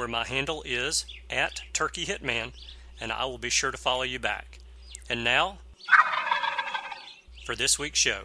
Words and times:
where 0.00 0.08
my 0.08 0.26
handle 0.26 0.62
is 0.64 1.04
at 1.28 1.60
Turkey 1.74 2.06
Hitman, 2.06 2.54
and 3.02 3.12
I 3.12 3.26
will 3.26 3.36
be 3.36 3.50
sure 3.50 3.70
to 3.70 3.76
follow 3.76 4.00
you 4.00 4.18
back. 4.18 4.58
And 5.10 5.22
now, 5.22 5.58
for 7.44 7.54
this 7.54 7.78
week's 7.78 7.98
show. 7.98 8.22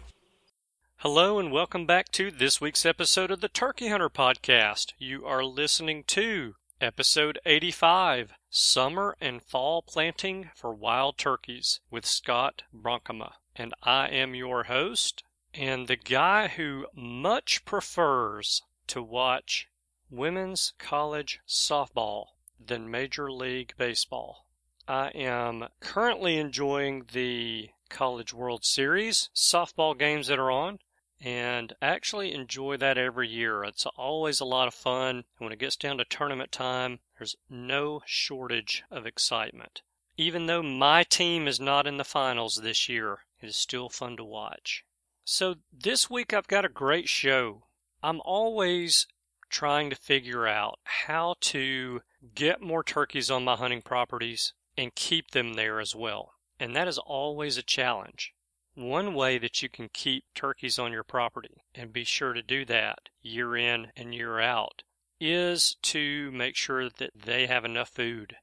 Hello, 1.00 1.38
and 1.38 1.52
welcome 1.52 1.84
back 1.84 2.10
to 2.12 2.30
this 2.30 2.62
week's 2.62 2.86
episode 2.86 3.30
of 3.30 3.42
the 3.42 3.50
Turkey 3.50 3.88
Hunter 3.88 4.08
Podcast. 4.08 4.94
You 4.98 5.26
are 5.26 5.44
listening 5.44 6.04
to 6.04 6.54
episode 6.80 7.38
85 7.44 8.32
Summer 8.48 9.14
and 9.20 9.42
Fall 9.42 9.82
Planting 9.82 10.48
for 10.54 10.72
Wild 10.72 11.18
Turkeys 11.18 11.80
with 11.90 12.06
Scott 12.06 12.62
Bronkema. 12.74 13.32
And 13.54 13.74
I 13.82 14.08
am 14.08 14.34
your 14.34 14.64
host, 14.64 15.24
and 15.52 15.88
the 15.88 15.96
guy 15.96 16.48
who 16.48 16.86
much 16.94 17.66
prefers 17.66 18.62
to 18.86 19.02
watch 19.02 19.68
women's 20.10 20.72
college 20.78 21.40
softball 21.48 22.26
than 22.64 22.90
Major 22.90 23.30
League 23.30 23.74
Baseball. 23.76 24.46
I 24.88 25.08
am 25.08 25.68
currently 25.80 26.38
enjoying 26.38 27.06
the 27.12 27.70
College 27.88 28.32
World 28.32 28.64
Series 28.64 29.30
softball 29.34 29.98
games 29.98 30.28
that 30.28 30.38
are 30.38 30.50
on 30.50 30.78
and 31.20 31.72
actually 31.80 32.32
enjoy 32.32 32.76
that 32.76 32.98
every 32.98 33.28
year. 33.28 33.64
It's 33.64 33.86
always 33.96 34.40
a 34.40 34.44
lot 34.44 34.68
of 34.68 34.74
fun. 34.74 35.16
And 35.16 35.24
When 35.38 35.52
it 35.52 35.58
gets 35.58 35.76
down 35.76 35.98
to 35.98 36.04
tournament 36.04 36.52
time, 36.52 37.00
there's 37.18 37.36
no 37.48 38.02
shortage 38.06 38.84
of 38.90 39.06
excitement. 39.06 39.82
Even 40.16 40.46
though 40.46 40.62
my 40.62 41.02
team 41.02 41.48
is 41.48 41.58
not 41.58 41.86
in 41.86 41.96
the 41.96 42.04
finals 42.04 42.56
this 42.56 42.88
year, 42.88 43.20
it 43.40 43.46
is 43.46 43.56
still 43.56 43.88
fun 43.88 44.16
to 44.16 44.24
watch. 44.24 44.84
So 45.24 45.56
this 45.72 46.08
week 46.08 46.32
I've 46.32 46.46
got 46.46 46.64
a 46.64 46.70
great 46.70 47.08
show. 47.08 47.64
I'm 48.02 48.20
always 48.24 49.06
trying 49.48 49.90
to 49.90 49.96
figure 49.96 50.46
out 50.46 50.78
how 50.84 51.34
to 51.40 52.02
get 52.34 52.60
more 52.60 52.82
turkeys 52.82 53.30
on 53.30 53.44
my 53.44 53.56
hunting 53.56 53.82
properties 53.82 54.52
and 54.76 54.94
keep 54.94 55.30
them 55.30 55.54
there 55.54 55.80
as 55.80 55.94
well. 55.94 56.32
And 56.58 56.74
that 56.74 56.88
is 56.88 56.98
always 56.98 57.56
a 57.56 57.62
challenge. 57.62 58.32
One 58.74 59.14
way 59.14 59.38
that 59.38 59.62
you 59.62 59.68
can 59.68 59.88
keep 59.88 60.24
turkeys 60.34 60.78
on 60.78 60.92
your 60.92 61.04
property 61.04 61.62
and 61.74 61.92
be 61.92 62.04
sure 62.04 62.32
to 62.32 62.42
do 62.42 62.64
that 62.66 63.08
year 63.22 63.56
in 63.56 63.92
and 63.96 64.14
year 64.14 64.40
out 64.40 64.82
is 65.18 65.76
to 65.82 66.30
make 66.32 66.56
sure 66.56 66.90
that 66.90 67.10
they 67.14 67.46
have 67.46 67.64
enough 67.64 67.88
food. 67.88 68.36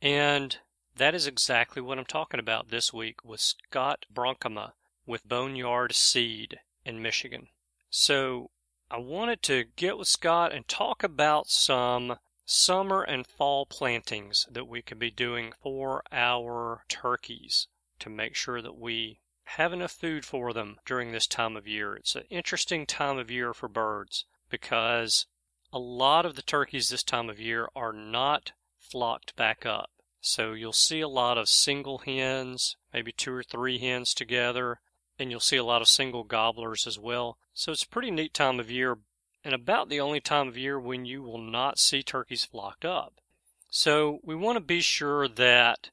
And 0.00 0.58
that 0.96 1.14
is 1.14 1.26
exactly 1.26 1.82
what 1.82 1.98
I'm 1.98 2.06
talking 2.06 2.40
about 2.40 2.68
this 2.68 2.92
week 2.92 3.24
with 3.24 3.40
Scott 3.40 4.06
Bronkema 4.12 4.72
with 5.06 5.28
Boneyard 5.28 5.94
Seed 5.94 6.60
in 6.84 7.02
Michigan. 7.02 7.48
So 7.90 8.50
I 8.90 8.98
wanted 8.98 9.42
to 9.44 9.64
get 9.76 9.96
with 9.96 10.08
Scott 10.08 10.52
and 10.52 10.68
talk 10.68 11.02
about 11.02 11.48
some 11.48 12.18
summer 12.44 13.02
and 13.02 13.26
fall 13.26 13.64
plantings 13.64 14.46
that 14.50 14.68
we 14.68 14.82
could 14.82 14.98
be 14.98 15.10
doing 15.10 15.54
for 15.62 16.02
our 16.12 16.84
turkeys 16.88 17.68
to 18.00 18.10
make 18.10 18.36
sure 18.36 18.60
that 18.60 18.76
we 18.76 19.20
have 19.44 19.72
enough 19.72 19.92
food 19.92 20.24
for 20.24 20.52
them 20.52 20.78
during 20.84 21.12
this 21.12 21.26
time 21.26 21.56
of 21.56 21.66
year. 21.66 21.94
It's 21.96 22.14
an 22.14 22.24
interesting 22.28 22.86
time 22.86 23.18
of 23.18 23.30
year 23.30 23.54
for 23.54 23.68
birds 23.68 24.26
because 24.50 25.26
a 25.72 25.78
lot 25.78 26.26
of 26.26 26.34
the 26.34 26.42
turkeys 26.42 26.90
this 26.90 27.02
time 27.02 27.30
of 27.30 27.40
year 27.40 27.68
are 27.74 27.92
not 27.92 28.52
flocked 28.78 29.34
back 29.34 29.64
up. 29.64 29.90
So 30.20 30.52
you'll 30.52 30.72
see 30.72 31.00
a 31.00 31.08
lot 31.08 31.38
of 31.38 31.48
single 31.48 31.98
hens, 31.98 32.76
maybe 32.92 33.12
two 33.12 33.32
or 33.32 33.42
three 33.42 33.78
hens 33.78 34.14
together, 34.14 34.80
and 35.18 35.30
you'll 35.30 35.40
see 35.40 35.56
a 35.56 35.64
lot 35.64 35.82
of 35.82 35.88
single 35.88 36.24
gobblers 36.24 36.86
as 36.86 36.98
well. 36.98 37.38
So 37.52 37.72
it's 37.72 37.82
a 37.82 37.88
pretty 37.88 38.10
neat 38.10 38.34
time 38.34 38.58
of 38.60 38.70
year 38.70 38.98
and 39.44 39.54
about 39.54 39.88
the 39.88 40.00
only 40.00 40.20
time 40.20 40.48
of 40.48 40.56
year 40.56 40.80
when 40.80 41.04
you 41.04 41.22
will 41.22 41.38
not 41.38 41.78
see 41.78 42.02
turkeys 42.02 42.44
flocked 42.44 42.84
up. 42.84 43.20
So 43.68 44.20
we 44.22 44.34
want 44.34 44.56
to 44.56 44.60
be 44.60 44.80
sure 44.80 45.28
that 45.28 45.90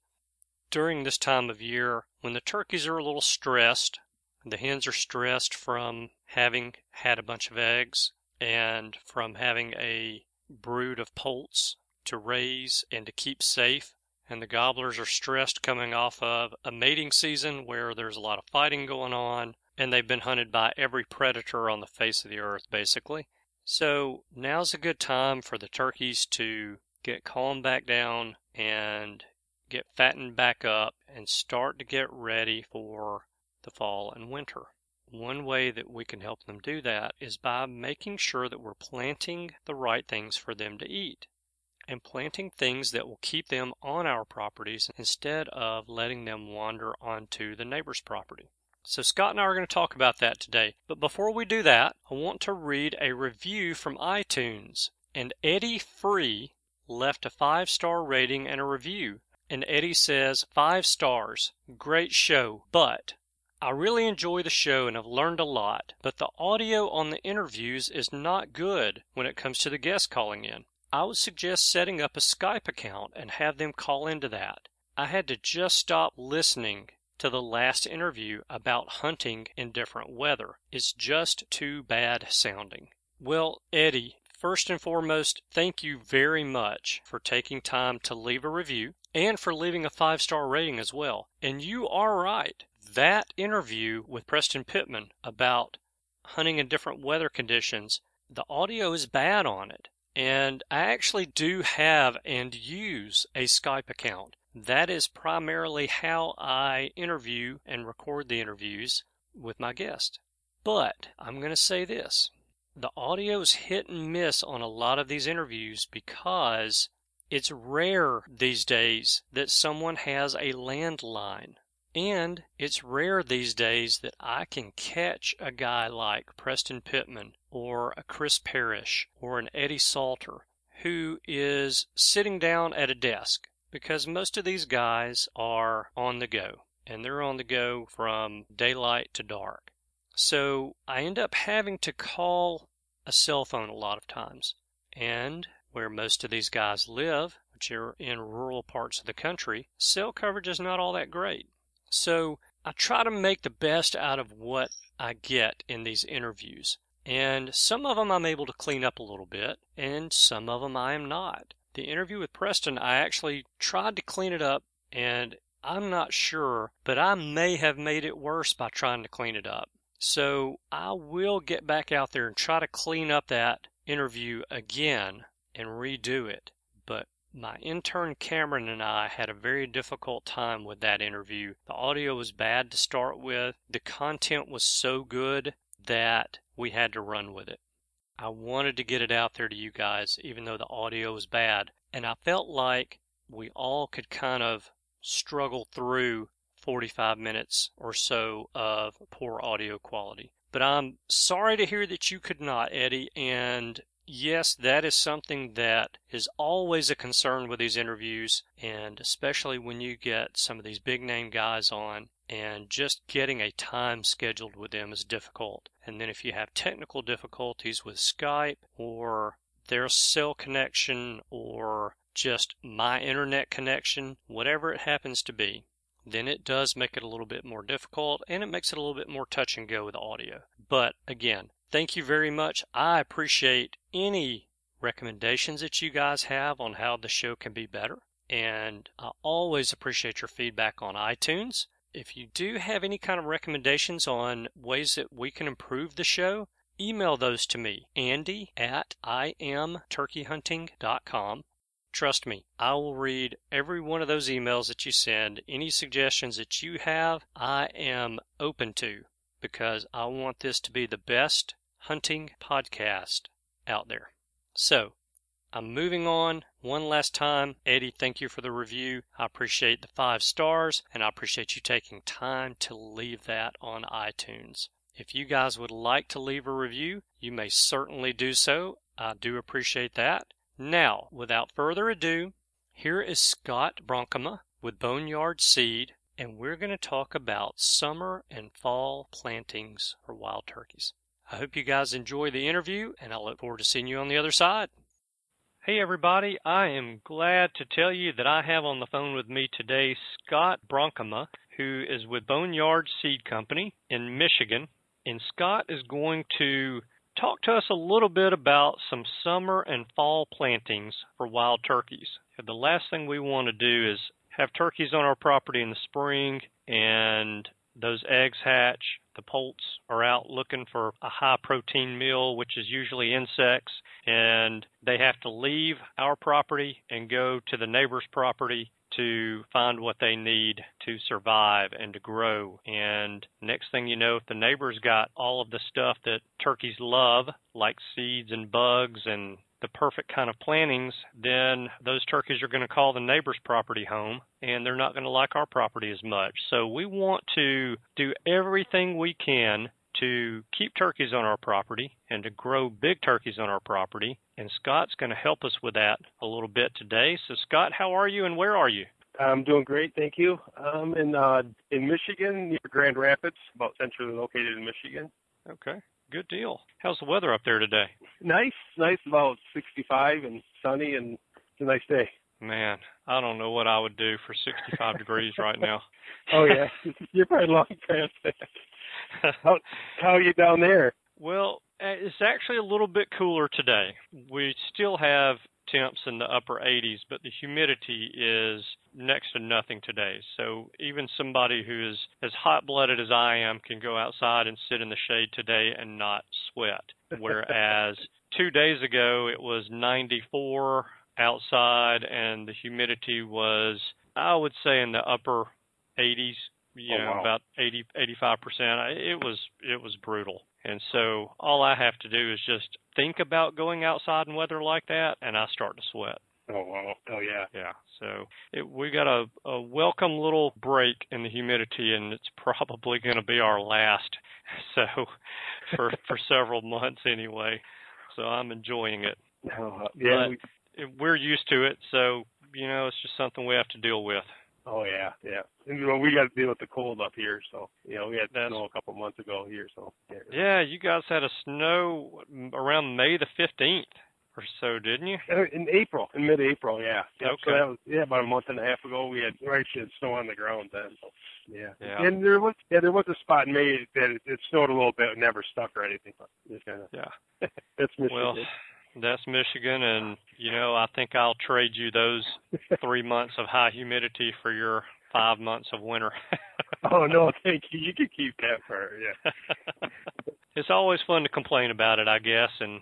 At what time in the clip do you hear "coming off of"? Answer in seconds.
15.61-16.55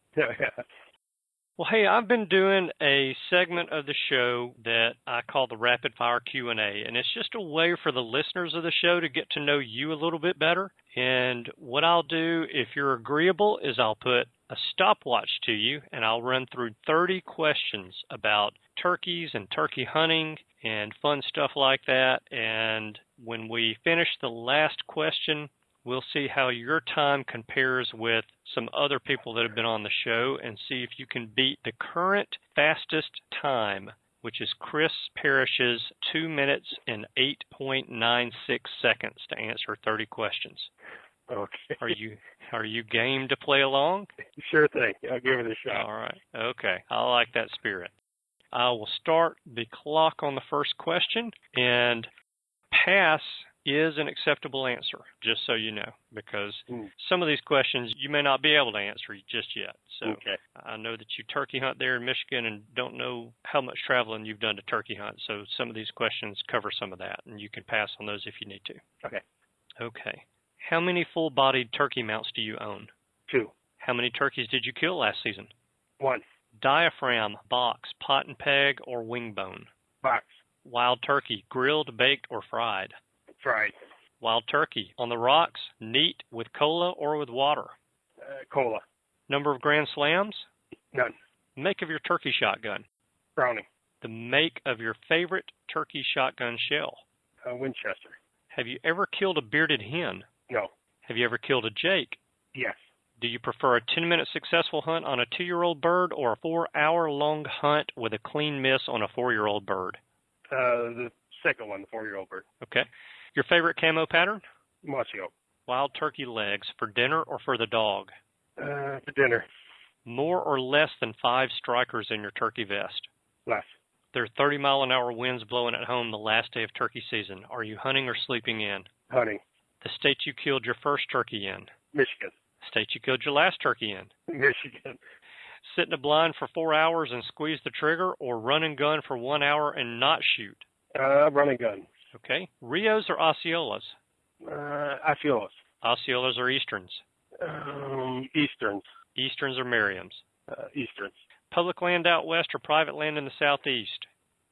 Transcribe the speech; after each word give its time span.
Well, 1.58 1.68
hey, 1.70 1.86
I've 1.86 2.08
been 2.08 2.30
doing 2.30 2.70
a 2.82 3.14
segment 3.30 3.74
of 3.74 3.86
the 3.86 3.94
show 4.10 4.54
that 4.64 4.92
I 5.06 5.20
call 5.30 5.46
the 5.46 5.58
Rapid 5.58 5.92
Fire 5.98 6.22
Q&A, 6.22 6.54
and 6.88 6.96
it's 6.96 7.14
just 7.14 7.36
a 7.36 7.42
way 7.42 7.76
for 7.84 7.92
the 7.92 8.00
listeners 8.00 8.54
of 8.54 8.64
the 8.64 8.72
show 8.82 9.02
to 9.02 9.10
get 9.10 9.30
to 9.32 9.42
know 9.42 9.60
you 9.60 9.92
a 9.92 10.00
little 10.02 10.20
bit 10.20 10.40
better. 10.40 10.72
And 10.96 11.52
what 11.58 11.84
I'll 11.84 12.04
do, 12.04 12.46
if 12.50 12.70
you're 12.78 12.94
agreeable, 12.94 13.60
is 13.62 13.78
I'll 13.78 13.98
put 13.98 14.30
a 14.50 14.56
stopwatch 14.72 15.30
to 15.44 15.52
you, 15.52 15.82
and 15.92 16.04
I'll 16.04 16.22
run 16.22 16.46
through 16.52 16.72
30 16.88 17.22
questions 17.22 17.94
about 18.10 18.54
turkeys 18.82 19.30
and 19.34 19.48
turkey 19.52 19.86
hunting 19.86 20.38
and 20.64 20.94
fun 21.02 21.22
stuff 21.28 21.52
like 21.56 21.82
that. 21.88 22.22
And 22.32 22.98
when 23.24 23.48
we 23.48 23.78
finish 23.84 24.08
the 24.22 24.30
last 24.30 24.86
question, 24.88 25.50
we'll 25.86 26.04
see 26.14 26.28
how 26.28 26.50
your 26.50 26.82
time 26.94 27.24
compares 27.26 27.90
with 27.94 28.26
some 28.54 28.70
other 28.74 29.00
people 29.00 29.34
that 29.34 29.44
have 29.44 29.56
been 29.56 29.66
on 29.66 29.84
the 29.84 29.90
show 30.04 30.38
and 30.44 30.58
see 30.68 30.84
if 30.84 30.90
you 30.98 31.06
can 31.06 31.32
beat 31.36 31.60
the 31.64 31.72
current 31.80 32.30
fastest 32.56 33.10
time, 33.42 33.90
which 34.22 34.42
is 34.42 34.50
Chris 34.60 34.92
Parrish's 35.16 35.82
2 36.12 36.28
minutes 36.28 36.68
and 36.88 37.06
8.96 37.18 38.32
seconds 38.82 39.18
to 39.30 39.40
answer 39.40 39.78
30 39.86 40.06
questions. 40.08 40.60
Okay. 41.32 41.76
Are 41.82 41.90
you 41.90 42.18
are 42.52 42.66
you 42.66 42.84
game 42.84 43.28
to 43.28 43.38
play 43.38 43.62
along? 43.62 44.08
Sure 44.52 44.68
thing. 44.70 44.94
I'll 45.12 45.20
give 45.20 45.40
it 45.40 45.46
a 45.48 45.56
shot. 45.66 45.86
All 45.86 45.94
right. 45.94 46.18
Okay. 46.36 46.78
I 46.90 47.04
like 47.10 47.28
that 47.34 47.50
spirit. 47.54 47.92
I 48.52 48.70
will 48.72 48.90
start 49.00 49.38
the 49.56 49.68
clock 49.72 50.16
on 50.24 50.34
the 50.36 50.42
first 50.50 50.76
question 50.78 51.30
and 51.56 52.08
pass 52.86 53.22
is 53.66 53.98
an 53.98 54.08
acceptable 54.08 54.66
answer, 54.66 55.00
just 55.22 55.42
so 55.46 55.54
you 55.54 55.72
know, 55.72 55.92
because 56.14 56.56
Mm. 56.70 56.90
some 57.08 57.22
of 57.22 57.28
these 57.28 57.42
questions 57.42 57.94
you 57.98 58.10
may 58.10 58.22
not 58.24 58.42
be 58.42 58.56
able 58.56 58.72
to 58.72 58.80
answer 58.80 59.16
just 59.28 59.56
yet. 59.56 59.76
So 60.00 60.08
Okay. 60.08 60.38
I 60.64 60.78
know 60.78 60.96
that 60.96 61.18
you 61.18 61.24
turkey 61.26 61.60
hunt 61.60 61.78
there 61.78 61.98
in 61.98 62.06
Michigan 62.06 62.46
and 62.48 62.64
don't 62.74 62.96
know 62.96 63.32
how 63.46 63.62
much 63.62 63.78
traveling 63.86 64.26
you've 64.26 64.40
done 64.40 64.56
to 64.56 64.62
turkey 64.64 64.96
hunt. 64.96 65.20
So 65.28 65.46
some 65.58 65.70
of 65.70 65.76
these 65.76 65.92
questions 65.92 66.42
cover 66.48 66.72
some 66.72 66.92
of 66.94 67.00
that, 67.00 67.20
and 67.26 67.40
you 67.40 67.50
can 67.50 67.64
pass 67.66 67.92
on 68.00 68.08
those 68.08 68.26
if 68.26 68.36
you 68.42 68.48
need 68.48 68.64
to. 68.66 68.76
Okay. 69.06 69.22
Okay. 69.80 70.24
How 70.70 70.80
many 70.80 71.04
full 71.16 71.32
bodied 71.32 71.74
turkey 71.74 72.04
mounts 72.04 72.30
do 72.36 72.44
you 72.44 72.56
own? 72.62 72.88
Two. 73.32 73.50
How 73.80 73.92
many 73.92 74.12
turkeys 74.12 74.48
did 74.50 74.66
you 74.66 74.72
kill 74.72 75.00
last 75.00 75.18
season? 75.24 75.48
One. 75.98 76.22
Diaphragm, 76.62 77.38
box, 77.50 77.90
pot 78.00 78.28
and 78.28 78.38
peg, 78.38 78.78
or 78.84 79.02
wing 79.02 79.34
bone? 79.34 79.66
Box. 80.04 80.26
Wild 80.64 81.00
turkey, 81.04 81.44
grilled, 81.50 81.98
baked, 81.98 82.28
or 82.30 82.44
fried? 82.52 82.94
Fried. 83.42 83.72
Wild 84.22 84.44
turkey, 84.52 84.94
on 85.00 85.10
the 85.10 85.18
rocks, 85.18 85.60
neat, 85.80 86.18
with 86.30 86.46
cola, 86.56 86.92
or 86.92 87.18
with 87.18 87.30
water? 87.30 87.66
Uh, 88.22 88.44
cola. 88.54 88.80
Number 89.28 89.52
of 89.52 89.62
grand 89.62 89.88
slams? 89.96 90.36
None. 90.94 91.16
Make 91.58 91.82
of 91.82 91.90
your 91.90 92.00
turkey 92.00 92.34
shotgun. 92.40 92.86
Browning. 93.36 93.66
The 94.04 94.10
make 94.10 94.62
of 94.68 94.80
your 94.80 94.96
favorite 95.08 95.46
turkey 95.74 96.06
shotgun 96.14 96.60
shell. 96.70 96.96
Uh, 97.44 97.56
Winchester. 97.56 98.20
Have 98.50 98.68
you 98.68 98.78
ever 98.84 99.08
killed 99.08 99.40
a 99.40 99.42
bearded 99.42 99.82
hen? 99.82 100.24
No. 100.50 100.68
Have 101.02 101.18
you 101.18 101.26
ever 101.26 101.38
killed 101.38 101.66
a 101.66 101.70
jake? 101.72 102.18
Yes. 102.56 102.76
Do 103.22 103.28
you 103.28 103.40
prefer 103.40 103.78
a 103.78 103.82
10 103.96 104.08
minute 104.08 104.28
successful 104.32 104.82
hunt 104.82 105.06
on 105.06 105.20
a 105.20 105.26
two 105.38 105.44
year 105.44 105.64
old 105.64 105.82
bird 105.82 106.14
or 106.14 106.34
a 106.34 106.38
four 106.38 106.68
hour 106.76 107.10
long 107.10 107.46
hunt 107.46 107.92
with 107.98 108.14
a 108.14 108.20
clean 108.20 108.62
miss 108.62 108.82
on 108.88 109.02
a 109.02 109.08
four 109.14 109.34
year 109.34 109.46
old 109.46 109.66
bird? 109.66 109.98
Uh, 110.52 110.90
the 110.96 111.12
second 111.44 111.68
one, 111.70 111.82
the 111.82 111.88
four-year-old 111.92 112.30
bird. 112.30 112.44
Okay. 112.64 112.84
Your 113.36 113.46
favorite 113.50 113.78
camo 113.80 114.06
pattern? 114.10 114.42
Mossy 114.84 115.20
oak. 115.24 115.32
Wild 115.68 115.92
turkey 116.00 116.26
legs 116.26 116.68
for 116.78 116.88
dinner 116.88 117.22
or 117.22 117.40
for 117.46 117.58
the 117.58 117.68
dog? 117.68 118.10
Uh, 118.60 119.00
for 119.06 119.12
dinner. 119.16 119.46
More 120.06 120.42
or 120.42 120.60
less 120.60 120.90
than 121.00 121.14
five 121.22 121.50
strikers 121.58 122.08
in 122.10 122.22
your 122.22 122.32
turkey 122.32 122.64
vest? 122.64 123.00
Less. 123.46 123.64
There 124.14 124.24
are 124.24 124.30
30 124.38 124.58
mile 124.58 124.82
an 124.82 124.92
hour 124.92 125.12
winds 125.12 125.44
blowing 125.44 125.76
at 125.76 125.84
home 125.84 126.10
the 126.10 126.18
last 126.18 126.52
day 126.54 126.64
of 126.64 126.74
turkey 126.74 127.04
season. 127.12 127.44
Are 127.52 127.64
you 127.64 127.78
hunting 127.78 128.10
or 128.10 128.16
sleeping 128.26 128.62
in? 128.62 128.84
Hunting. 129.12 129.40
The 129.84 129.90
state 129.98 130.18
you 130.26 130.34
killed 130.34 130.66
your 130.66 130.76
first 130.84 131.06
turkey 131.12 131.48
in? 131.48 131.66
Michigan. 131.94 132.32
State 132.70 132.90
you 132.94 133.02
killed 133.02 133.22
your 133.24 133.34
last 133.34 133.58
turkey 133.62 133.92
in? 133.92 134.08
Michigan. 134.28 134.98
Sit 135.76 135.88
in 135.88 135.94
a 135.94 135.98
blind 135.98 136.36
for 136.38 136.48
four 136.54 136.74
hours 136.74 137.10
and 137.12 137.24
squeeze 137.28 137.60
the 137.64 137.70
trigger, 137.72 138.14
or 138.20 138.40
run 138.40 138.64
and 138.64 138.78
gun 138.78 139.02
for 139.08 139.18
one 139.18 139.44
hour 139.44 139.72
and 139.72 140.00
not 140.00 140.20
shoot? 140.36 140.58
Uh, 140.98 141.30
running 141.32 141.58
gun. 141.58 141.86
Okay. 142.16 142.50
Rios 142.62 143.06
or 143.10 143.18
Osceolas? 143.18 143.82
Uh, 144.46 144.98
Osceolas. 145.08 145.50
Osceolas 145.84 146.38
or 146.38 146.50
Easterns? 146.50 146.92
Um, 147.42 148.28
Easterns. 148.36 148.84
Easterns 149.18 149.58
or 149.58 149.66
Merriams? 149.66 150.12
Uh, 150.50 150.66
Easterns. 150.74 151.14
Public 151.52 151.82
land 151.82 152.08
out 152.08 152.28
west 152.28 152.50
or 152.54 152.60
private 152.60 152.96
land 152.96 153.18
in 153.18 153.26
the 153.26 153.32
southeast? 153.40 154.06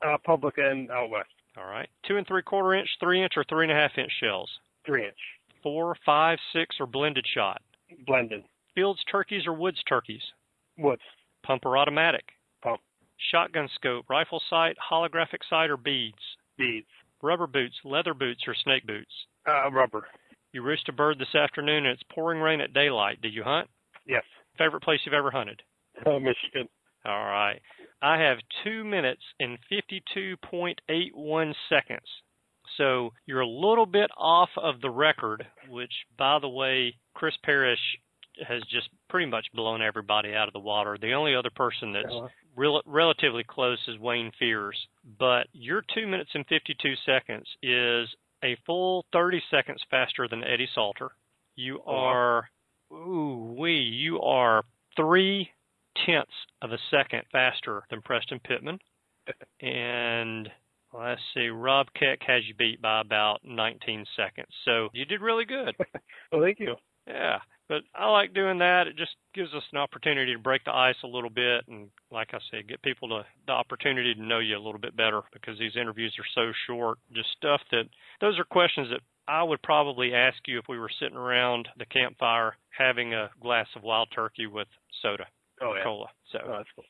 Uh, 0.05 0.17
public 0.23 0.57
and 0.57 0.89
out 0.91 1.09
west. 1.09 1.29
All 1.57 1.65
right. 1.65 1.89
Two 2.07 2.17
and 2.17 2.27
three 2.27 2.43
quarter 2.43 2.75
inch, 2.75 2.89
three 2.99 3.23
inch, 3.23 3.33
or 3.35 3.43
three 3.49 3.65
and 3.65 3.71
a 3.71 3.75
half 3.75 3.91
inch 3.97 4.11
shells? 4.21 4.49
Three 4.87 5.05
inch. 5.05 5.17
Four, 5.61 5.95
five, 6.05 6.39
six, 6.53 6.77
or 6.79 6.87
blended 6.87 7.25
shot? 7.33 7.61
Blended. 8.07 8.43
Fields 8.73 9.03
turkeys 9.11 9.45
or 9.45 9.53
woods 9.53 9.83
turkeys? 9.87 10.21
Woods. 10.77 11.01
Pump 11.45 11.65
or 11.65 11.77
automatic? 11.77 12.23
Pump. 12.63 12.79
Shotgun 13.31 13.67
scope, 13.75 14.05
rifle 14.09 14.41
sight, 14.49 14.77
holographic 14.91 15.39
sight, 15.49 15.69
or 15.69 15.77
beads? 15.77 16.15
Beads. 16.57 16.87
Rubber 17.21 17.47
boots, 17.47 17.75
leather 17.83 18.13
boots, 18.13 18.41
or 18.47 18.55
snake 18.63 18.85
boots? 18.85 19.11
Uh, 19.47 19.69
rubber. 19.71 20.07
You 20.53 20.61
roost 20.61 20.87
a 20.89 20.93
bird 20.93 21.19
this 21.19 21.35
afternoon 21.35 21.85
and 21.85 21.93
it's 21.93 22.03
pouring 22.11 22.39
rain 22.39 22.61
at 22.61 22.73
daylight. 22.73 23.21
Do 23.21 23.27
you 23.29 23.43
hunt? 23.43 23.67
Yes. 24.05 24.23
Favorite 24.57 24.83
place 24.83 24.99
you've 25.05 25.13
ever 25.13 25.31
hunted? 25.31 25.61
Uh, 26.05 26.19
Michigan. 26.19 26.69
All 27.05 27.25
right. 27.25 27.59
I 28.01 28.17
have 28.19 28.37
two 28.63 28.83
minutes 28.83 29.21
and 29.39 29.57
52.81 29.71 31.53
seconds. 31.69 32.07
So 32.77 33.13
you're 33.25 33.41
a 33.41 33.47
little 33.47 33.85
bit 33.85 34.09
off 34.17 34.49
of 34.57 34.81
the 34.81 34.89
record, 34.89 35.45
which, 35.69 35.91
by 36.17 36.39
the 36.39 36.49
way, 36.49 36.95
Chris 37.13 37.33
Parrish 37.43 37.79
has 38.47 38.61
just 38.71 38.89
pretty 39.09 39.25
much 39.25 39.47
blown 39.53 39.81
everybody 39.81 40.33
out 40.35 40.47
of 40.47 40.53
the 40.53 40.59
water. 40.59 40.97
The 41.01 41.13
only 41.13 41.35
other 41.35 41.49
person 41.49 41.91
that's 41.93 42.05
rel- 42.55 42.83
relatively 42.85 43.43
close 43.43 43.79
is 43.87 43.97
Wayne 43.99 44.31
Fears. 44.37 44.77
But 45.19 45.47
your 45.53 45.81
two 45.95 46.05
minutes 46.05 46.29
and 46.35 46.45
52 46.47 46.93
seconds 47.05 47.47
is 47.63 48.07
a 48.43 48.55
full 48.65 49.05
30 49.11 49.41
seconds 49.49 49.81
faster 49.89 50.27
than 50.27 50.43
Eddie 50.43 50.69
Salter. 50.75 51.09
You 51.55 51.81
Oh, 51.87 51.91
are, 51.95 52.49
ooh 52.93 53.55
wee, 53.57 53.79
you 53.79 54.21
are 54.21 54.63
three 54.95 55.49
tenths 56.05 56.29
of 56.61 56.71
a 56.71 56.77
second 56.91 57.23
faster 57.31 57.83
than 57.89 58.03
Preston 58.03 58.39
Pittman. 58.39 58.77
and 59.61 60.47
let's 60.93 61.21
see, 61.33 61.47
Rob 61.47 61.87
Keck 61.99 62.19
has 62.27 62.43
you 62.47 62.53
beat 62.55 62.81
by 62.81 63.01
about 63.01 63.39
19 63.43 64.05
seconds. 64.15 64.47
So 64.65 64.89
you 64.93 65.05
did 65.05 65.21
really 65.21 65.45
good. 65.45 65.75
well, 66.31 66.41
thank 66.41 66.59
you. 66.59 66.75
Yeah, 67.07 67.39
but 67.69 67.83
I 67.95 68.09
like 68.09 68.33
doing 68.33 68.59
that. 68.59 68.87
It 68.87 68.97
just 68.97 69.15
gives 69.33 69.53
us 69.53 69.63
an 69.71 69.77
opportunity 69.77 70.33
to 70.33 70.39
break 70.39 70.65
the 70.65 70.73
ice 70.75 70.95
a 71.05 71.07
little 71.07 71.29
bit, 71.29 71.63
and 71.69 71.87
like 72.11 72.29
I 72.33 72.39
said, 72.51 72.67
get 72.67 72.81
people 72.81 73.07
to 73.09 73.21
the 73.45 73.53
opportunity 73.53 74.13
to 74.13 74.21
know 74.21 74.39
you 74.39 74.57
a 74.57 74.59
little 74.65 74.79
bit 74.79 74.95
better 74.97 75.21
because 75.31 75.57
these 75.57 75.77
interviews 75.79 76.13
are 76.19 76.25
so 76.35 76.51
short. 76.67 76.97
Just 77.13 77.29
stuff 77.37 77.61
that 77.71 77.83
those 78.19 78.37
are 78.37 78.43
questions 78.43 78.89
that 78.91 78.99
I 79.25 79.41
would 79.43 79.61
probably 79.61 80.13
ask 80.13 80.37
you 80.47 80.59
if 80.59 80.65
we 80.67 80.77
were 80.79 80.91
sitting 80.99 81.15
around 81.17 81.69
the 81.77 81.85
campfire 81.85 82.55
having 82.77 83.13
a 83.13 83.29
glass 83.41 83.67
of 83.77 83.83
wild 83.83 84.09
turkey 84.13 84.47
with 84.47 84.67
soda, 85.01 85.27
Oh, 85.61 85.75
yeah. 85.75 85.83
cola. 85.83 86.07
So, 86.33 86.39
Oh, 86.45 86.51
that's 86.57 86.69
cool. 86.75 86.83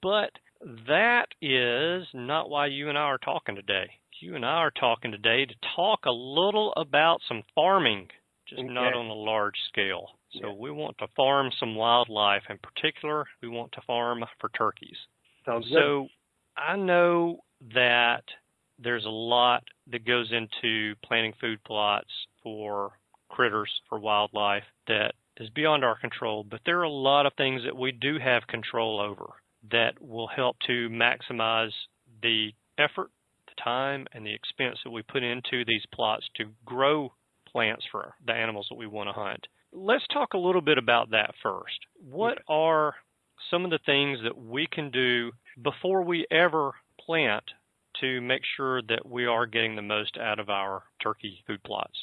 but 0.00 0.30
that 0.60 1.26
is 1.40 2.06
not 2.12 2.50
why 2.50 2.66
you 2.66 2.88
and 2.88 2.98
I 2.98 3.02
are 3.02 3.18
talking 3.18 3.54
today. 3.54 3.90
You 4.20 4.34
and 4.34 4.44
I 4.44 4.56
are 4.56 4.72
talking 4.72 5.12
today 5.12 5.46
to 5.46 5.54
talk 5.76 6.00
a 6.06 6.10
little 6.10 6.72
about 6.76 7.20
some 7.28 7.42
farming, 7.54 8.08
just 8.48 8.60
okay. 8.60 8.72
not 8.72 8.94
on 8.94 9.06
a 9.06 9.14
large 9.14 9.54
scale. 9.68 10.10
So 10.32 10.48
yeah. 10.48 10.54
we 10.58 10.70
want 10.70 10.98
to 10.98 11.06
farm 11.16 11.50
some 11.58 11.76
wildlife. 11.76 12.42
In 12.50 12.58
particular, 12.58 13.26
we 13.40 13.48
want 13.48 13.72
to 13.72 13.80
farm 13.86 14.24
for 14.40 14.50
turkeys. 14.50 14.96
Sounds 15.46 15.66
good. 15.68 15.74
So 15.74 16.08
I 16.56 16.76
know 16.76 17.44
that 17.74 18.24
there's 18.78 19.04
a 19.04 19.10
lot 19.10 19.62
that 19.90 20.04
goes 20.04 20.32
into 20.32 20.94
planting 21.04 21.34
food 21.40 21.62
plots 21.64 22.10
for 22.42 22.92
critters, 23.28 23.70
for 23.88 23.98
wildlife 23.98 24.64
that 24.88 25.14
is 25.36 25.48
beyond 25.50 25.84
our 25.84 25.98
control, 25.98 26.44
but 26.44 26.60
there 26.66 26.80
are 26.80 26.84
a 26.84 26.90
lot 26.90 27.26
of 27.26 27.32
things 27.34 27.62
that 27.64 27.76
we 27.76 27.92
do 27.92 28.18
have 28.18 28.46
control 28.48 29.00
over 29.00 29.34
that 29.70 30.00
will 30.00 30.28
help 30.28 30.56
to 30.66 30.88
maximize 30.88 31.72
the 32.22 32.50
effort, 32.78 33.10
the 33.46 33.62
time, 33.62 34.06
and 34.12 34.24
the 34.24 34.32
expense 34.34 34.78
that 34.84 34.90
we 34.90 35.02
put 35.02 35.22
into 35.22 35.64
these 35.66 35.82
plots 35.92 36.24
to 36.36 36.46
grow 36.64 37.12
plants 37.50 37.84
for 37.90 38.14
the 38.26 38.32
animals 38.32 38.66
that 38.70 38.76
we 38.76 38.86
want 38.86 39.08
to 39.08 39.12
hunt. 39.12 39.46
Let's 39.72 40.06
talk 40.12 40.34
a 40.34 40.38
little 40.38 40.60
bit 40.60 40.78
about 40.78 41.10
that 41.10 41.34
first. 41.42 41.78
What 42.08 42.38
are 42.48 42.94
some 43.50 43.64
of 43.64 43.70
the 43.70 43.78
things 43.84 44.18
that 44.22 44.36
we 44.36 44.66
can 44.70 44.90
do 44.90 45.32
before 45.62 46.02
we 46.02 46.26
ever 46.30 46.72
plant 47.04 47.44
to 48.00 48.20
make 48.20 48.42
sure 48.56 48.82
that 48.82 49.04
we 49.04 49.26
are 49.26 49.46
getting 49.46 49.76
the 49.76 49.82
most 49.82 50.16
out 50.18 50.38
of 50.38 50.48
our 50.48 50.84
turkey 51.02 51.42
food 51.46 51.62
plots? 51.64 51.94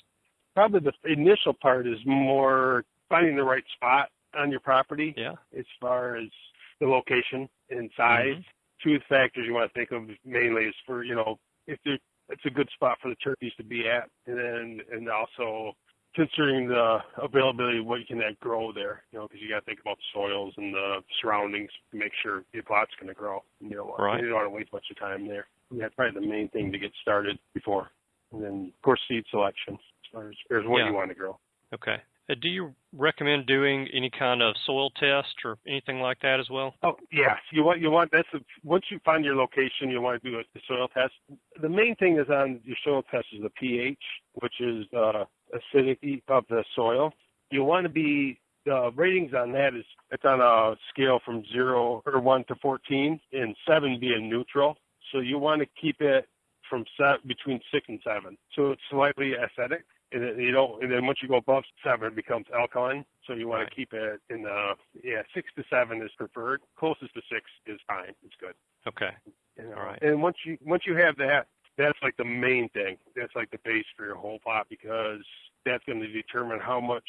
Probably 0.56 0.80
the 0.80 1.12
initial 1.12 1.54
part 1.54 1.88
is 1.88 1.98
more 2.06 2.86
finding 3.10 3.36
the 3.36 3.44
right 3.44 3.64
spot 3.76 4.10
on 4.38 4.52
your 4.52 4.60
property. 4.60 5.14
Yeah. 5.18 5.34
As 5.58 5.66
far 5.80 6.18
as 6.18 6.30
the 6.80 6.88
location 6.88 7.48
and 7.70 7.90
size. 7.96 8.34
Mm-hmm. 8.34 8.42
Two 8.84 9.00
factors 9.08 9.46
you 9.48 9.54
want 9.54 9.72
to 9.72 9.80
think 9.80 9.92
of 9.92 10.16
mainly 10.26 10.66
is 10.66 10.76
for, 10.86 11.04
you 11.04 11.16
know, 11.16 11.40
if 11.68 11.80
it's 11.86 12.46
a 12.46 12.50
good 12.50 12.70
spot 12.74 12.98
for 13.02 13.10
the 13.10 13.16
turkeys 13.16 13.54
to 13.58 13.64
be 13.64 13.88
at 13.88 14.10
and 14.28 14.38
then 14.38 14.80
and 14.92 15.10
also 15.10 15.74
considering 16.16 16.68
the 16.68 17.00
availability 17.18 17.80
of 17.80 17.86
what 17.86 18.00
you 18.00 18.06
can 18.06 18.22
grow 18.40 18.72
there, 18.72 19.04
you 19.12 19.20
know, 19.20 19.28
because 19.28 19.42
you 19.42 19.50
got 19.50 19.60
to 19.60 19.66
think 19.66 19.80
about 19.82 19.98
the 19.98 20.04
soils 20.14 20.54
and 20.58 20.74
the 20.74 21.04
surroundings 21.22 21.70
to 21.92 21.98
make 21.98 22.12
sure 22.24 22.44
your 22.54 22.64
plot's 22.64 22.92
going 23.00 23.10
to 23.10 23.14
grow. 23.14 23.44
You 23.60 23.76
know, 23.76 23.96
right. 24.00 24.22
you 24.22 24.30
don't 24.30 24.36
want 24.36 24.48
to 24.48 24.56
waste 24.56 24.72
much 24.72 24.86
of 24.90 24.98
time 24.98 25.28
there. 25.28 25.48
And 25.72 25.82
that's 25.82 25.94
probably 25.96 26.22
the 26.22 26.28
main 26.28 26.48
thing 26.50 26.72
to 26.72 26.80
get 26.80 26.92
started 27.02 27.38
before. 27.54 27.90
And 28.32 28.44
then, 28.44 28.72
of 28.76 28.82
course, 28.82 29.00
seed 29.08 29.26
selection 29.30 29.74
as 29.74 30.12
far 30.12 30.30
as, 30.30 30.30
as 30.30 30.36
far 30.48 30.60
as 30.60 30.68
what 30.68 30.80
yeah. 30.80 30.88
you 30.88 30.94
want 30.94 31.10
to 31.10 31.16
grow. 31.16 31.38
Okay. 31.74 31.98
Uh, 32.30 32.34
do 32.42 32.48
you 32.48 32.74
recommend 32.94 33.46
doing 33.46 33.88
any 33.94 34.10
kind 34.10 34.42
of 34.42 34.56
soil 34.66 34.90
test 34.92 35.36
or 35.44 35.58
anything 35.68 36.00
like 36.00 36.20
that 36.22 36.40
as 36.40 36.50
well? 36.50 36.74
Oh 36.82 36.96
yes, 37.12 37.38
you 37.52 37.64
want 37.64 37.82
you 37.82 37.92
want 37.92 38.12
that's 38.12 38.28
a, 38.34 38.40
once 38.64 38.86
you 38.90 39.00
find 39.06 39.24
your 39.24 39.36
location, 39.36 39.90
you 39.90 40.02
want 40.02 40.22
to 40.24 40.32
do 40.32 40.38
a, 40.38 40.40
a 40.40 40.62
soil 40.68 40.88
test. 40.88 41.14
The 41.62 41.70
main 41.70 41.96
thing 41.96 42.18
is 42.18 42.30
on 42.30 42.62
your 42.64 42.78
soil 42.84 43.04
test 43.12 43.28
is 43.34 43.44
the 43.44 43.52
pH, 43.52 44.00
which 44.36 44.60
is 44.60 44.86
uh, 44.98 45.26
acidity 45.54 46.24
of 46.28 46.46
the 46.50 46.64
soil. 46.76 47.14
You 47.52 47.64
want 47.64 47.84
to 47.84 47.90
be 47.90 48.40
the 48.66 48.92
ratings 48.96 49.34
on 49.36 49.52
that 49.52 49.76
is 49.76 49.86
it's 50.10 50.26
on 50.26 50.42
a 50.42 50.76
scale 50.90 51.20
from 51.24 51.44
zero 51.54 52.02
or 52.06 52.20
one 52.20 52.44
to 52.46 52.56
fourteen, 52.56 53.20
and 53.34 53.56
seven 53.68 54.00
being 54.00 54.30
neutral. 54.30 54.78
So 55.12 55.20
you 55.20 55.38
want 55.38 55.62
to 55.62 55.68
keep 55.80 56.02
it 56.02 56.28
from 56.68 56.84
set 56.98 57.26
between 57.28 57.60
six 57.72 57.86
and 57.88 58.00
seven. 58.04 58.36
So 58.56 58.72
it's 58.72 58.82
slightly 58.90 59.34
acidic 59.34 59.84
and 60.12 60.24
then 60.24 60.40
you 60.40 60.52
don't, 60.52 60.84
and 60.84 60.92
then 60.92 61.06
once 61.06 61.20
you 61.22 61.28
go 61.28 61.38
above 61.38 61.64
seven, 61.84 62.08
it 62.08 62.16
becomes 62.16 62.46
alkaline. 62.54 63.06
So 63.28 63.34
you 63.34 63.48
want 63.48 63.62
right. 63.62 63.70
to 63.70 63.76
keep 63.76 63.94
it 63.94 64.22
in 64.30 64.44
the 64.44 64.74
yeah 65.04 65.24
six 65.34 65.50
to 65.58 65.64
seven 65.70 66.02
is 66.02 66.12
preferred. 66.18 66.62
Closest 66.78 67.14
to 67.16 67.22
six 67.32 67.44
is 67.66 67.80
fine. 67.88 68.14
It's 68.24 68.36
good. 68.40 68.54
Okay. 68.88 69.12
You 69.58 69.70
know, 69.70 69.78
All 69.78 69.86
right. 69.86 70.02
And 70.02 70.22
once 70.22 70.38
you 70.46 70.58
once 70.64 70.84
you 70.86 70.96
have 70.96 71.18
that, 71.18 71.48
that's 71.78 71.98
like 72.04 72.16
the 72.18 72.26
main 72.26 72.70
thing. 72.70 72.98
That's 73.16 73.36
like 73.36 73.52
the 73.52 73.60
base 73.66 73.86
for 73.98 74.06
your 74.06 74.16
whole 74.16 74.40
pot 74.44 74.68
because 74.70 75.24
that's 75.66 75.84
going 75.86 76.00
to 76.00 76.08
determine 76.08 76.60
how 76.60 76.80
much 76.80 77.04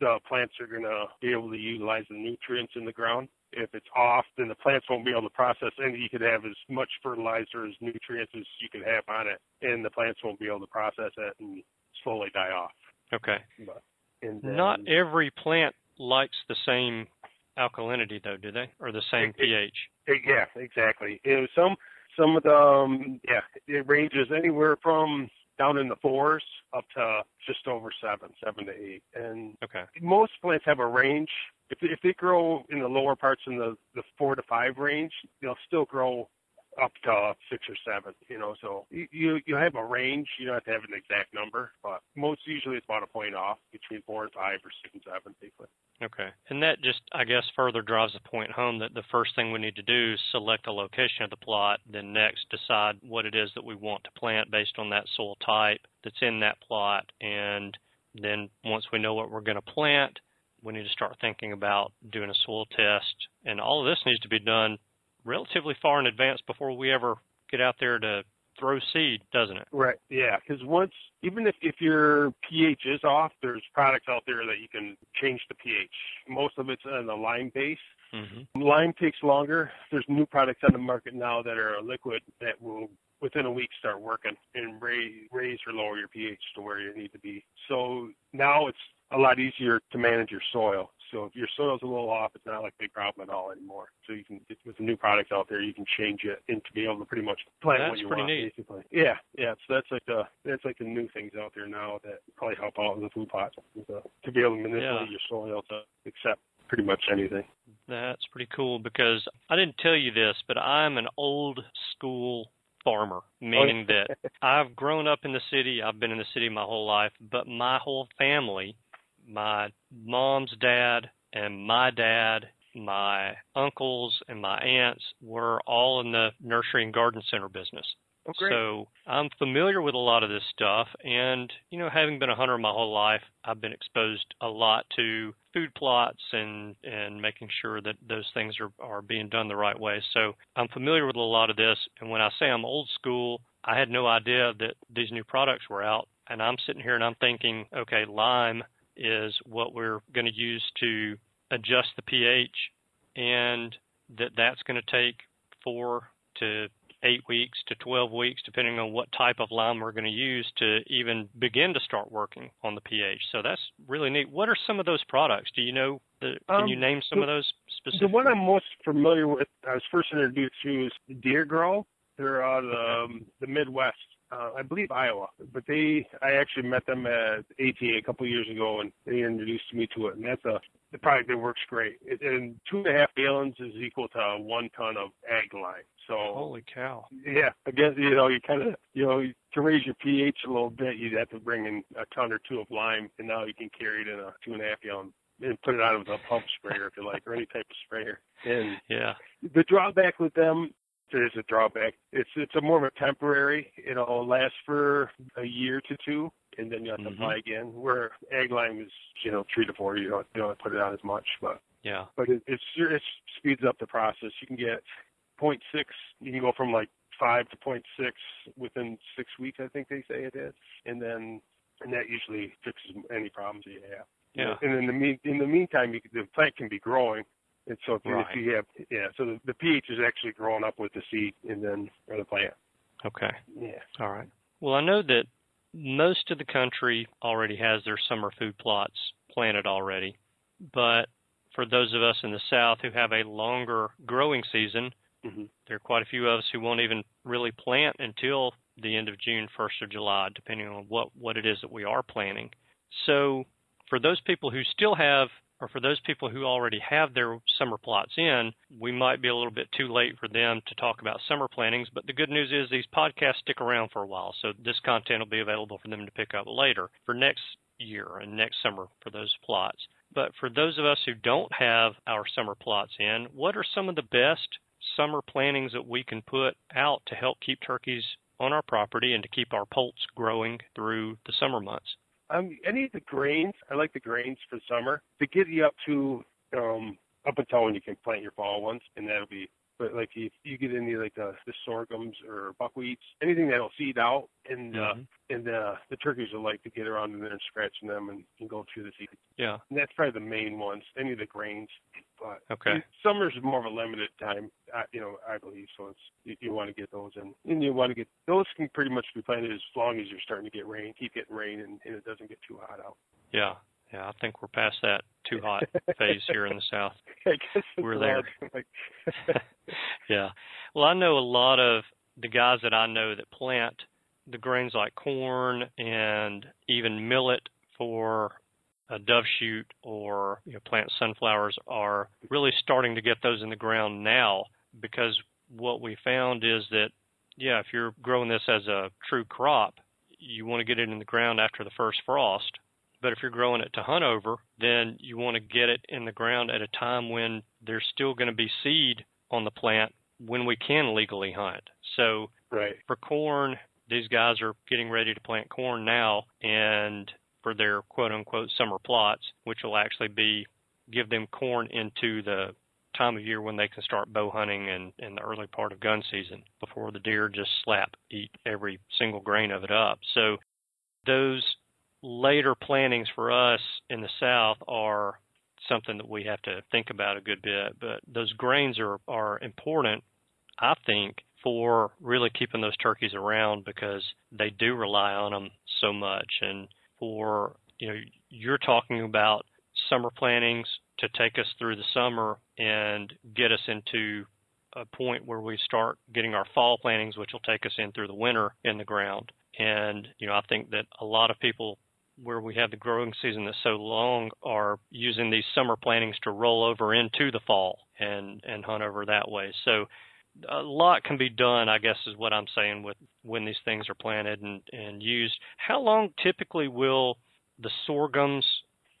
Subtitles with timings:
[0.00, 3.28] the plants are going to be able to utilize the nutrients in the ground.
[3.52, 5.98] If it's off, then the plants won't be able to process any.
[5.98, 9.84] You could have as much fertilizer as nutrients as you could have on it, and
[9.84, 11.62] the plants won't be able to process it, and
[12.02, 12.72] slowly die off.
[13.12, 13.38] Okay.
[13.66, 13.82] But,
[14.22, 17.06] then, Not every plant likes the same
[17.58, 19.74] alkalinity, though, do they, or the same it, pH?
[20.06, 21.20] It, yeah, exactly.
[21.24, 21.76] It, some
[22.18, 26.44] some of the um, yeah, it ranges anywhere from down in the fours
[26.76, 29.02] up to just over seven, seven to eight.
[29.14, 29.84] And okay.
[30.00, 31.30] most plants have a range.
[31.70, 35.12] If if they grow in the lower parts in the the four to five range,
[35.42, 36.28] they'll still grow
[36.82, 40.28] up to six or seven, you know, so you you have a range.
[40.38, 43.34] You don't have to have an exact number, but most usually it's about a point
[43.34, 45.66] off between four and five or six and seven, basically.
[46.02, 46.28] Okay.
[46.48, 49.58] And that just, I guess, further drives the point home that the first thing we
[49.58, 53.34] need to do is select a location of the plot, then next decide what it
[53.34, 57.04] is that we want to plant based on that soil type that's in that plot.
[57.20, 57.76] And
[58.14, 60.18] then once we know what we're going to plant,
[60.62, 63.14] we need to start thinking about doing a soil test.
[63.44, 64.78] And all of this needs to be done
[65.28, 67.16] relatively far in advance before we ever
[67.50, 68.22] get out there to
[68.58, 69.68] throw seed, doesn't it?
[69.70, 69.96] Right.
[70.10, 70.36] Yeah.
[70.36, 74.68] Because once, even if if your pH is off, there's products out there that you
[74.68, 75.90] can change the pH.
[76.28, 77.78] Most of it's in the lime base.
[78.12, 78.60] Mm-hmm.
[78.60, 79.70] Lime takes longer.
[79.90, 82.88] There's new products on the market now that are liquid that will
[83.20, 86.96] within a week start working and raise, raise or lower your pH to where you
[86.96, 87.44] need to be.
[87.68, 88.78] So now it's
[89.10, 90.90] a lot easier to manage your soil.
[91.10, 93.50] So if your soil's a little off, it's not like a big problem at all
[93.50, 93.86] anymore.
[94.06, 96.72] So you can, with the new products out there, you can change it and to
[96.72, 98.32] be able to pretty much plant that's what you pretty want.
[98.32, 98.56] Neat.
[98.56, 99.54] Basically, yeah, yeah.
[99.66, 102.74] So that's like the that's like the new things out there now that probably help
[102.78, 105.10] out with the food plot to, uh, to be able to manipulate yeah.
[105.10, 107.44] your soil to accept pretty much anything.
[107.88, 111.60] That's pretty cool because I didn't tell you this, but I'm an old
[111.92, 112.50] school
[112.84, 115.82] farmer, oh, meaning oh, that I've grown up in the city.
[115.82, 118.76] I've been in the city my whole life, but my whole family,
[119.28, 126.30] my mom's dad and my dad, my uncles and my aunts were all in the
[126.40, 127.86] nursery and garden center business.
[128.28, 128.32] Oh.
[128.50, 132.34] So I'm familiar with a lot of this stuff, and you know, having been a
[132.34, 137.48] hunter my whole life, I've been exposed a lot to food plots and and making
[137.62, 140.02] sure that those things are are being done the right way.
[140.12, 143.40] So I'm familiar with a lot of this, and when I say I'm old school,
[143.64, 147.04] I had no idea that these new products were out, and I'm sitting here and
[147.04, 148.62] I'm thinking, okay, lime
[148.98, 151.16] is what we're going to use to
[151.50, 152.54] adjust the pH,
[153.16, 153.74] and
[154.18, 155.16] that that's going to take
[155.64, 156.08] four
[156.38, 156.68] to
[157.04, 160.50] eight weeks to 12 weeks, depending on what type of lime we're going to use
[160.56, 163.20] to even begin to start working on the pH.
[163.30, 164.30] So that's really neat.
[164.30, 165.50] What are some of those products?
[165.54, 166.00] Do you know?
[166.20, 168.08] The, can um, you name some the, of those specific?
[168.08, 171.86] The one I'm most familiar with, I was first introduced to, is Deer Grow.
[172.16, 173.96] They're out of um, the Midwest
[174.30, 178.30] uh, I believe Iowa, but they, I actually met them at ATA a couple of
[178.30, 180.16] years ago and they introduced me to it.
[180.16, 180.60] And that's a,
[180.92, 181.98] the product that works great.
[182.04, 185.84] It, and two and a half gallons is equal to one ton of ag lime.
[186.06, 187.04] So holy cow!
[187.26, 190.48] Yeah, I guess you know you kind of you know to raise your pH a
[190.48, 193.44] little bit, you'd have to bring in a ton or two of lime, and now
[193.44, 195.12] you can carry it in a two and a half gallon
[195.42, 197.76] and put it out with a pump sprayer if you like, or any type of
[197.84, 198.20] sprayer.
[198.44, 199.14] And yeah,
[199.54, 200.70] the drawback with them
[201.12, 201.94] there's a drawback.
[202.12, 203.72] It's it's a more of a temporary.
[203.88, 207.22] It'll last for a year to two, and then you have to mm-hmm.
[207.22, 207.72] apply again.
[207.74, 208.92] Where ag lime is,
[209.24, 209.96] you know, three to four.
[209.96, 212.06] You don't you don't put it on as much, but yeah.
[212.16, 213.02] But it, it's it
[213.36, 214.30] speeds up the process.
[214.40, 214.82] You can get
[215.40, 215.58] 0.6.
[216.20, 217.82] You can go from like five to 0.6
[218.56, 219.58] within six weeks.
[219.60, 220.54] I think they say it is,
[220.86, 221.40] and then
[221.80, 224.06] and that usually fixes any problems you have.
[224.34, 224.54] Yeah.
[224.62, 227.24] And in the mean in the meantime, you, the plant can be growing
[227.68, 228.26] and so if, right.
[228.30, 231.34] if you have, yeah, so the, the pH is actually growing up with the seed
[231.48, 232.54] and then or the plant.
[233.04, 233.30] Okay.
[233.60, 233.78] Yeah.
[234.00, 234.28] All right.
[234.60, 235.24] Well, I know that
[235.74, 238.96] most of the country already has their summer food plots
[239.30, 240.16] planted already,
[240.72, 241.08] but
[241.54, 244.90] for those of us in the south who have a longer growing season,
[245.24, 245.44] mm-hmm.
[245.66, 248.52] there are quite a few of us who won't even really plant until
[248.82, 251.84] the end of June, first of July, depending on what what it is that we
[251.84, 252.50] are planting.
[253.06, 253.44] So,
[253.88, 255.28] for those people who still have
[255.60, 259.34] or for those people who already have their summer plots in, we might be a
[259.34, 261.88] little bit too late for them to talk about summer plantings.
[261.92, 265.20] But the good news is these podcasts stick around for a while, so this content
[265.20, 267.42] will be available for them to pick up later for next
[267.78, 269.78] year and next summer for those plots.
[270.14, 273.88] But for those of us who don't have our summer plots in, what are some
[273.88, 274.48] of the best
[274.96, 278.04] summer plantings that we can put out to help keep turkeys
[278.40, 281.96] on our property and to keep our poults growing through the summer months?
[282.30, 285.74] Um, any of the grains, I like the grains for summer to get you up
[285.86, 286.22] to
[286.56, 290.10] um up until when you can plant your fall ones, and that'll be but like
[290.14, 294.74] if you get any like the, the sorghums or buckwheats, anything that'll seed out, and
[294.74, 295.34] uh, mm-hmm.
[295.34, 298.24] and uh, the turkeys will like to get around in there and scratching them and,
[298.40, 299.08] and go through the seed.
[299.36, 300.82] Yeah, and that's probably the main ones.
[300.98, 301.68] Any of the grains,
[302.20, 305.66] but okay, summer's more of a limited time, uh, you know, I believe.
[305.76, 308.46] So it's you, you want to get those in, and you want to get those
[308.56, 311.34] can pretty much be planted as long as you're starting to get rain, keep getting
[311.34, 312.96] rain, and, and it doesn't get too hot out.
[313.32, 313.54] Yeah,
[313.92, 315.64] yeah, I think we're past that too hot
[315.98, 316.92] phase here in the south.
[317.78, 318.22] we're there.
[320.10, 320.28] yeah.
[320.74, 321.84] Well, I know a lot of
[322.20, 323.74] the guys that I know that plant
[324.30, 328.32] the grains like corn and even millet for
[328.90, 333.50] a dove shoot or you know, plant sunflowers are really starting to get those in
[333.50, 334.44] the ground now
[334.80, 335.18] because
[335.56, 336.88] what we found is that
[337.36, 339.74] yeah, if you're growing this as a true crop,
[340.18, 342.50] you want to get it in the ground after the first frost
[343.00, 346.04] but if you're growing it to hunt over, then you want to get it in
[346.04, 349.92] the ground at a time when there's still going to be seed on the plant
[350.24, 351.62] when we can legally hunt.
[351.96, 352.74] So right.
[352.86, 353.56] for corn,
[353.88, 357.10] these guys are getting ready to plant corn now and
[357.42, 360.46] for their quote unquote summer plots, which will actually be
[360.90, 362.48] give them corn into the
[362.96, 365.78] time of year when they can start bow hunting and in the early part of
[365.78, 369.98] gun season before the deer just slap eat every single grain of it up.
[370.14, 370.38] So
[371.06, 371.44] those
[372.02, 375.18] later plantings for us in the south are
[375.68, 377.78] something that we have to think about a good bit.
[377.80, 380.02] But those grains are are important,
[380.58, 385.92] I think, for really keeping those turkeys around because they do rely on them so
[385.92, 386.30] much.
[386.40, 389.44] And for you know, you're talking about
[389.88, 390.66] summer plantings
[390.98, 394.24] to take us through the summer and get us into
[394.74, 398.08] a point where we start getting our fall plantings, which will take us in through
[398.08, 399.30] the winter in the ground.
[399.58, 401.78] And you know, I think that a lot of people
[402.22, 406.30] where we have the growing season that's so long are using these summer plantings to
[406.30, 409.52] roll over into the fall and and hunt over that way.
[409.64, 409.86] So
[410.48, 413.88] a lot can be done, I guess, is what I'm saying with when these things
[413.88, 415.38] are planted and and used.
[415.56, 417.16] How long typically will
[417.58, 418.44] the sorghums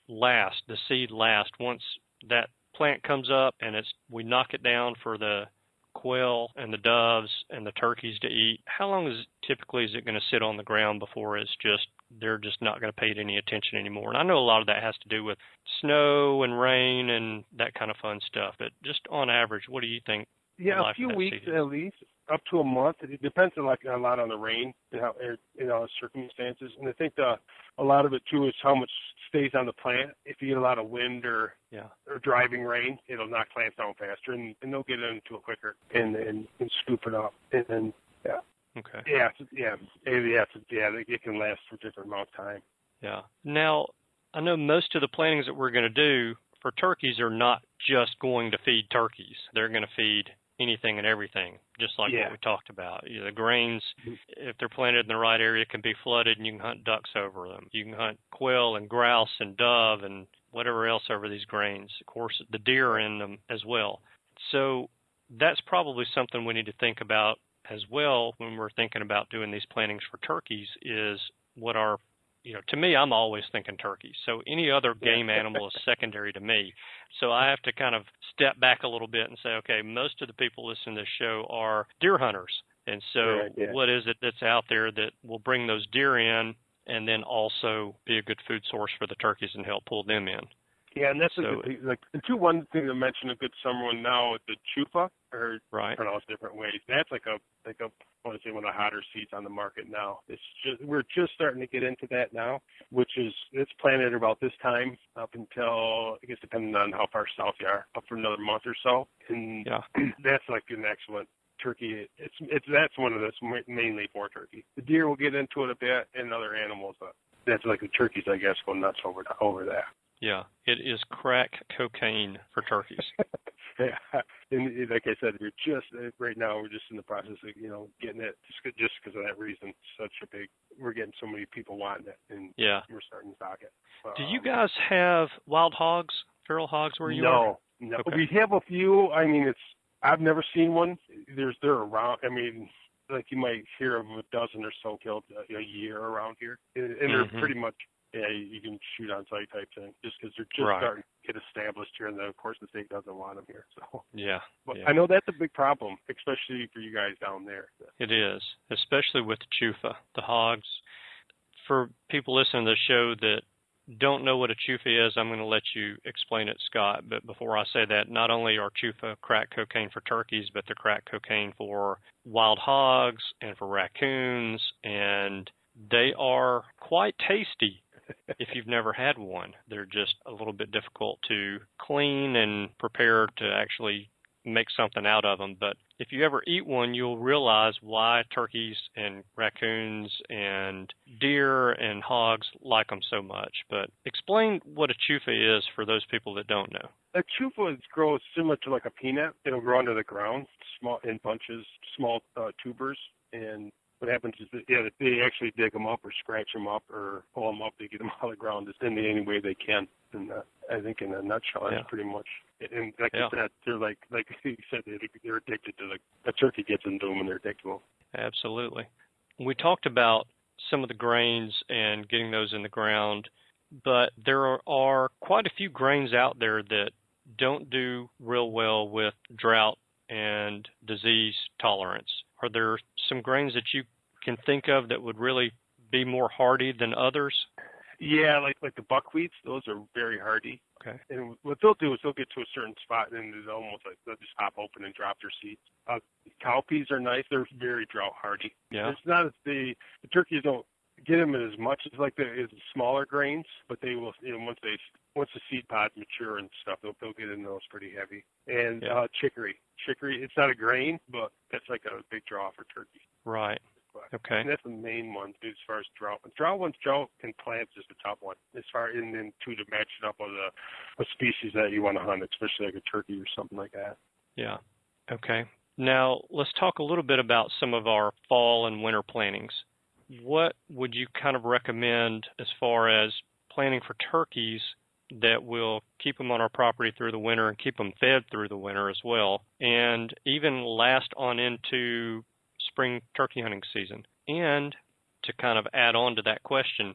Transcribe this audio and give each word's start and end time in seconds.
last? 0.08 0.62
The 0.68 0.76
seed 0.88 1.10
last 1.10 1.50
once 1.60 1.82
that 2.28 2.50
plant 2.74 3.02
comes 3.02 3.30
up 3.30 3.54
and 3.60 3.74
it's 3.74 3.92
we 4.10 4.22
knock 4.22 4.54
it 4.54 4.62
down 4.62 4.94
for 5.02 5.18
the 5.18 5.44
quail 5.94 6.48
and 6.54 6.72
the 6.72 6.78
doves 6.78 7.30
and 7.50 7.66
the 7.66 7.72
turkeys 7.72 8.18
to 8.20 8.28
eat. 8.28 8.60
How 8.66 8.88
long 8.88 9.08
is 9.08 9.26
typically 9.46 9.84
is 9.84 9.94
it 9.94 10.04
going 10.04 10.14
to 10.14 10.26
sit 10.30 10.42
on 10.42 10.56
the 10.56 10.62
ground 10.62 11.00
before 11.00 11.38
it's 11.38 11.50
just 11.60 11.86
they're 12.20 12.38
just 12.38 12.60
not 12.62 12.80
going 12.80 12.92
to 12.92 13.00
pay 13.00 13.08
it 13.08 13.18
any 13.18 13.36
attention 13.36 13.78
anymore. 13.78 14.08
And 14.08 14.18
I 14.18 14.22
know 14.22 14.38
a 14.38 14.40
lot 14.40 14.60
of 14.60 14.66
that 14.66 14.82
has 14.82 14.94
to 15.02 15.08
do 15.08 15.24
with 15.24 15.38
snow 15.80 16.42
and 16.42 16.58
rain 16.58 17.10
and 17.10 17.44
that 17.56 17.74
kind 17.74 17.90
of 17.90 17.96
fun 18.00 18.20
stuff. 18.26 18.54
But 18.58 18.68
just 18.84 19.00
on 19.10 19.30
average, 19.30 19.64
what 19.68 19.80
do 19.80 19.86
you 19.86 20.00
think? 20.06 20.26
Yeah, 20.58 20.90
a 20.90 20.94
few 20.94 21.08
weeks 21.10 21.36
at 21.46 21.66
least, 21.66 21.94
up 22.32 22.40
to 22.50 22.58
a 22.58 22.64
month. 22.64 22.96
It 23.02 23.22
depends 23.22 23.54
on 23.56 23.64
like 23.64 23.80
a 23.84 23.96
lot 23.96 24.18
on 24.18 24.28
the 24.28 24.36
rain 24.36 24.74
and 24.90 25.00
how 25.00 25.14
you 25.56 25.66
know 25.66 25.86
circumstances. 26.00 26.72
And 26.80 26.88
I 26.88 26.92
think 26.92 27.14
the 27.14 27.34
a 27.78 27.84
lot 27.84 28.04
of 28.04 28.12
it 28.12 28.22
too 28.30 28.48
is 28.48 28.54
how 28.60 28.74
much 28.74 28.90
stays 29.28 29.52
on 29.54 29.66
the 29.66 29.72
plant. 29.72 30.10
If 30.24 30.36
you 30.40 30.48
get 30.48 30.56
a 30.56 30.60
lot 30.60 30.78
of 30.78 30.88
wind 30.88 31.24
or 31.24 31.54
yeah. 31.70 31.86
or 32.08 32.18
driving 32.18 32.62
rain, 32.62 32.98
it'll 33.06 33.28
knock 33.28 33.50
plants 33.54 33.76
down 33.76 33.94
faster, 33.98 34.32
and, 34.32 34.56
and 34.62 34.72
they'll 34.72 34.82
get 34.82 34.98
into 34.98 35.36
it 35.36 35.42
quicker 35.44 35.76
and, 35.94 36.16
and 36.16 36.48
and 36.58 36.70
scoop 36.82 37.00
it 37.06 37.14
up, 37.14 37.34
and 37.52 37.64
then 37.68 37.92
yeah. 38.26 38.38
Okay. 38.78 39.00
Yeah, 39.06 39.28
yeah, 39.52 39.76
yeah, 40.06 40.44
yeah. 40.70 40.90
It 41.08 41.22
can 41.22 41.38
last 41.38 41.60
for 41.68 41.76
a 41.76 41.78
different 41.78 42.08
amount 42.08 42.28
of 42.28 42.36
time. 42.36 42.62
Yeah. 43.02 43.22
Now, 43.44 43.86
I 44.34 44.40
know 44.40 44.56
most 44.56 44.94
of 44.94 45.00
the 45.00 45.08
plantings 45.08 45.46
that 45.46 45.54
we're 45.54 45.70
going 45.70 45.84
to 45.84 45.88
do 45.90 46.34
for 46.60 46.72
turkeys 46.72 47.18
are 47.20 47.30
not 47.30 47.62
just 47.88 48.18
going 48.20 48.50
to 48.50 48.58
feed 48.64 48.86
turkeys. 48.90 49.36
They're 49.54 49.68
going 49.68 49.82
to 49.82 49.88
feed 49.96 50.24
anything 50.60 50.98
and 50.98 51.06
everything, 51.06 51.56
just 51.78 51.98
like 51.98 52.12
yeah. 52.12 52.24
what 52.24 52.32
we 52.32 52.38
talked 52.38 52.68
about. 52.68 53.04
The 53.04 53.30
grains, 53.32 53.82
mm-hmm. 54.00 54.14
if 54.36 54.56
they're 54.58 54.68
planted 54.68 55.00
in 55.00 55.08
the 55.08 55.16
right 55.16 55.40
area, 55.40 55.64
can 55.64 55.80
be 55.80 55.94
flooded, 56.02 56.36
and 56.36 56.46
you 56.46 56.52
can 56.52 56.60
hunt 56.60 56.84
ducks 56.84 57.10
over 57.16 57.48
them. 57.48 57.68
You 57.72 57.84
can 57.84 57.94
hunt 57.94 58.18
quail 58.32 58.76
and 58.76 58.88
grouse 58.88 59.30
and 59.40 59.56
dove 59.56 60.02
and 60.02 60.26
whatever 60.50 60.88
else 60.88 61.04
over 61.10 61.28
these 61.28 61.44
grains. 61.44 61.90
Of 62.00 62.06
course, 62.06 62.42
the 62.50 62.58
deer 62.58 62.90
are 62.90 63.00
in 63.00 63.18
them 63.18 63.38
as 63.48 63.64
well. 63.64 64.00
So 64.50 64.90
that's 65.38 65.60
probably 65.60 66.06
something 66.14 66.44
we 66.44 66.54
need 66.54 66.66
to 66.66 66.74
think 66.80 67.00
about 67.00 67.38
as 67.70 67.80
well 67.90 68.34
when 68.38 68.56
we're 68.56 68.70
thinking 68.70 69.02
about 69.02 69.28
doing 69.30 69.50
these 69.50 69.66
plantings 69.70 70.02
for 70.10 70.18
turkeys 70.18 70.68
is 70.82 71.20
what 71.56 71.76
our 71.76 71.98
you 72.44 72.54
know, 72.54 72.60
to 72.68 72.76
me, 72.76 72.96
I'm 72.96 73.12
always 73.12 73.44
thinking 73.52 73.76
turkeys. 73.76 74.14
So 74.24 74.42
any 74.46 74.70
other 74.70 74.94
game 74.94 75.28
animal 75.28 75.66
is 75.68 75.82
secondary 75.84 76.32
to 76.32 76.40
me. 76.40 76.72
So 77.20 77.30
I 77.30 77.48
have 77.48 77.60
to 77.62 77.72
kind 77.72 77.94
of 77.94 78.04
step 78.32 78.58
back 78.60 78.84
a 78.84 78.88
little 78.88 79.08
bit 79.08 79.28
and 79.28 79.36
say, 79.42 79.50
okay, 79.50 79.82
most 79.82 80.22
of 80.22 80.28
the 80.28 80.34
people 80.34 80.66
listening 80.66 80.96
to 80.96 81.02
this 81.02 81.08
show 81.18 81.46
are 81.50 81.86
deer 82.00 82.16
hunters. 82.16 82.52
And 82.86 83.02
so 83.12 83.20
right, 83.20 83.52
yeah. 83.56 83.72
what 83.72 83.90
is 83.90 84.04
it 84.06 84.16
that's 84.22 84.42
out 84.42 84.64
there 84.68 84.90
that 84.92 85.10
will 85.22 85.40
bring 85.40 85.66
those 85.66 85.86
deer 85.88 86.18
in 86.18 86.54
and 86.86 87.06
then 87.06 87.22
also 87.22 87.94
be 88.06 88.16
a 88.16 88.22
good 88.22 88.40
food 88.48 88.62
source 88.70 88.92
for 88.98 89.06
the 89.06 89.16
turkeys 89.16 89.50
and 89.54 89.66
help 89.66 89.84
pull 89.84 90.04
them 90.04 90.26
in? 90.26 90.40
Yeah, 90.98 91.10
and 91.10 91.20
that's 91.20 91.34
so, 91.36 91.42
a 91.42 91.62
good. 91.62 91.84
Like, 91.84 92.00
and 92.12 92.22
two, 92.26 92.36
one 92.36 92.66
thing 92.72 92.86
to 92.86 92.94
mention 92.94 93.30
a 93.30 93.36
good 93.36 93.52
summer 93.62 93.84
one 93.84 94.02
now 94.02 94.34
is 94.34 94.40
the 94.48 94.56
chufa, 94.74 95.08
or 95.32 95.58
right. 95.70 95.96
pronounced 95.96 96.26
different 96.26 96.56
ways. 96.56 96.80
That's 96.88 97.10
like 97.12 97.22
a 97.26 97.38
like 97.66 97.76
a 97.80 97.84
I 97.84 98.28
want 98.28 98.42
to 98.42 98.48
say 98.48 98.52
one 98.52 98.64
of 98.64 98.74
the 98.74 98.78
hotter 98.78 99.02
seeds 99.14 99.30
on 99.32 99.44
the 99.44 99.50
market 99.50 99.84
now. 99.88 100.20
It's 100.28 100.42
just 100.64 100.82
we're 100.82 101.04
just 101.14 101.32
starting 101.34 101.60
to 101.60 101.68
get 101.68 101.84
into 101.84 102.08
that 102.10 102.32
now, 102.32 102.60
which 102.90 103.12
is 103.16 103.32
it's 103.52 103.70
planted 103.80 104.12
about 104.12 104.40
this 104.40 104.52
time 104.60 104.96
up 105.16 105.30
until 105.34 106.18
I 106.22 106.26
guess 106.26 106.38
depending 106.40 106.74
on 106.74 106.90
how 106.92 107.06
far 107.12 107.26
south 107.38 107.54
you 107.60 107.68
are, 107.68 107.86
up 107.96 108.04
for 108.08 108.16
another 108.16 108.42
month 108.42 108.62
or 108.66 108.74
so, 108.82 109.06
and 109.28 109.66
yeah. 109.66 109.82
that's 110.24 110.44
like 110.48 110.64
an 110.70 110.84
excellent 110.84 111.28
turkey. 111.62 112.08
It's 112.18 112.34
it's 112.40 112.66
that's 112.72 112.98
one 112.98 113.12
of 113.12 113.20
those 113.20 113.62
mainly 113.68 114.08
for 114.12 114.28
turkey. 114.28 114.64
The 114.74 114.82
deer 114.82 115.08
will 115.08 115.16
get 115.16 115.34
into 115.34 115.62
it 115.64 115.70
a 115.70 115.76
bit, 115.76 116.08
and 116.14 116.32
other 116.32 116.56
animals, 116.56 116.96
but 116.98 117.12
that's 117.46 117.64
like 117.64 117.80
the 117.80 117.88
turkeys, 117.88 118.24
I 118.28 118.36
guess, 118.36 118.56
go 118.66 118.72
nuts 118.72 118.98
over 119.04 119.22
over 119.40 119.64
that. 119.66 119.84
Yeah, 120.20 120.44
it 120.66 120.78
is 120.84 121.00
crack 121.10 121.50
cocaine 121.76 122.38
for 122.52 122.62
turkeys. 122.62 122.98
yeah, 123.78 124.20
and 124.50 124.90
like 124.90 125.04
I 125.06 125.14
said, 125.20 125.34
we're 125.40 125.52
just 125.64 125.86
right 126.18 126.36
now 126.36 126.56
we're 126.56 126.68
just 126.68 126.84
in 126.90 126.96
the 126.96 127.02
process 127.02 127.32
of 127.44 127.50
you 127.56 127.68
know 127.68 127.88
getting 128.00 128.20
it 128.20 128.36
just 128.46 128.76
just 128.76 128.92
because 129.02 129.16
of 129.16 129.24
that 129.24 129.38
reason. 129.38 129.72
Such 130.00 130.12
a 130.22 130.26
big, 130.36 130.48
we're 130.80 130.92
getting 130.92 131.12
so 131.20 131.26
many 131.26 131.46
people 131.52 131.78
wanting 131.78 132.08
it, 132.08 132.18
and 132.30 132.50
yeah, 132.56 132.80
we're 132.90 133.00
starting 133.06 133.30
to 133.30 133.36
stock 133.36 133.58
it. 133.60 133.72
Do 134.16 134.24
you 134.24 134.42
guys 134.42 134.70
have 134.88 135.28
wild 135.46 135.74
hogs, 135.74 136.14
feral 136.46 136.66
hogs 136.66 136.98
where 136.98 137.12
you 137.12 137.22
no, 137.22 137.28
are? 137.28 137.58
No, 137.80 137.96
okay. 138.06 138.16
we 138.16 138.28
have 138.38 138.52
a 138.52 138.60
few. 138.62 139.10
I 139.12 139.24
mean, 139.24 139.46
it's 139.46 139.58
I've 140.02 140.20
never 140.20 140.44
seen 140.54 140.74
one. 140.74 140.98
There's 141.36 141.56
they're 141.62 141.72
around. 141.72 142.18
I 142.24 142.28
mean, 142.28 142.68
like 143.08 143.26
you 143.30 143.38
might 143.38 143.64
hear 143.78 143.96
of 143.96 144.06
a 144.06 144.22
dozen 144.32 144.64
or 144.64 144.72
so 144.82 144.98
killed 145.02 145.24
a, 145.30 145.56
a 145.56 145.62
year 145.62 145.98
around 145.98 146.36
here, 146.40 146.58
and, 146.74 146.96
and 146.96 147.10
they're 147.10 147.24
mm-hmm. 147.24 147.38
pretty 147.38 147.58
much 147.58 147.74
yeah, 148.14 148.28
you 148.30 148.60
can 148.60 148.78
shoot 148.96 149.10
on 149.10 149.26
sight 149.28 149.48
type 149.52 149.68
thing, 149.74 149.92
just 150.02 150.16
because 150.20 150.34
they're 150.36 150.46
just 150.54 150.66
right. 150.66 150.80
starting 150.80 151.02
to 151.02 151.32
get 151.32 151.42
established 151.48 151.92
here, 151.98 152.08
and 152.08 152.18
then 152.18 152.26
of 152.26 152.36
course 152.36 152.56
the 152.60 152.66
state 152.68 152.88
doesn't 152.88 153.14
want 153.14 153.36
them 153.36 153.44
here. 153.46 153.66
So 153.76 154.02
yeah, 154.14 154.40
but 154.66 154.78
yeah. 154.78 154.84
I 154.86 154.92
know 154.92 155.06
that's 155.06 155.28
a 155.28 155.38
big 155.38 155.52
problem, 155.52 155.96
especially 156.08 156.68
for 156.72 156.80
you 156.80 156.94
guys 156.94 157.12
down 157.20 157.44
there. 157.44 157.66
It 157.98 158.10
is, 158.10 158.42
especially 158.70 159.22
with 159.22 159.38
the 159.40 159.46
chufa, 159.60 159.94
the 160.14 160.22
hogs. 160.22 160.66
For 161.66 161.90
people 162.08 162.34
listening 162.34 162.64
to 162.64 162.70
the 162.70 162.76
show 162.86 163.14
that 163.20 163.42
don't 163.98 164.24
know 164.24 164.38
what 164.38 164.50
a 164.50 164.54
chufa 164.54 165.06
is, 165.06 165.12
I'm 165.16 165.28
going 165.28 165.38
to 165.38 165.44
let 165.44 165.62
you 165.74 165.96
explain 166.06 166.48
it, 166.48 166.56
Scott. 166.66 167.04
But 167.08 167.26
before 167.26 167.58
I 167.58 167.64
say 167.72 167.84
that, 167.86 168.10
not 168.10 168.30
only 168.30 168.56
are 168.56 168.70
chufa 168.70 169.16
crack 169.20 169.48
cocaine 169.54 169.90
for 169.90 170.00
turkeys, 170.02 170.46
but 170.54 170.64
they're 170.66 170.74
crack 170.74 171.04
cocaine 171.10 171.52
for 171.58 171.98
wild 172.24 172.58
hogs 172.58 173.22
and 173.42 173.54
for 173.58 173.66
raccoons, 173.66 174.62
and 174.82 175.50
they 175.90 176.12
are 176.18 176.64
quite 176.80 177.14
tasty 177.26 177.82
if 178.38 178.48
you've 178.54 178.66
never 178.66 178.92
had 178.92 179.18
one. 179.18 179.52
They're 179.68 179.86
just 179.86 180.14
a 180.26 180.32
little 180.32 180.52
bit 180.52 180.70
difficult 180.72 181.18
to 181.28 181.58
clean 181.78 182.36
and 182.36 182.76
prepare 182.78 183.26
to 183.38 183.52
actually 183.52 184.10
make 184.44 184.68
something 184.76 185.06
out 185.06 185.24
of 185.24 185.38
them. 185.38 185.56
But 185.58 185.76
if 185.98 186.08
you 186.10 186.24
ever 186.24 186.42
eat 186.46 186.66
one, 186.66 186.94
you'll 186.94 187.18
realize 187.18 187.74
why 187.82 188.22
turkeys 188.34 188.76
and 188.96 189.22
raccoons 189.36 190.10
and 190.30 190.92
deer 191.20 191.72
and 191.72 192.02
hogs 192.02 192.46
like 192.62 192.88
them 192.88 193.00
so 193.10 193.20
much. 193.22 193.52
But 193.68 193.90
explain 194.04 194.60
what 194.64 194.90
a 194.90 194.94
chufa 194.94 195.58
is 195.58 195.64
for 195.74 195.84
those 195.84 196.04
people 196.10 196.34
that 196.34 196.46
don't 196.46 196.72
know. 196.72 196.88
A 197.14 197.22
chufa 197.40 197.78
grows 197.92 198.20
similar 198.36 198.56
to 198.56 198.70
like 198.70 198.84
a 198.84 198.90
peanut. 198.90 199.34
It'll 199.44 199.60
grow 199.60 199.78
under 199.78 199.94
the 199.94 200.04
ground, 200.04 200.46
small 200.80 201.00
in 201.04 201.18
bunches, 201.22 201.64
small 201.96 202.20
uh, 202.36 202.50
tubers, 202.62 202.98
and 203.32 203.72
what 203.98 204.10
happens 204.10 204.34
is 204.38 204.46
that 204.52 204.62
yeah, 204.68 204.88
they 205.00 205.20
actually 205.24 205.52
dig 205.56 205.72
them 205.72 205.86
up 205.86 206.00
or 206.04 206.10
scratch 206.20 206.50
them 206.54 206.68
up 206.68 206.82
or 206.90 207.24
pull 207.34 207.50
them 207.50 207.62
up 207.62 207.76
to 207.78 207.88
get 207.88 207.98
them 207.98 208.10
out 208.22 208.24
of 208.24 208.30
the 208.30 208.36
ground 208.36 208.68
in 208.80 208.98
any 208.98 209.20
way 209.20 209.40
they 209.40 209.54
can. 209.54 209.88
And 210.12 210.30
uh, 210.30 210.42
I 210.72 210.80
think 210.80 211.02
in 211.02 211.12
a 211.14 211.22
nutshell, 211.22 211.64
that's 211.64 211.74
yeah. 211.74 211.82
pretty 211.88 212.04
much. 212.04 212.26
It. 212.60 212.70
And 212.72 212.92
like 213.00 213.12
yeah. 213.14 213.26
I 213.26 213.30
said, 213.30 213.50
they're 213.66 213.78
like 213.78 213.98
like 214.10 214.26
you 214.44 214.56
said, 214.70 214.80
they're 214.86 215.36
addicted 215.36 215.76
to 215.78 215.88
the 215.88 216.28
a 216.28 216.32
turkey 216.32 216.62
gets 216.62 216.82
into 216.86 217.06
them 217.06 217.18
and 217.18 217.28
they're 217.28 217.36
addicted. 217.36 217.78
Absolutely. 218.16 218.84
We 219.38 219.54
talked 219.54 219.86
about 219.86 220.26
some 220.70 220.82
of 220.82 220.88
the 220.88 220.94
grains 220.94 221.54
and 221.68 222.08
getting 222.08 222.30
those 222.30 222.52
in 222.52 222.62
the 222.62 222.68
ground, 222.68 223.28
but 223.84 224.10
there 224.24 224.46
are, 224.46 224.60
are 224.66 225.10
quite 225.20 225.46
a 225.46 225.50
few 225.56 225.68
grains 225.68 226.12
out 226.12 226.38
there 226.40 226.62
that 226.62 226.90
don't 227.36 227.70
do 227.70 228.08
real 228.20 228.50
well 228.50 228.88
with 228.88 229.14
drought 229.36 229.78
and 230.08 230.66
disease 230.86 231.34
tolerance. 231.60 232.08
Are 232.42 232.48
there 232.48 232.78
some 233.08 233.20
grains 233.20 233.54
that 233.54 233.72
you 233.72 233.84
can 234.24 234.36
think 234.46 234.68
of 234.68 234.88
that 234.88 235.02
would 235.02 235.18
really 235.18 235.52
be 235.90 236.04
more 236.04 236.28
hardy 236.28 236.72
than 236.72 236.94
others? 236.94 237.34
Yeah, 238.00 238.38
like 238.38 238.56
like 238.62 238.76
the 238.76 238.82
buckwheats, 238.82 239.34
those 239.44 239.62
are 239.66 239.82
very 239.94 240.18
hardy. 240.18 240.60
Okay. 240.80 240.98
And 241.10 241.34
what 241.42 241.58
they'll 241.60 241.74
do 241.74 241.92
is 241.94 242.00
they'll 242.02 242.12
get 242.12 242.28
to 242.36 242.42
a 242.42 242.46
certain 242.54 242.74
spot 242.82 243.10
and 243.10 243.34
it's 243.34 243.48
almost 243.52 243.84
like 243.84 243.96
they'll 244.06 244.14
just 244.16 244.36
pop 244.38 244.54
open 244.56 244.84
and 244.84 244.94
drop 244.94 245.16
their 245.20 245.32
seeds. 245.42 245.60
Uh, 245.88 245.98
cowpeas 246.44 246.90
are 246.92 247.00
nice; 247.00 247.24
they're 247.28 247.48
very 247.58 247.86
drought 247.90 248.12
hardy. 248.14 248.54
Yeah. 248.70 248.90
It's 248.90 249.00
not 249.04 249.26
as 249.26 249.32
the 249.44 249.74
the 250.02 250.08
turkeys 250.08 250.42
don't 250.44 250.64
get 251.06 251.16
them 251.16 251.34
as 251.34 251.58
much 251.58 251.82
as 251.92 251.98
like 251.98 252.16
the 252.16 252.24
as 252.24 252.48
smaller 252.72 253.06
grains, 253.06 253.46
but 253.68 253.78
they 253.80 253.94
will 253.94 254.12
you 254.22 254.32
know 254.32 254.44
once 254.44 254.58
they 254.62 254.76
once 255.14 255.30
the 255.34 255.40
seed 255.50 255.68
pods 255.68 255.94
mature 255.96 256.38
and 256.38 256.48
stuff, 256.62 256.78
they'll 256.82 256.96
they'll 257.00 257.12
get 257.12 257.30
in 257.30 257.42
those 257.42 257.60
pretty 257.70 257.92
heavy. 257.96 258.24
And 258.46 258.82
yeah. 258.82 259.00
uh 259.00 259.06
chicory, 259.20 259.56
chicory, 259.86 260.22
it's 260.22 260.34
not 260.36 260.50
a 260.50 260.54
grain, 260.54 260.98
but 261.10 261.32
that's 261.52 261.68
like 261.68 261.82
a 261.86 262.02
big 262.10 262.24
draw 262.26 262.50
for 262.50 262.64
turkey. 262.74 263.02
Right. 263.24 263.60
Okay. 264.14 264.40
And 264.40 264.48
that's 264.48 264.62
the 264.62 264.70
main 264.70 265.12
one 265.12 265.34
as 265.42 265.54
far 265.66 265.80
as 265.80 265.86
drought. 265.98 266.20
Drought 266.36 266.60
ones, 266.60 266.74
drought 266.82 267.10
and 267.22 267.36
plants 267.38 267.72
is 267.76 267.84
the 267.88 267.96
top 268.02 268.18
one 268.20 268.36
as 268.56 268.64
far 268.72 268.88
and 268.88 269.14
then 269.14 269.32
two 269.44 269.54
to 269.56 269.64
match 269.70 269.88
it 270.00 270.06
up 270.06 270.16
with 270.20 270.30
a, 270.30 271.02
a 271.02 271.06
species 271.12 271.52
that 271.54 271.72
you 271.72 271.82
want 271.82 271.98
to 271.98 272.04
hunt, 272.04 272.22
especially 272.22 272.66
like 272.66 272.74
a 272.74 272.90
turkey 272.90 273.20
or 273.20 273.26
something 273.36 273.58
like 273.58 273.72
that. 273.72 273.96
Yeah. 274.36 274.58
Okay. 275.10 275.44
Now 275.76 276.22
let's 276.30 276.52
talk 276.58 276.78
a 276.78 276.82
little 276.82 277.04
bit 277.04 277.18
about 277.18 277.50
some 277.58 277.74
of 277.74 277.86
our 277.86 278.12
fall 278.28 278.66
and 278.66 278.82
winter 278.82 279.02
plantings 279.02 279.52
what 280.22 280.54
would 280.70 280.94
you 280.94 281.06
kind 281.20 281.36
of 281.36 281.44
recommend 281.44 282.26
as 282.38 282.46
far 282.58 282.88
as 282.88 283.12
planning 283.52 283.80
for 283.86 283.96
turkeys 284.10 284.60
that 285.20 285.42
will 285.42 285.82
keep 286.02 286.18
them 286.18 286.30
on 286.30 286.40
our 286.40 286.48
property 286.48 286.92
through 286.96 287.12
the 287.12 287.18
winter 287.18 287.48
and 287.48 287.58
keep 287.58 287.76
them 287.76 287.92
fed 287.98 288.22
through 288.30 288.48
the 288.48 288.56
winter 288.56 288.90
as 288.90 288.98
well, 289.04 289.42
and 289.60 290.12
even 290.26 290.64
last 290.64 291.12
on 291.16 291.38
into 291.38 292.22
spring 292.70 293.00
turkey 293.16 293.40
hunting 293.40 293.62
season? 293.72 294.04
And 294.26 294.74
to 295.24 295.32
kind 295.34 295.58
of 295.58 295.66
add 295.72 295.94
on 295.96 296.16
to 296.16 296.22
that 296.22 296.42
question, 296.42 296.94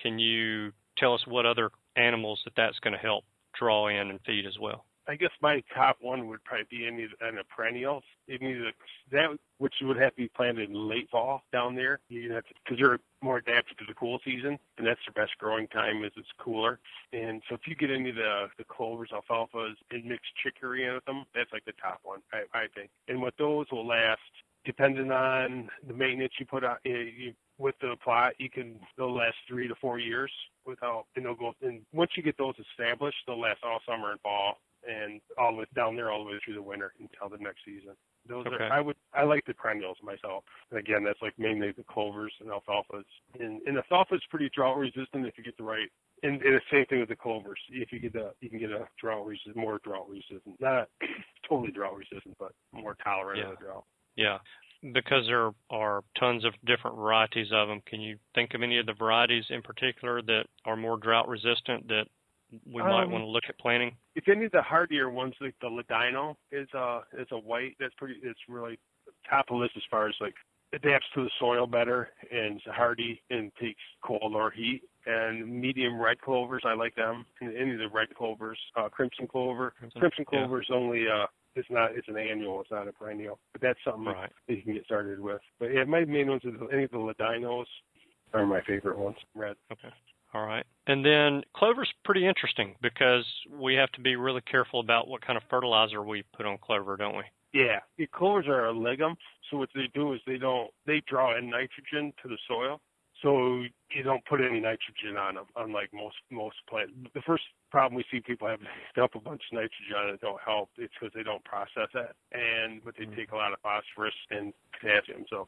can 0.00 0.18
you 0.18 0.72
tell 0.98 1.14
us 1.14 1.26
what 1.26 1.46
other 1.46 1.70
animals 1.96 2.40
that 2.44 2.54
that's 2.56 2.78
going 2.80 2.92
to 2.92 2.98
help 2.98 3.24
draw 3.58 3.88
in 3.88 4.10
and 4.10 4.20
feed 4.26 4.46
as 4.46 4.58
well? 4.60 4.84
I 5.06 5.16
guess 5.16 5.30
my 5.42 5.62
top 5.74 5.98
one 6.00 6.28
would 6.28 6.42
probably 6.44 6.66
be 6.70 6.86
any 6.86 7.04
of 7.04 7.10
the 7.20 7.44
perennials. 7.54 8.04
Any 8.28 8.52
of 8.52 8.58
the, 8.58 8.70
that 9.12 9.30
which 9.58 9.74
would 9.82 9.98
have 9.98 10.12
to 10.12 10.22
be 10.22 10.28
planted 10.28 10.70
in 10.70 10.88
late 10.88 11.08
fall 11.10 11.42
down 11.52 11.74
there. 11.74 12.00
You 12.08 12.30
know, 12.30 12.40
because 12.64 12.78
you're 12.78 13.00
more 13.22 13.38
adapted 13.38 13.78
to 13.78 13.84
the 13.86 13.94
cool 13.94 14.18
season, 14.24 14.58
and 14.78 14.86
that's 14.86 15.00
their 15.06 15.24
best 15.24 15.36
growing 15.38 15.68
time 15.68 16.04
as 16.04 16.12
it's 16.16 16.28
cooler. 16.38 16.78
And 17.12 17.42
so 17.48 17.54
if 17.54 17.62
you 17.66 17.74
get 17.74 17.90
any 17.90 18.10
of 18.10 18.16
the 18.16 18.46
the 18.56 18.64
clovers, 18.64 19.10
alfalfas, 19.12 19.74
and 19.90 20.04
mix 20.04 20.22
chicory 20.42 20.84
in 20.86 20.94
with 20.94 21.04
them, 21.04 21.24
that's 21.34 21.52
like 21.52 21.64
the 21.64 21.72
top 21.80 22.00
one, 22.02 22.20
I, 22.32 22.44
I 22.58 22.66
think. 22.74 22.90
And 23.08 23.20
what 23.20 23.34
those 23.38 23.66
will 23.70 23.86
last 23.86 24.20
depending 24.64 25.10
on 25.12 25.68
the 25.86 25.92
maintenance 25.92 26.32
you 26.38 26.46
put 26.46 26.64
on, 26.64 26.76
eh, 26.86 27.10
you 27.16 27.34
with 27.58 27.74
the 27.80 27.94
plot, 28.02 28.32
you 28.38 28.50
can 28.50 28.80
they'll 28.96 29.14
last 29.14 29.36
three 29.46 29.68
to 29.68 29.74
four 29.76 29.98
years 29.98 30.32
without 30.66 31.04
and 31.14 31.24
they'll 31.24 31.34
go 31.34 31.54
and 31.62 31.82
once 31.92 32.10
you 32.16 32.22
get 32.22 32.36
those 32.36 32.54
established, 32.70 33.18
they'll 33.26 33.40
last 33.40 33.58
all 33.62 33.80
summer 33.86 34.10
and 34.10 34.20
fall 34.20 34.58
and 34.88 35.20
all 35.38 35.52
the 35.52 35.58
way 35.58 35.66
down 35.74 35.96
there 35.96 36.10
all 36.10 36.24
the 36.24 36.30
way 36.30 36.38
through 36.44 36.54
the 36.54 36.62
winter 36.62 36.92
until 36.98 37.34
the 37.34 37.42
next 37.42 37.64
season. 37.64 37.94
Those 38.28 38.46
okay. 38.46 38.56
are 38.56 38.72
I 38.72 38.80
would 38.80 38.96
I 39.12 39.24
like 39.24 39.44
the 39.46 39.54
perennials 39.54 39.98
myself. 40.02 40.44
And 40.70 40.78
again, 40.78 41.04
that's 41.04 41.20
like 41.20 41.34
mainly 41.38 41.72
the 41.76 41.84
clovers 41.84 42.32
and 42.40 42.48
alfalfas. 42.48 43.04
And, 43.38 43.60
and 43.66 43.76
alfalfa 43.76 44.14
is 44.14 44.22
pretty 44.30 44.50
drought 44.54 44.78
resistant 44.78 45.26
if 45.26 45.36
you 45.36 45.44
get 45.44 45.56
the 45.56 45.64
right. 45.64 45.88
And, 46.22 46.40
and 46.42 46.54
the 46.54 46.60
same 46.72 46.86
thing 46.86 47.00
with 47.00 47.10
the 47.10 47.16
clovers. 47.16 47.58
If 47.70 47.92
you 47.92 48.00
get 48.00 48.14
the 48.14 48.32
you 48.40 48.48
can 48.48 48.58
get 48.58 48.70
a 48.70 48.88
drought 49.00 49.26
resistant, 49.26 49.56
more 49.56 49.78
drought 49.84 50.08
resistant, 50.08 50.58
not 50.60 50.88
totally 51.48 51.72
drought 51.72 51.96
resistant, 51.96 52.36
but 52.38 52.52
more 52.72 52.96
tolerant 53.04 53.40
yeah. 53.40 53.50
of 53.52 53.58
the 53.58 53.64
drought. 53.64 53.84
Yeah. 54.16 54.38
Because 54.92 55.26
there 55.26 55.50
are 55.70 56.02
tons 56.18 56.44
of 56.44 56.52
different 56.66 56.96
varieties 56.96 57.48
of 57.52 57.68
them, 57.68 57.80
can 57.86 58.00
you 58.00 58.18
think 58.34 58.52
of 58.52 58.62
any 58.62 58.78
of 58.78 58.84
the 58.84 58.92
varieties 58.92 59.44
in 59.48 59.62
particular 59.62 60.20
that 60.22 60.44
are 60.66 60.76
more 60.76 60.98
drought 60.98 61.26
resistant 61.26 61.88
that 61.88 62.04
we 62.66 62.82
might 62.82 63.04
Um, 63.04 63.10
want 63.10 63.22
to 63.22 63.28
look 63.28 63.44
at 63.48 63.58
planting? 63.58 63.96
if 64.14 64.28
any 64.28 64.44
of 64.46 64.52
the 64.52 64.62
hardier 64.62 65.10
ones, 65.10 65.34
like 65.40 65.54
the 65.60 65.68
Ladino 65.68 66.36
is 66.52 66.68
a 66.74 67.02
is 67.16 67.28
a 67.32 67.38
white 67.38 67.76
that's 67.78 67.94
pretty 67.94 68.14
it's 68.22 68.40
really 68.48 68.78
top 69.28 69.46
of 69.50 69.56
the 69.56 69.62
list 69.62 69.76
as 69.76 69.82
far 69.90 70.08
as 70.08 70.14
like 70.20 70.34
adapts 70.72 71.06
to 71.14 71.22
the 71.24 71.30
soil 71.38 71.66
better 71.66 72.10
and 72.32 72.56
is 72.56 72.62
hardy 72.66 73.22
and 73.30 73.52
takes 73.60 73.80
cold 74.02 74.34
or 74.34 74.50
heat. 74.50 74.82
And 75.06 75.46
medium 75.60 76.00
red 76.00 76.20
clovers, 76.20 76.62
I 76.64 76.72
like 76.74 76.94
them. 76.96 77.26
And 77.40 77.54
any 77.56 77.72
of 77.72 77.78
the 77.78 77.88
red 77.88 78.12
clovers, 78.14 78.58
uh, 78.74 78.88
crimson 78.88 79.26
clover. 79.28 79.72
Crimson, 79.78 80.00
Crimson 80.00 80.24
clover 80.24 80.60
is 80.62 80.70
only 80.72 81.06
uh 81.08 81.26
it's 81.54 81.70
not 81.70 81.92
it's 81.94 82.08
an 82.08 82.16
annual, 82.16 82.60
it's 82.62 82.70
not 82.70 82.88
a 82.88 82.92
perennial. 82.92 83.38
But 83.52 83.60
that's 83.62 83.78
something 83.84 84.06
Right. 84.06 84.32
that 84.48 84.54
you 84.56 84.62
can 84.62 84.74
get 84.74 84.84
started 84.86 85.20
with. 85.20 85.40
But 85.60 85.72
yeah, 85.72 85.84
my 85.84 86.04
main 86.04 86.28
ones 86.28 86.42
are 86.44 86.72
any 86.72 86.84
of 86.84 86.90
the 86.90 86.98
Ladinos 86.98 87.66
are 88.32 88.44
my 88.46 88.60
favorite 88.62 88.98
ones. 88.98 89.16
Red. 89.34 89.56
Okay. 89.70 89.90
All 90.34 90.44
right. 90.44 90.66
And 90.86 91.04
then 91.04 91.42
clover's 91.54 91.92
pretty 92.04 92.26
interesting 92.26 92.74
because 92.82 93.24
we 93.50 93.74
have 93.76 93.90
to 93.92 94.00
be 94.00 94.16
really 94.16 94.42
careful 94.42 94.80
about 94.80 95.08
what 95.08 95.24
kind 95.24 95.36
of 95.36 95.44
fertilizer 95.48 96.02
we 96.02 96.24
put 96.36 96.44
on 96.44 96.58
clover, 96.58 96.96
don't 96.96 97.16
we? 97.16 97.22
Yeah, 97.52 97.78
the 97.96 98.08
clovers 98.08 98.46
are 98.48 98.66
a 98.66 98.72
legume, 98.72 99.16
So 99.48 99.58
what 99.58 99.68
they 99.74 99.88
do 99.94 100.12
is 100.12 100.20
they 100.26 100.38
don't 100.38 100.70
they 100.86 101.02
draw 101.06 101.38
in 101.38 101.48
nitrogen 101.48 102.12
to 102.22 102.28
the 102.28 102.36
soil. 102.48 102.80
So 103.22 103.62
you 103.94 104.02
don't 104.02 104.24
put 104.26 104.40
any 104.40 104.60
nitrogen 104.60 105.16
on 105.16 105.36
them, 105.36 105.46
unlike 105.56 105.90
most 105.94 106.16
most 106.32 106.56
plants. 106.68 106.92
The 107.14 107.22
first 107.22 107.44
problem 107.70 107.94
we 107.94 108.04
see 108.10 108.20
people 108.20 108.48
have 108.48 108.60
is 108.60 108.66
they 108.66 109.00
dump 109.00 109.14
a 109.14 109.20
bunch 109.20 109.42
of 109.50 109.54
nitrogen 109.54 109.96
on 109.96 110.14
it 110.14 110.20
don't 110.20 110.40
help. 110.44 110.70
It's 110.76 110.92
because 110.98 111.14
they 111.14 111.22
don't 111.22 111.42
process 111.44 111.88
it, 111.94 112.10
and 112.32 112.84
but 112.84 112.94
they 112.98 113.04
mm-hmm. 113.04 113.14
take 113.14 113.30
a 113.30 113.36
lot 113.36 113.52
of 113.52 113.60
phosphorus 113.62 114.14
and 114.30 114.52
potassium. 114.74 115.24
So 115.30 115.46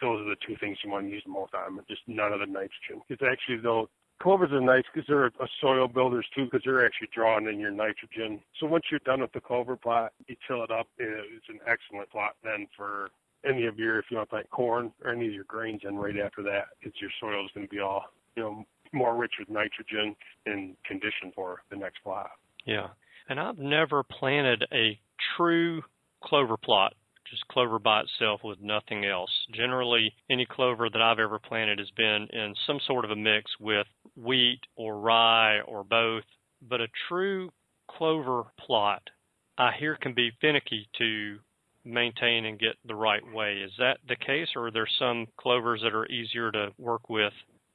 those 0.00 0.24
are 0.24 0.30
the 0.30 0.40
two 0.44 0.56
things 0.58 0.78
you 0.82 0.90
want 0.90 1.06
to 1.06 1.12
use 1.12 1.22
the 1.24 1.32
most 1.32 1.54
on 1.54 1.76
them. 1.76 1.84
Just 1.86 2.02
none 2.08 2.32
of 2.32 2.40
the 2.40 2.46
nitrogen. 2.46 3.04
It's 3.08 3.22
actually 3.22 3.58
though 3.58 3.88
clovers 4.20 4.52
are 4.52 4.60
nice 4.60 4.84
because 4.92 5.06
they're 5.08 5.30
soil 5.60 5.88
builders 5.88 6.26
too 6.34 6.44
because 6.44 6.62
they're 6.64 6.84
actually 6.84 7.08
drawing 7.14 7.46
in 7.46 7.58
your 7.58 7.70
nitrogen. 7.70 8.40
So 8.58 8.66
once 8.66 8.84
you're 8.90 9.00
done 9.04 9.20
with 9.20 9.32
the 9.32 9.40
clover 9.40 9.76
plot, 9.76 10.12
you 10.26 10.36
till 10.46 10.62
it 10.62 10.70
up. 10.70 10.88
It's 10.98 11.48
an 11.48 11.60
excellent 11.66 12.10
plot 12.10 12.36
then 12.42 12.66
for 12.76 13.10
any 13.48 13.66
of 13.66 13.78
your 13.78 13.98
if 13.98 14.06
you 14.10 14.16
want 14.16 14.28
to 14.28 14.34
plant 14.34 14.50
corn 14.50 14.92
or 15.04 15.12
any 15.12 15.26
of 15.26 15.32
your 15.32 15.44
grains. 15.44 15.80
And 15.84 16.00
right 16.00 16.18
after 16.18 16.42
that, 16.44 16.68
it's 16.82 17.00
your 17.00 17.10
soil 17.20 17.44
is 17.44 17.50
going 17.54 17.66
to 17.66 17.70
be 17.70 17.80
all 17.80 18.04
you 18.36 18.42
know 18.42 18.64
more 18.92 19.16
rich 19.16 19.32
with 19.38 19.48
nitrogen 19.48 20.14
and 20.46 20.76
condition 20.84 21.32
for 21.34 21.62
the 21.70 21.76
next 21.76 22.02
plot. 22.02 22.30
Yeah. 22.64 22.88
And 23.28 23.40
I've 23.40 23.58
never 23.58 24.02
planted 24.02 24.64
a 24.72 24.98
true 25.36 25.82
clover 26.22 26.56
plot, 26.56 26.94
just 27.32 27.48
clover 27.48 27.78
by 27.78 28.02
itself 28.02 28.42
with 28.44 28.60
nothing 28.60 29.06
else. 29.06 29.30
Generally, 29.54 30.12
any 30.30 30.44
clover 30.44 30.90
that 30.90 31.00
I've 31.00 31.18
ever 31.18 31.38
planted 31.38 31.78
has 31.78 31.90
been 31.96 32.28
in 32.30 32.54
some 32.66 32.78
sort 32.86 33.06
of 33.06 33.10
a 33.10 33.16
mix 33.16 33.50
with 33.58 33.86
wheat 34.16 34.60
or 34.76 35.00
rye 35.00 35.60
or 35.60 35.82
both. 35.82 36.24
But 36.68 36.82
a 36.82 36.88
true 37.08 37.50
clover 37.90 38.44
plot, 38.60 39.02
I 39.56 39.72
hear 39.78 39.96
can 39.96 40.12
be 40.12 40.30
finicky 40.40 40.88
to 40.98 41.38
maintain 41.84 42.44
and 42.44 42.58
get 42.58 42.76
the 42.86 42.94
right 42.94 43.22
way. 43.32 43.62
Is 43.64 43.72
that 43.78 43.98
the 44.06 44.16
case, 44.16 44.48
or 44.54 44.66
are 44.66 44.70
there 44.70 44.88
some 44.98 45.26
clovers 45.38 45.80
that 45.82 45.94
are 45.94 46.06
easier 46.06 46.52
to 46.52 46.68
work 46.78 47.08
with? 47.08 47.32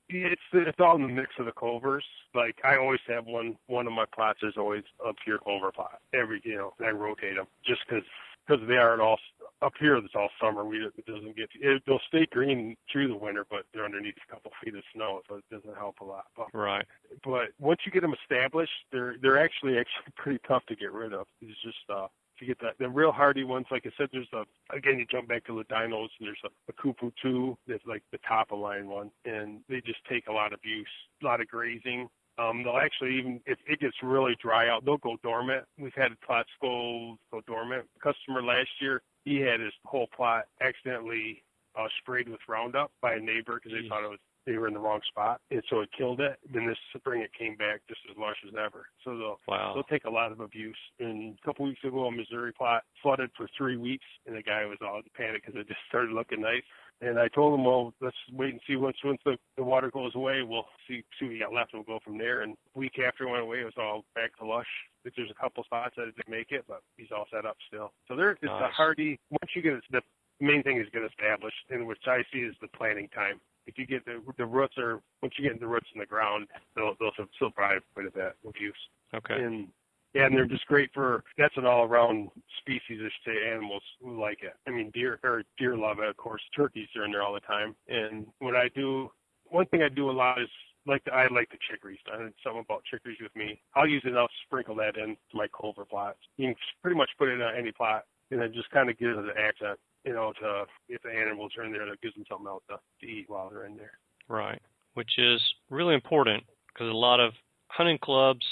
It's 0.09 0.41
it's 0.53 0.79
all 0.79 0.95
in 0.95 1.01
the 1.01 1.07
mix 1.09 1.31
of 1.37 1.45
the 1.45 1.51
clovers. 1.51 2.05
Like 2.33 2.55
I 2.63 2.77
always 2.77 3.01
have 3.07 3.25
one 3.25 3.57
one 3.65 3.87
of 3.87 3.93
my 3.93 4.05
plots 4.13 4.39
is 4.43 4.53
always 4.55 4.83
a 5.05 5.11
pure 5.25 5.39
clover 5.39 5.71
plot. 5.71 5.99
Every 6.13 6.41
you 6.45 6.55
know 6.55 6.73
I 6.79 6.91
rotate 6.91 7.35
them 7.35 7.47
just 7.65 7.81
because 7.89 8.05
because 8.47 8.65
they 8.67 8.75
aren't 8.75 9.01
all 9.01 9.19
up 9.61 9.73
here. 9.79 9.97
It's 9.97 10.13
all 10.15 10.29
summer. 10.41 10.65
We 10.65 10.85
it 10.85 11.05
doesn't 11.05 11.35
get 11.35 11.49
it, 11.55 11.81
they'll 11.85 11.99
stay 12.07 12.25
green 12.31 12.75
through 12.91 13.07
the 13.07 13.15
winter, 13.17 13.45
but 13.49 13.65
they're 13.73 13.85
underneath 13.85 14.15
a 14.27 14.33
couple 14.33 14.51
feet 14.63 14.75
of 14.75 14.83
snow, 14.93 15.21
so 15.27 15.35
it 15.35 15.43
doesn't 15.51 15.77
help 15.77 15.99
a 16.01 16.05
lot. 16.05 16.25
But 16.35 16.47
Right. 16.53 16.85
but 17.23 17.49
once 17.59 17.81
you 17.85 17.91
get 17.91 18.01
them 18.01 18.13
established, 18.23 18.73
they're 18.91 19.15
they're 19.21 19.39
actually 19.39 19.77
actually 19.77 20.11
pretty 20.15 20.39
tough 20.47 20.65
to 20.67 20.75
get 20.75 20.91
rid 20.91 21.13
of. 21.13 21.27
It's 21.41 21.61
just 21.61 21.89
uh 21.89 22.07
to 22.39 22.45
get 22.45 22.59
that 22.61 22.77
the 22.77 22.87
real 22.87 23.11
hardy 23.11 23.43
ones, 23.43 23.65
like 23.71 23.85
I 23.85 23.91
said, 23.97 24.09
there's 24.11 24.31
a 24.33 24.45
again 24.75 24.99
you 24.99 25.05
jump 25.05 25.27
back 25.27 25.43
to 25.45 25.57
the 25.57 25.63
dinos 25.65 26.09
and 26.19 26.27
there's 26.27 26.41
a, 26.45 26.49
a 26.69 26.73
Kopu 26.73 27.11
two 27.21 27.57
that's 27.67 27.85
like 27.85 28.03
the 28.11 28.19
top 28.27 28.51
of 28.51 28.59
line 28.59 28.87
one, 28.87 29.11
and 29.25 29.61
they 29.69 29.81
just 29.81 29.99
take 30.09 30.27
a 30.27 30.31
lot 30.31 30.53
of 30.53 30.59
use, 30.63 30.87
a 31.21 31.25
lot 31.25 31.41
of 31.41 31.47
grazing. 31.47 32.07
Um, 32.39 32.61
they'll 32.63 32.77
actually 32.77 33.17
even 33.17 33.41
if 33.47 33.57
it 33.67 33.79
gets 33.79 33.95
really 34.03 34.35
dry 34.39 34.69
out, 34.69 34.85
they'll 34.85 34.97
go 34.97 35.17
dormant. 35.23 35.65
We've 35.79 35.93
had 35.95 36.11
plots 36.21 36.49
go 36.61 37.17
go 37.31 37.41
dormant. 37.47 37.85
A 37.95 37.99
customer 37.99 38.43
last 38.43 38.69
year, 38.79 39.01
he 39.27 39.37
had 39.41 39.59
his 39.59 39.73
whole 39.85 40.07
plot 40.15 40.45
accidentally 40.61 41.43
uh, 41.77 41.87
sprayed 41.99 42.29
with 42.29 42.39
Roundup 42.47 42.91
by 43.01 43.13
a 43.15 43.19
neighbor 43.19 43.55
because 43.61 43.71
they 43.77 43.85
Jeez. 43.85 43.89
thought 43.89 44.03
it 44.03 44.09
was 44.09 44.19
they 44.45 44.57
were 44.57 44.69
in 44.69 44.73
the 44.73 44.79
wrong 44.79 45.01
spot, 45.09 45.41
and 45.51 45.61
so 45.69 45.81
it 45.81 45.89
killed 45.97 46.21
it. 46.21 46.39
Then 46.53 46.65
this 46.67 46.77
spring 46.95 47.21
it 47.21 47.31
came 47.37 47.57
back 47.57 47.81
just 47.89 47.99
as 48.09 48.15
lush 48.17 48.37
as 48.47 48.53
ever. 48.57 48.87
So 49.03 49.17
they'll 49.17 49.39
Wow. 49.45 49.73
they'll 49.73 49.83
take 49.83 50.05
a 50.05 50.09
lot 50.09 50.31
of 50.31 50.39
abuse. 50.39 50.77
And 51.01 51.37
a 51.37 51.45
couple 51.45 51.65
weeks 51.65 51.83
ago, 51.83 52.05
a 52.05 52.11
Missouri 52.11 52.53
plot 52.53 52.83
flooded 53.03 53.29
for 53.35 53.49
three 53.57 53.75
weeks, 53.75 54.05
and 54.25 54.33
the 54.37 54.41
guy 54.41 54.63
was 54.65 54.77
all 54.81 54.97
in 54.99 55.03
panic 55.17 55.45
because 55.45 55.59
it 55.59 55.67
just 55.67 55.81
started 55.89 56.11
looking 56.13 56.39
nice. 56.41 56.63
And 56.99 57.19
I 57.19 57.27
told 57.27 57.53
him, 57.53 57.63
well, 57.63 57.93
let's 58.01 58.17
wait 58.33 58.53
and 58.53 58.61
see 58.65 58.75
once 58.75 58.97
once 59.03 59.19
the, 59.23 59.37
the 59.55 59.63
water 59.63 59.91
goes 59.91 60.15
away, 60.15 60.41
we'll 60.41 60.65
see 60.87 61.03
see 61.19 61.25
what 61.25 61.31
we 61.31 61.39
got 61.39 61.53
left, 61.53 61.73
and 61.73 61.83
we'll 61.85 61.99
go 61.99 62.03
from 62.03 62.17
there. 62.17 62.41
And 62.41 62.55
week 62.73 62.97
after 63.05 63.25
it 63.25 63.29
went 63.31 63.43
away, 63.43 63.61
it 63.61 63.65
was 63.65 63.77
all 63.77 64.03
back 64.15 64.35
to 64.39 64.45
lush. 64.45 64.65
There's 65.03 65.29
a 65.29 65.41
couple 65.41 65.63
spots 65.63 65.93
that 65.97 66.05
didn't 66.05 66.29
make 66.29 66.51
it, 66.51 66.65
but 66.67 66.81
he's 66.97 67.11
all 67.15 67.25
set 67.31 67.45
up 67.45 67.55
still. 67.67 67.93
So 68.07 68.15
there, 68.15 68.31
it's 68.31 68.43
a 68.43 68.69
hardy. 68.69 69.19
Once 69.29 69.51
you 69.55 69.61
get 69.61 69.73
it, 69.73 69.83
the 69.91 70.01
main 70.39 70.63
thing 70.63 70.77
is 70.77 70.87
get 70.91 71.03
established, 71.03 71.57
and 71.69 71.85
which 71.85 72.01
I 72.07 72.23
see 72.33 72.39
is 72.39 72.55
the 72.61 72.67
planting 72.69 73.09
time. 73.09 73.39
If 73.67 73.77
you 73.77 73.85
get 73.85 74.03
the 74.05 74.21
the 74.37 74.45
roots 74.45 74.77
are 74.79 74.99
once 75.21 75.35
you 75.37 75.47
get 75.47 75.59
the 75.59 75.67
roots 75.67 75.87
in 75.93 75.99
the 75.99 76.05
ground, 76.05 76.47
they'll 76.75 76.95
they'll 76.99 77.11
still 77.35 77.51
probably 77.51 77.79
quite 77.93 78.07
a 78.07 78.11
bit 78.11 78.35
of 78.43 78.53
use. 78.59 78.75
Okay. 79.13 79.35
And 79.35 79.67
and 80.17 80.35
they're 80.35 80.45
just 80.45 80.65
great 80.65 80.89
for 80.93 81.23
that's 81.37 81.55
an 81.57 81.65
all 81.65 81.83
around 81.83 82.29
species 82.59 82.99
of 83.03 83.11
say 83.25 83.51
animals 83.51 83.83
who 84.01 84.19
like 84.19 84.39
it. 84.41 84.53
I 84.67 84.71
mean 84.71 84.91
deer 84.93 85.19
or 85.23 85.43
deer 85.57 85.77
love 85.77 85.99
it, 85.99 86.09
of 86.09 86.17
course. 86.17 86.41
Turkeys 86.55 86.87
are 86.95 87.05
in 87.05 87.11
there 87.11 87.23
all 87.23 87.33
the 87.33 87.39
time. 87.41 87.75
And 87.87 88.25
what 88.39 88.55
I 88.55 88.69
do 88.75 89.11
one 89.49 89.65
thing 89.67 89.81
I 89.81 89.89
do 89.89 90.09
a 90.09 90.11
lot 90.11 90.41
is 90.41 90.49
like 90.85 91.03
the, 91.05 91.13
I 91.13 91.27
like 91.27 91.49
the 91.49 91.57
chicories. 91.69 91.99
I 92.11 92.23
had 92.23 92.33
something 92.43 92.63
about 92.67 92.83
chicories 92.89 93.17
with 93.21 93.35
me. 93.35 93.61
I'll 93.75 93.87
use 93.87 94.03
it. 94.05 94.15
I'll 94.15 94.29
sprinkle 94.45 94.75
that 94.75 94.97
into 94.97 95.17
my 95.33 95.47
clover 95.51 95.85
plots. 95.85 96.19
You 96.37 96.47
can 96.47 96.55
pretty 96.81 96.97
much 96.97 97.09
put 97.17 97.29
it 97.29 97.41
on 97.41 97.55
any 97.55 97.71
plot, 97.71 98.05
and 98.31 98.41
it 98.41 98.53
just 98.53 98.69
kind 98.71 98.89
of 98.89 98.97
gives 98.97 99.17
it 99.17 99.25
an 99.25 99.31
accent. 99.37 99.79
You 100.05 100.13
know, 100.13 100.31
to 100.41 100.65
if 100.87 101.01
the 101.03 101.09
animals 101.09 101.51
are 101.57 101.65
in 101.65 101.73
there, 101.73 101.85
that 101.85 102.01
gives 102.01 102.15
them 102.15 102.23
something 102.29 102.47
else 102.47 102.63
to, 102.69 102.77
to 103.01 103.05
eat 103.05 103.25
while 103.27 103.49
they're 103.49 103.65
in 103.65 103.75
there. 103.75 103.99
Right, 104.29 104.61
which 104.93 105.11
is 105.17 105.41
really 105.69 105.93
important 105.93 106.43
because 106.73 106.89
a 106.89 106.95
lot 106.95 107.19
of 107.19 107.33
hunting 107.67 107.97
clubs 108.01 108.45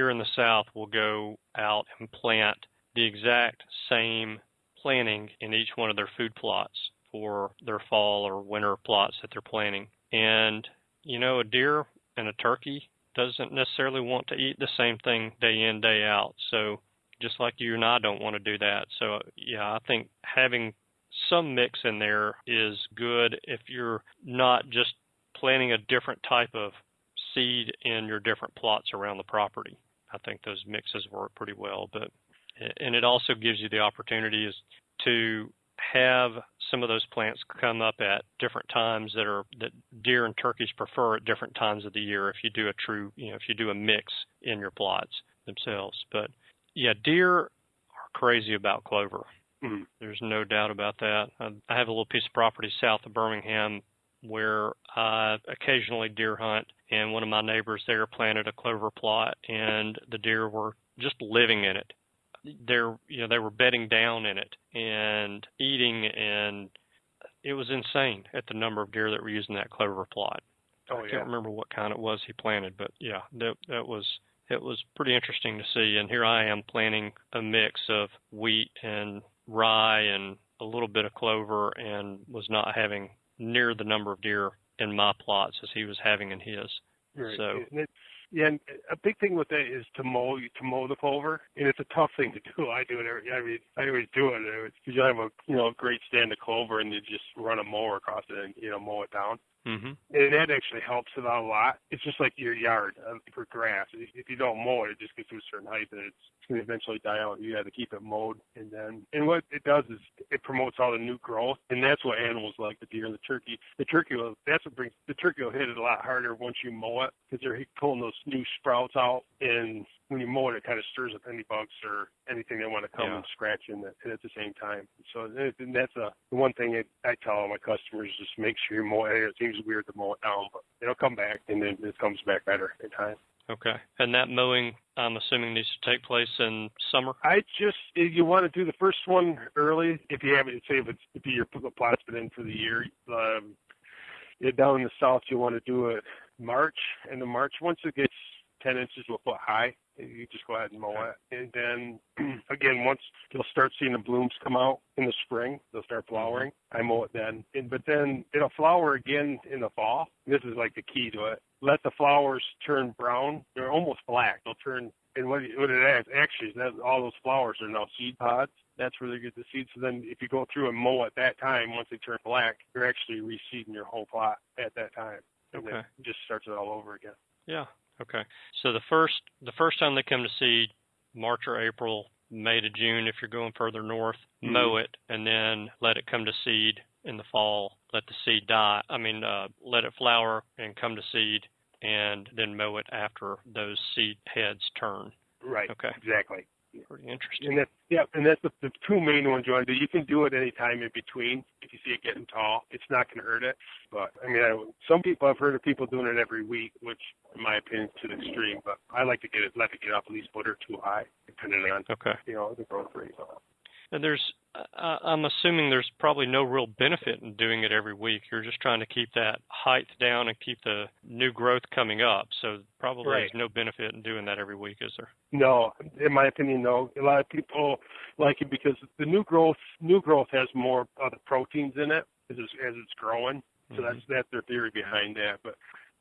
here 0.00 0.08
in 0.08 0.16
the 0.16 0.24
South 0.34 0.64
will 0.74 0.86
go 0.86 1.38
out 1.58 1.84
and 1.98 2.10
plant 2.10 2.56
the 2.94 3.04
exact 3.04 3.62
same 3.90 4.38
planting 4.80 5.28
in 5.42 5.52
each 5.52 5.68
one 5.76 5.90
of 5.90 5.96
their 5.96 6.08
food 6.16 6.34
plots 6.36 6.72
for 7.12 7.50
their 7.66 7.82
fall 7.90 8.24
or 8.24 8.40
winter 8.40 8.76
plots 8.86 9.14
that 9.20 9.28
they're 9.30 9.42
planting. 9.42 9.88
And, 10.10 10.66
you 11.02 11.18
know, 11.18 11.40
a 11.40 11.44
deer 11.44 11.84
and 12.16 12.28
a 12.28 12.32
turkey 12.32 12.88
doesn't 13.14 13.52
necessarily 13.52 14.00
want 14.00 14.26
to 14.28 14.36
eat 14.36 14.58
the 14.58 14.68
same 14.78 14.96
thing 15.04 15.32
day 15.38 15.64
in, 15.64 15.82
day 15.82 16.02
out. 16.02 16.34
So 16.50 16.80
just 17.20 17.38
like 17.38 17.52
you 17.58 17.74
and 17.74 17.84
I 17.84 17.98
don't 17.98 18.22
want 18.22 18.36
to 18.36 18.52
do 18.52 18.56
that. 18.56 18.86
So, 18.98 19.18
yeah, 19.36 19.64
I 19.64 19.80
think 19.86 20.08
having 20.24 20.72
some 21.28 21.54
mix 21.54 21.78
in 21.84 21.98
there 21.98 22.36
is 22.46 22.78
good 22.94 23.38
if 23.42 23.60
you're 23.66 24.02
not 24.24 24.64
just 24.70 24.94
planting 25.36 25.72
a 25.72 25.78
different 25.88 26.22
type 26.26 26.54
of 26.54 26.72
seed 27.34 27.70
in 27.84 28.06
your 28.06 28.20
different 28.20 28.54
plots 28.54 28.88
around 28.94 29.18
the 29.18 29.24
property. 29.24 29.76
I 30.12 30.18
think 30.18 30.40
those 30.44 30.62
mixes 30.66 31.06
work 31.10 31.34
pretty 31.34 31.54
well, 31.56 31.88
but 31.92 32.10
and 32.80 32.94
it 32.94 33.04
also 33.04 33.34
gives 33.34 33.60
you 33.60 33.68
the 33.68 33.78
opportunity 33.80 34.46
is 34.46 34.54
to 35.04 35.52
have 35.92 36.32
some 36.70 36.82
of 36.82 36.88
those 36.88 37.04
plants 37.06 37.40
come 37.60 37.80
up 37.80 37.94
at 38.00 38.22
different 38.38 38.68
times 38.68 39.12
that 39.14 39.26
are 39.26 39.44
that 39.60 39.70
deer 40.02 40.26
and 40.26 40.34
turkeys 40.36 40.68
prefer 40.76 41.16
at 41.16 41.24
different 41.24 41.54
times 41.54 41.84
of 41.86 41.92
the 41.94 42.00
year 42.00 42.28
if 42.28 42.36
you 42.44 42.50
do 42.50 42.68
a 42.68 42.72
true 42.74 43.10
you 43.16 43.30
know 43.30 43.34
if 43.36 43.42
you 43.48 43.54
do 43.54 43.70
a 43.70 43.74
mix 43.74 44.12
in 44.42 44.58
your 44.58 44.70
plots 44.70 45.10
themselves 45.46 45.98
but 46.12 46.30
yeah 46.74 46.92
deer 47.02 47.38
are 47.38 47.50
crazy 48.12 48.54
about 48.54 48.84
clover 48.84 49.24
Mhm. 49.62 49.86
there's 50.00 50.20
no 50.22 50.42
doubt 50.44 50.70
about 50.70 50.96
that. 50.98 51.30
I 51.38 51.50
I 51.68 51.76
have 51.76 51.88
a 51.88 51.90
little 51.90 52.06
piece 52.06 52.24
of 52.26 52.32
property 52.32 52.72
south 52.80 53.04
of 53.04 53.12
Birmingham 53.12 53.82
where 54.22 54.72
I 54.94 55.38
occasionally 55.48 56.08
deer 56.08 56.36
hunt, 56.36 56.66
and 56.90 57.12
one 57.12 57.22
of 57.22 57.28
my 57.28 57.40
neighbors 57.40 57.82
there 57.86 58.06
planted 58.06 58.48
a 58.48 58.52
clover 58.52 58.90
plot, 58.90 59.36
and 59.48 59.98
the 60.10 60.18
deer 60.18 60.48
were 60.48 60.76
just 60.98 61.16
living 61.20 61.64
in 61.64 61.76
it. 61.76 61.92
They're, 62.66 62.96
you 63.08 63.20
know, 63.20 63.28
they 63.28 63.38
were 63.38 63.50
bedding 63.50 63.88
down 63.88 64.26
in 64.26 64.38
it 64.38 64.54
and 64.74 65.46
eating, 65.58 66.06
and 66.06 66.70
it 67.44 67.52
was 67.52 67.70
insane 67.70 68.24
at 68.34 68.44
the 68.48 68.54
number 68.54 68.82
of 68.82 68.92
deer 68.92 69.10
that 69.10 69.22
were 69.22 69.28
using 69.28 69.54
that 69.56 69.70
clover 69.70 70.06
plot. 70.12 70.42
Oh, 70.90 70.96
I 70.96 71.04
yeah. 71.04 71.10
can't 71.10 71.26
remember 71.26 71.50
what 71.50 71.70
kind 71.70 71.92
it 71.92 71.98
was 71.98 72.20
he 72.26 72.32
planted, 72.32 72.76
but 72.76 72.90
yeah, 72.98 73.20
that 73.38 73.54
that 73.68 73.86
was 73.86 74.06
it 74.48 74.60
was 74.60 74.82
pretty 74.96 75.14
interesting 75.14 75.58
to 75.58 75.64
see. 75.72 75.96
And 75.98 76.08
here 76.10 76.24
I 76.24 76.44
am 76.46 76.62
planting 76.68 77.12
a 77.32 77.40
mix 77.40 77.80
of 77.88 78.08
wheat 78.32 78.70
and 78.82 79.22
rye 79.46 80.00
and 80.00 80.36
a 80.60 80.64
little 80.64 80.88
bit 80.88 81.04
of 81.04 81.14
clover, 81.14 81.70
and 81.70 82.18
was 82.28 82.46
not 82.50 82.74
having 82.74 83.10
near 83.40 83.74
the 83.74 83.84
number 83.84 84.12
of 84.12 84.20
deer 84.20 84.52
in 84.78 84.94
my 84.94 85.12
plots 85.24 85.56
as 85.62 85.68
he 85.74 85.84
was 85.84 85.98
having 86.02 86.30
in 86.30 86.40
his. 86.40 86.68
Right. 87.16 87.36
So 87.36 87.64
And 87.70 87.80
it, 87.80 87.90
yeah, 88.32 88.46
and 88.46 88.60
a 88.90 88.96
big 88.96 89.18
thing 89.18 89.34
with 89.34 89.48
that 89.48 89.66
is 89.66 89.84
to 89.96 90.04
mow 90.04 90.36
to 90.38 90.64
mow 90.64 90.86
the 90.86 90.94
clover, 90.94 91.40
and 91.56 91.66
it's 91.66 91.80
a 91.80 91.94
tough 91.94 92.10
thing 92.16 92.32
to 92.32 92.40
do. 92.56 92.70
I 92.70 92.84
do 92.84 93.00
it 93.00 93.06
every. 93.06 93.32
I 93.32 93.42
mean, 93.42 93.58
I 93.76 93.88
always 93.88 94.06
do 94.14 94.28
it 94.28 94.72
because 94.84 94.94
you 94.96 95.02
have 95.02 95.16
a 95.16 95.28
you 95.46 95.56
know 95.56 95.72
great 95.76 96.00
stand 96.06 96.30
of 96.30 96.38
clover, 96.38 96.80
and 96.80 96.92
you 96.92 97.00
just 97.00 97.24
run 97.36 97.58
a 97.58 97.64
mower 97.64 97.96
across 97.96 98.24
it 98.28 98.44
and 98.44 98.54
you 98.56 98.70
know 98.70 98.78
mow 98.78 99.02
it 99.02 99.10
down. 99.10 99.38
Hmm 99.66 99.92
And 100.12 100.32
that 100.32 100.50
actually 100.50 100.80
helps 100.80 101.12
it 101.16 101.26
out 101.26 101.44
a 101.44 101.46
lot. 101.46 101.78
It's 101.90 102.02
just 102.02 102.18
like 102.20 102.32
your 102.36 102.54
yard 102.54 102.96
uh, 103.06 103.14
for 103.34 103.46
grass. 103.50 103.86
If 103.92 104.28
you 104.28 104.36
don't 104.36 104.58
mow 104.64 104.84
it, 104.84 104.92
it 104.92 104.98
just 104.98 105.14
gets 105.16 105.28
to 105.30 105.36
a 105.36 105.40
certain 105.50 105.66
height 105.68 105.88
and 105.92 106.00
it's 106.00 106.16
going 106.48 106.58
to 106.60 106.64
eventually 106.64 107.00
die 107.04 107.18
out. 107.18 107.40
You 107.40 107.54
got 107.54 107.64
to 107.64 107.70
keep 107.70 107.92
it 107.92 108.02
mowed. 108.02 108.40
And 108.56 108.70
then, 108.70 109.06
and 109.12 109.26
what 109.26 109.44
it 109.50 109.62
does 109.64 109.84
is 109.90 109.98
it 110.30 110.42
promotes 110.42 110.76
all 110.78 110.92
the 110.92 110.98
new 110.98 111.18
growth. 111.18 111.58
And 111.70 111.82
that's 111.82 112.04
what 112.04 112.18
animals 112.18 112.54
like, 112.58 112.80
the 112.80 112.86
deer 112.86 113.04
and 113.06 113.14
the 113.14 113.18
turkey. 113.18 113.58
The 113.78 113.84
turkey 113.84 114.16
will, 114.16 114.34
that's 114.46 114.64
what 114.64 114.74
brings, 114.76 114.92
the 115.06 115.14
turkey 115.14 115.42
will 115.44 115.50
hit 115.50 115.68
it 115.68 115.76
a 115.76 115.82
lot 115.82 116.02
harder 116.04 116.34
once 116.34 116.56
you 116.64 116.72
mow 116.72 117.02
it 117.02 117.10
because 117.30 117.42
they're 117.42 117.64
pulling 117.78 118.00
those 118.00 118.14
new 118.26 118.44
sprouts 118.58 118.96
out. 118.96 119.22
And 119.40 119.86
when 120.08 120.20
you 120.20 120.26
mow 120.26 120.48
it, 120.48 120.56
it 120.56 120.64
kind 120.64 120.78
of 120.78 120.84
stirs 120.90 121.12
up 121.14 121.22
any 121.28 121.44
bugs 121.48 121.70
or 121.84 122.08
anything 122.28 122.58
that 122.58 122.70
want 122.70 122.84
to 122.84 122.96
come 122.96 123.06
Yeah. 123.06 123.16
and 123.16 123.24
scratch 123.32 123.62
in 123.68 123.84
it 123.84 123.96
at 124.10 124.20
the 124.22 124.28
same 124.36 124.52
time. 124.54 124.88
So 125.12 125.24
and 125.58 125.74
that's 125.74 125.94
a 125.96 126.12
the 126.30 126.36
one 126.36 126.52
thing 126.54 126.82
I 127.04 127.14
tell 127.22 127.34
all 127.34 127.48
my 127.48 127.58
customers: 127.58 128.10
just 128.18 128.36
make 128.36 128.56
sure 128.58 128.78
you 128.78 128.84
mow 128.84 129.04
it. 129.04 129.34
It 129.50 129.54
seems 129.54 129.66
weird 129.66 129.86
to 129.86 129.92
mow 129.96 130.14
it 130.14 130.20
down, 130.22 130.46
but 130.52 130.62
it'll 130.80 130.94
come 130.94 131.14
back, 131.14 131.40
and 131.48 131.62
then 131.62 131.76
it 131.82 131.98
comes 131.98 132.18
back 132.26 132.44
better 132.44 132.74
in 132.82 132.90
time. 132.90 133.16
Okay. 133.50 133.74
And 133.98 134.14
that 134.14 134.28
mowing, 134.28 134.74
I'm 134.96 135.16
assuming, 135.16 135.54
needs 135.54 135.68
to 135.82 135.90
take 135.90 136.04
place 136.04 136.28
in 136.38 136.70
summer. 136.92 137.14
I 137.24 137.42
just 137.58 137.76
if 137.96 138.14
you 138.14 138.24
want 138.24 138.50
to 138.50 138.58
do 138.58 138.64
the 138.64 138.76
first 138.78 138.98
one 139.06 139.38
early, 139.56 139.98
if 140.08 140.22
you 140.22 140.34
haven't, 140.34 140.62
say 140.68 140.76
if 140.76 140.88
it's 140.88 141.00
if 141.14 141.26
your 141.26 141.46
plot's 141.46 142.02
been 142.06 142.16
in 142.16 142.30
for 142.30 142.44
the 142.44 142.52
year, 142.52 142.86
um, 143.08 143.56
down 144.56 144.76
in 144.76 144.84
the 144.84 144.90
south 145.00 145.22
you 145.28 145.38
want 145.38 145.54
to 145.56 145.70
do 145.70 145.88
it 145.88 146.04
March, 146.38 146.78
and 147.10 147.20
the 147.20 147.26
March 147.26 147.54
once 147.60 147.78
it 147.84 147.94
gets 147.94 148.14
ten 148.62 148.76
inches 148.76 149.04
to 149.06 149.14
a 149.14 149.18
foot 149.18 149.38
high, 149.40 149.74
you 149.96 150.26
just 150.30 150.46
go 150.46 150.56
ahead 150.56 150.72
and 150.72 150.80
mow 150.80 150.94
it, 151.04 151.16
and 151.34 151.50
then 151.52 152.00
again 152.50 152.84
once 152.84 153.00
you'll 153.32 153.44
start 153.50 153.72
seeing 153.78 153.92
the 153.92 153.98
blooms 153.98 154.32
come 154.42 154.56
out 154.56 154.80
in 154.96 155.06
the 155.06 155.12
spring, 155.24 155.60
they'll 155.72 155.82
start 155.84 156.06
mm-hmm. 156.06 156.14
flowering. 156.14 156.52
I 156.72 156.82
mow 156.82 157.04
it 157.04 157.10
then, 157.12 157.44
and 157.54 157.68
but 157.70 157.82
then 157.86 158.24
it'll 158.34 158.52
flower 158.56 158.94
again 158.94 159.38
in 159.50 159.60
the 159.60 159.70
fall. 159.70 160.06
This 160.26 160.40
is 160.44 160.56
like 160.56 160.74
the 160.74 160.82
key 160.82 161.10
to 161.10 161.26
it. 161.26 161.42
Let 161.62 161.82
the 161.82 161.90
flowers 161.96 162.44
turn 162.66 162.94
brown; 162.98 163.44
they're 163.54 163.72
almost 163.72 164.00
black. 164.06 164.40
They'll 164.44 164.54
turn 164.54 164.92
and 165.16 165.28
what, 165.28 165.42
it- 165.42 165.58
what 165.58 165.70
it 165.70 165.82
is, 165.82 166.06
actually 166.14 166.48
is 166.48 166.54
that 166.56 166.78
all 166.84 167.02
those 167.02 167.16
flowers 167.22 167.58
are 167.60 167.68
now 167.68 167.86
seed 167.98 168.18
pods. 168.18 168.52
That's 168.76 168.98
where 169.00 169.10
they 169.10 169.18
get 169.18 169.34
the 169.34 169.44
seeds. 169.52 169.68
So 169.74 169.80
then 169.80 170.02
if 170.04 170.22
you 170.22 170.28
go 170.28 170.46
through 170.52 170.68
and 170.68 170.78
mow 170.78 171.04
at 171.04 171.14
that 171.16 171.38
time, 171.38 171.74
once 171.74 171.88
they 171.90 171.98
turn 171.98 172.18
black, 172.24 172.58
you're 172.74 172.86
actually 172.86 173.20
reseeding 173.20 173.74
your 173.74 173.84
whole 173.84 174.06
plot 174.06 174.38
at 174.58 174.74
that 174.76 174.94
time. 174.94 175.20
And 175.52 175.66
Okay. 175.66 175.80
it 175.80 176.02
just 176.02 176.18
starts 176.24 176.46
it 176.46 176.52
all 176.52 176.70
over 176.70 176.94
again. 176.94 177.16
Yeah. 177.46 177.66
Okay. 178.00 178.22
So 178.62 178.72
the 178.72 178.80
first 178.88 179.14
the 179.42 179.52
first 179.58 179.78
time 179.78 179.94
they 179.94 180.02
come 180.02 180.22
to 180.22 180.28
seed, 180.38 180.70
March 181.14 181.42
or 181.46 181.60
April, 181.60 182.10
May 182.30 182.60
to 182.60 182.70
June 182.70 183.06
if 183.06 183.16
you're 183.20 183.28
going 183.28 183.52
further 183.56 183.82
north, 183.82 184.18
Mhm. 184.42 184.52
mow 184.52 184.76
it 184.76 184.96
and 185.08 185.26
then 185.26 185.70
let 185.80 185.96
it 185.96 186.06
come 186.06 186.24
to 186.24 186.32
seed 186.44 186.82
in 187.04 187.16
the 187.16 187.24
fall. 187.24 187.78
Let 187.92 188.06
the 188.06 188.14
seed 188.24 188.46
die. 188.46 188.82
I 188.88 188.98
mean, 188.98 189.24
uh, 189.24 189.48
let 189.60 189.84
it 189.84 189.94
flower 189.94 190.44
and 190.58 190.76
come 190.76 190.96
to 190.96 191.02
seed, 191.02 191.46
and 191.82 192.28
then 192.32 192.56
mow 192.56 192.76
it 192.76 192.86
after 192.92 193.38
those 193.46 193.80
seed 193.94 194.18
heads 194.26 194.68
turn. 194.78 195.12
Right. 195.42 195.70
Okay. 195.70 195.92
Exactly. 195.96 196.46
Pretty 196.88 197.08
interesting. 197.08 197.48
And 197.48 197.58
that, 197.58 197.68
yeah, 197.88 198.02
and 198.14 198.24
that's 198.24 198.40
the, 198.42 198.50
the 198.62 198.70
two 198.86 199.00
main 199.00 199.28
ones 199.30 199.44
you 199.46 199.52
want 199.52 199.66
to 199.66 199.72
do. 199.72 199.78
You 199.78 199.88
can 199.88 200.04
do 200.04 200.24
it 200.24 200.34
any 200.34 200.50
time 200.52 200.82
in 200.82 200.90
between. 200.94 201.44
If 201.62 201.72
you 201.72 201.78
see 201.84 201.92
it 201.92 202.02
getting 202.02 202.26
tall, 202.26 202.62
it's 202.70 202.84
not 202.90 203.08
going 203.08 203.18
to 203.18 203.24
hurt 203.24 203.42
it. 203.42 203.56
But 203.90 204.10
I 204.24 204.28
mean, 204.28 204.42
I, 204.42 204.56
some 204.88 205.02
people 205.02 205.28
I've 205.28 205.38
heard 205.38 205.54
of 205.54 205.62
people 205.62 205.86
doing 205.86 206.06
it 206.06 206.16
every 206.18 206.44
week, 206.44 206.72
which, 206.82 207.00
in 207.34 207.42
my 207.42 207.56
opinion, 207.56 207.88
is 207.88 208.02
to 208.02 208.08
the 208.08 208.14
extreme. 208.14 208.58
But 208.64 208.78
I 208.94 209.02
like 209.02 209.20
to 209.22 209.28
get 209.28 209.42
it, 209.42 209.52
let 209.56 209.72
it 209.72 209.80
get 209.80 209.92
up 209.92 210.04
at 210.06 210.12
least 210.12 210.28
a 210.30 210.32
foot 210.32 210.48
or 210.48 210.58
two 210.66 210.78
high, 210.82 211.04
depending 211.26 211.60
on 211.72 211.84
Okay. 211.90 212.14
you 212.26 212.34
know 212.34 212.54
the 212.56 212.64
growth 212.64 212.90
rate. 212.94 213.12
And 213.92 214.02
there's, 214.02 214.22
I'm 214.74 215.24
assuming 215.24 215.70
there's 215.70 215.90
probably 215.98 216.26
no 216.26 216.42
real 216.42 216.66
benefit 216.66 217.20
in 217.22 217.34
doing 217.34 217.64
it 217.64 217.72
every 217.72 217.94
week. 217.94 218.22
You're 218.30 218.42
just 218.42 218.60
trying 218.60 218.80
to 218.80 218.86
keep 218.86 219.08
that 219.14 219.40
height 219.48 219.86
down 220.00 220.28
and 220.28 220.38
keep 220.40 220.58
the 220.64 220.84
new 221.04 221.32
growth 221.32 221.62
coming 221.74 222.02
up. 222.02 222.28
So 222.42 222.58
probably 222.78 223.06
Right. 223.12 223.20
there's 223.20 223.34
no 223.34 223.48
benefit 223.48 223.94
in 223.94 224.02
doing 224.02 224.24
that 224.26 224.38
every 224.38 224.56
week, 224.56 224.78
is 224.80 224.92
there? 224.96 225.08
No, 225.32 225.72
in 225.98 226.12
my 226.12 226.26
opinion, 226.26 226.62
no. 226.62 226.90
A 226.98 227.02
lot 227.02 227.20
of 227.20 227.28
people 227.28 227.80
like 228.18 228.40
it 228.40 228.50
because 228.50 228.76
the 228.98 229.06
new 229.06 229.24
growth, 229.24 229.58
new 229.80 230.00
growth 230.00 230.28
has 230.30 230.48
more 230.54 230.86
of 230.96 231.10
the 231.10 231.18
proteins 231.26 231.74
in 231.76 231.90
it 231.90 232.04
as 232.30 232.38
it's, 232.38 232.52
as 232.66 232.74
it's 232.76 232.92
growing. 232.94 233.42
So 233.70 233.74
mm-hmm. 233.76 233.84
that's 233.84 234.06
that's 234.08 234.30
their 234.32 234.42
theory 234.42 234.70
behind 234.74 235.16
that. 235.16 235.38
But 235.44 235.54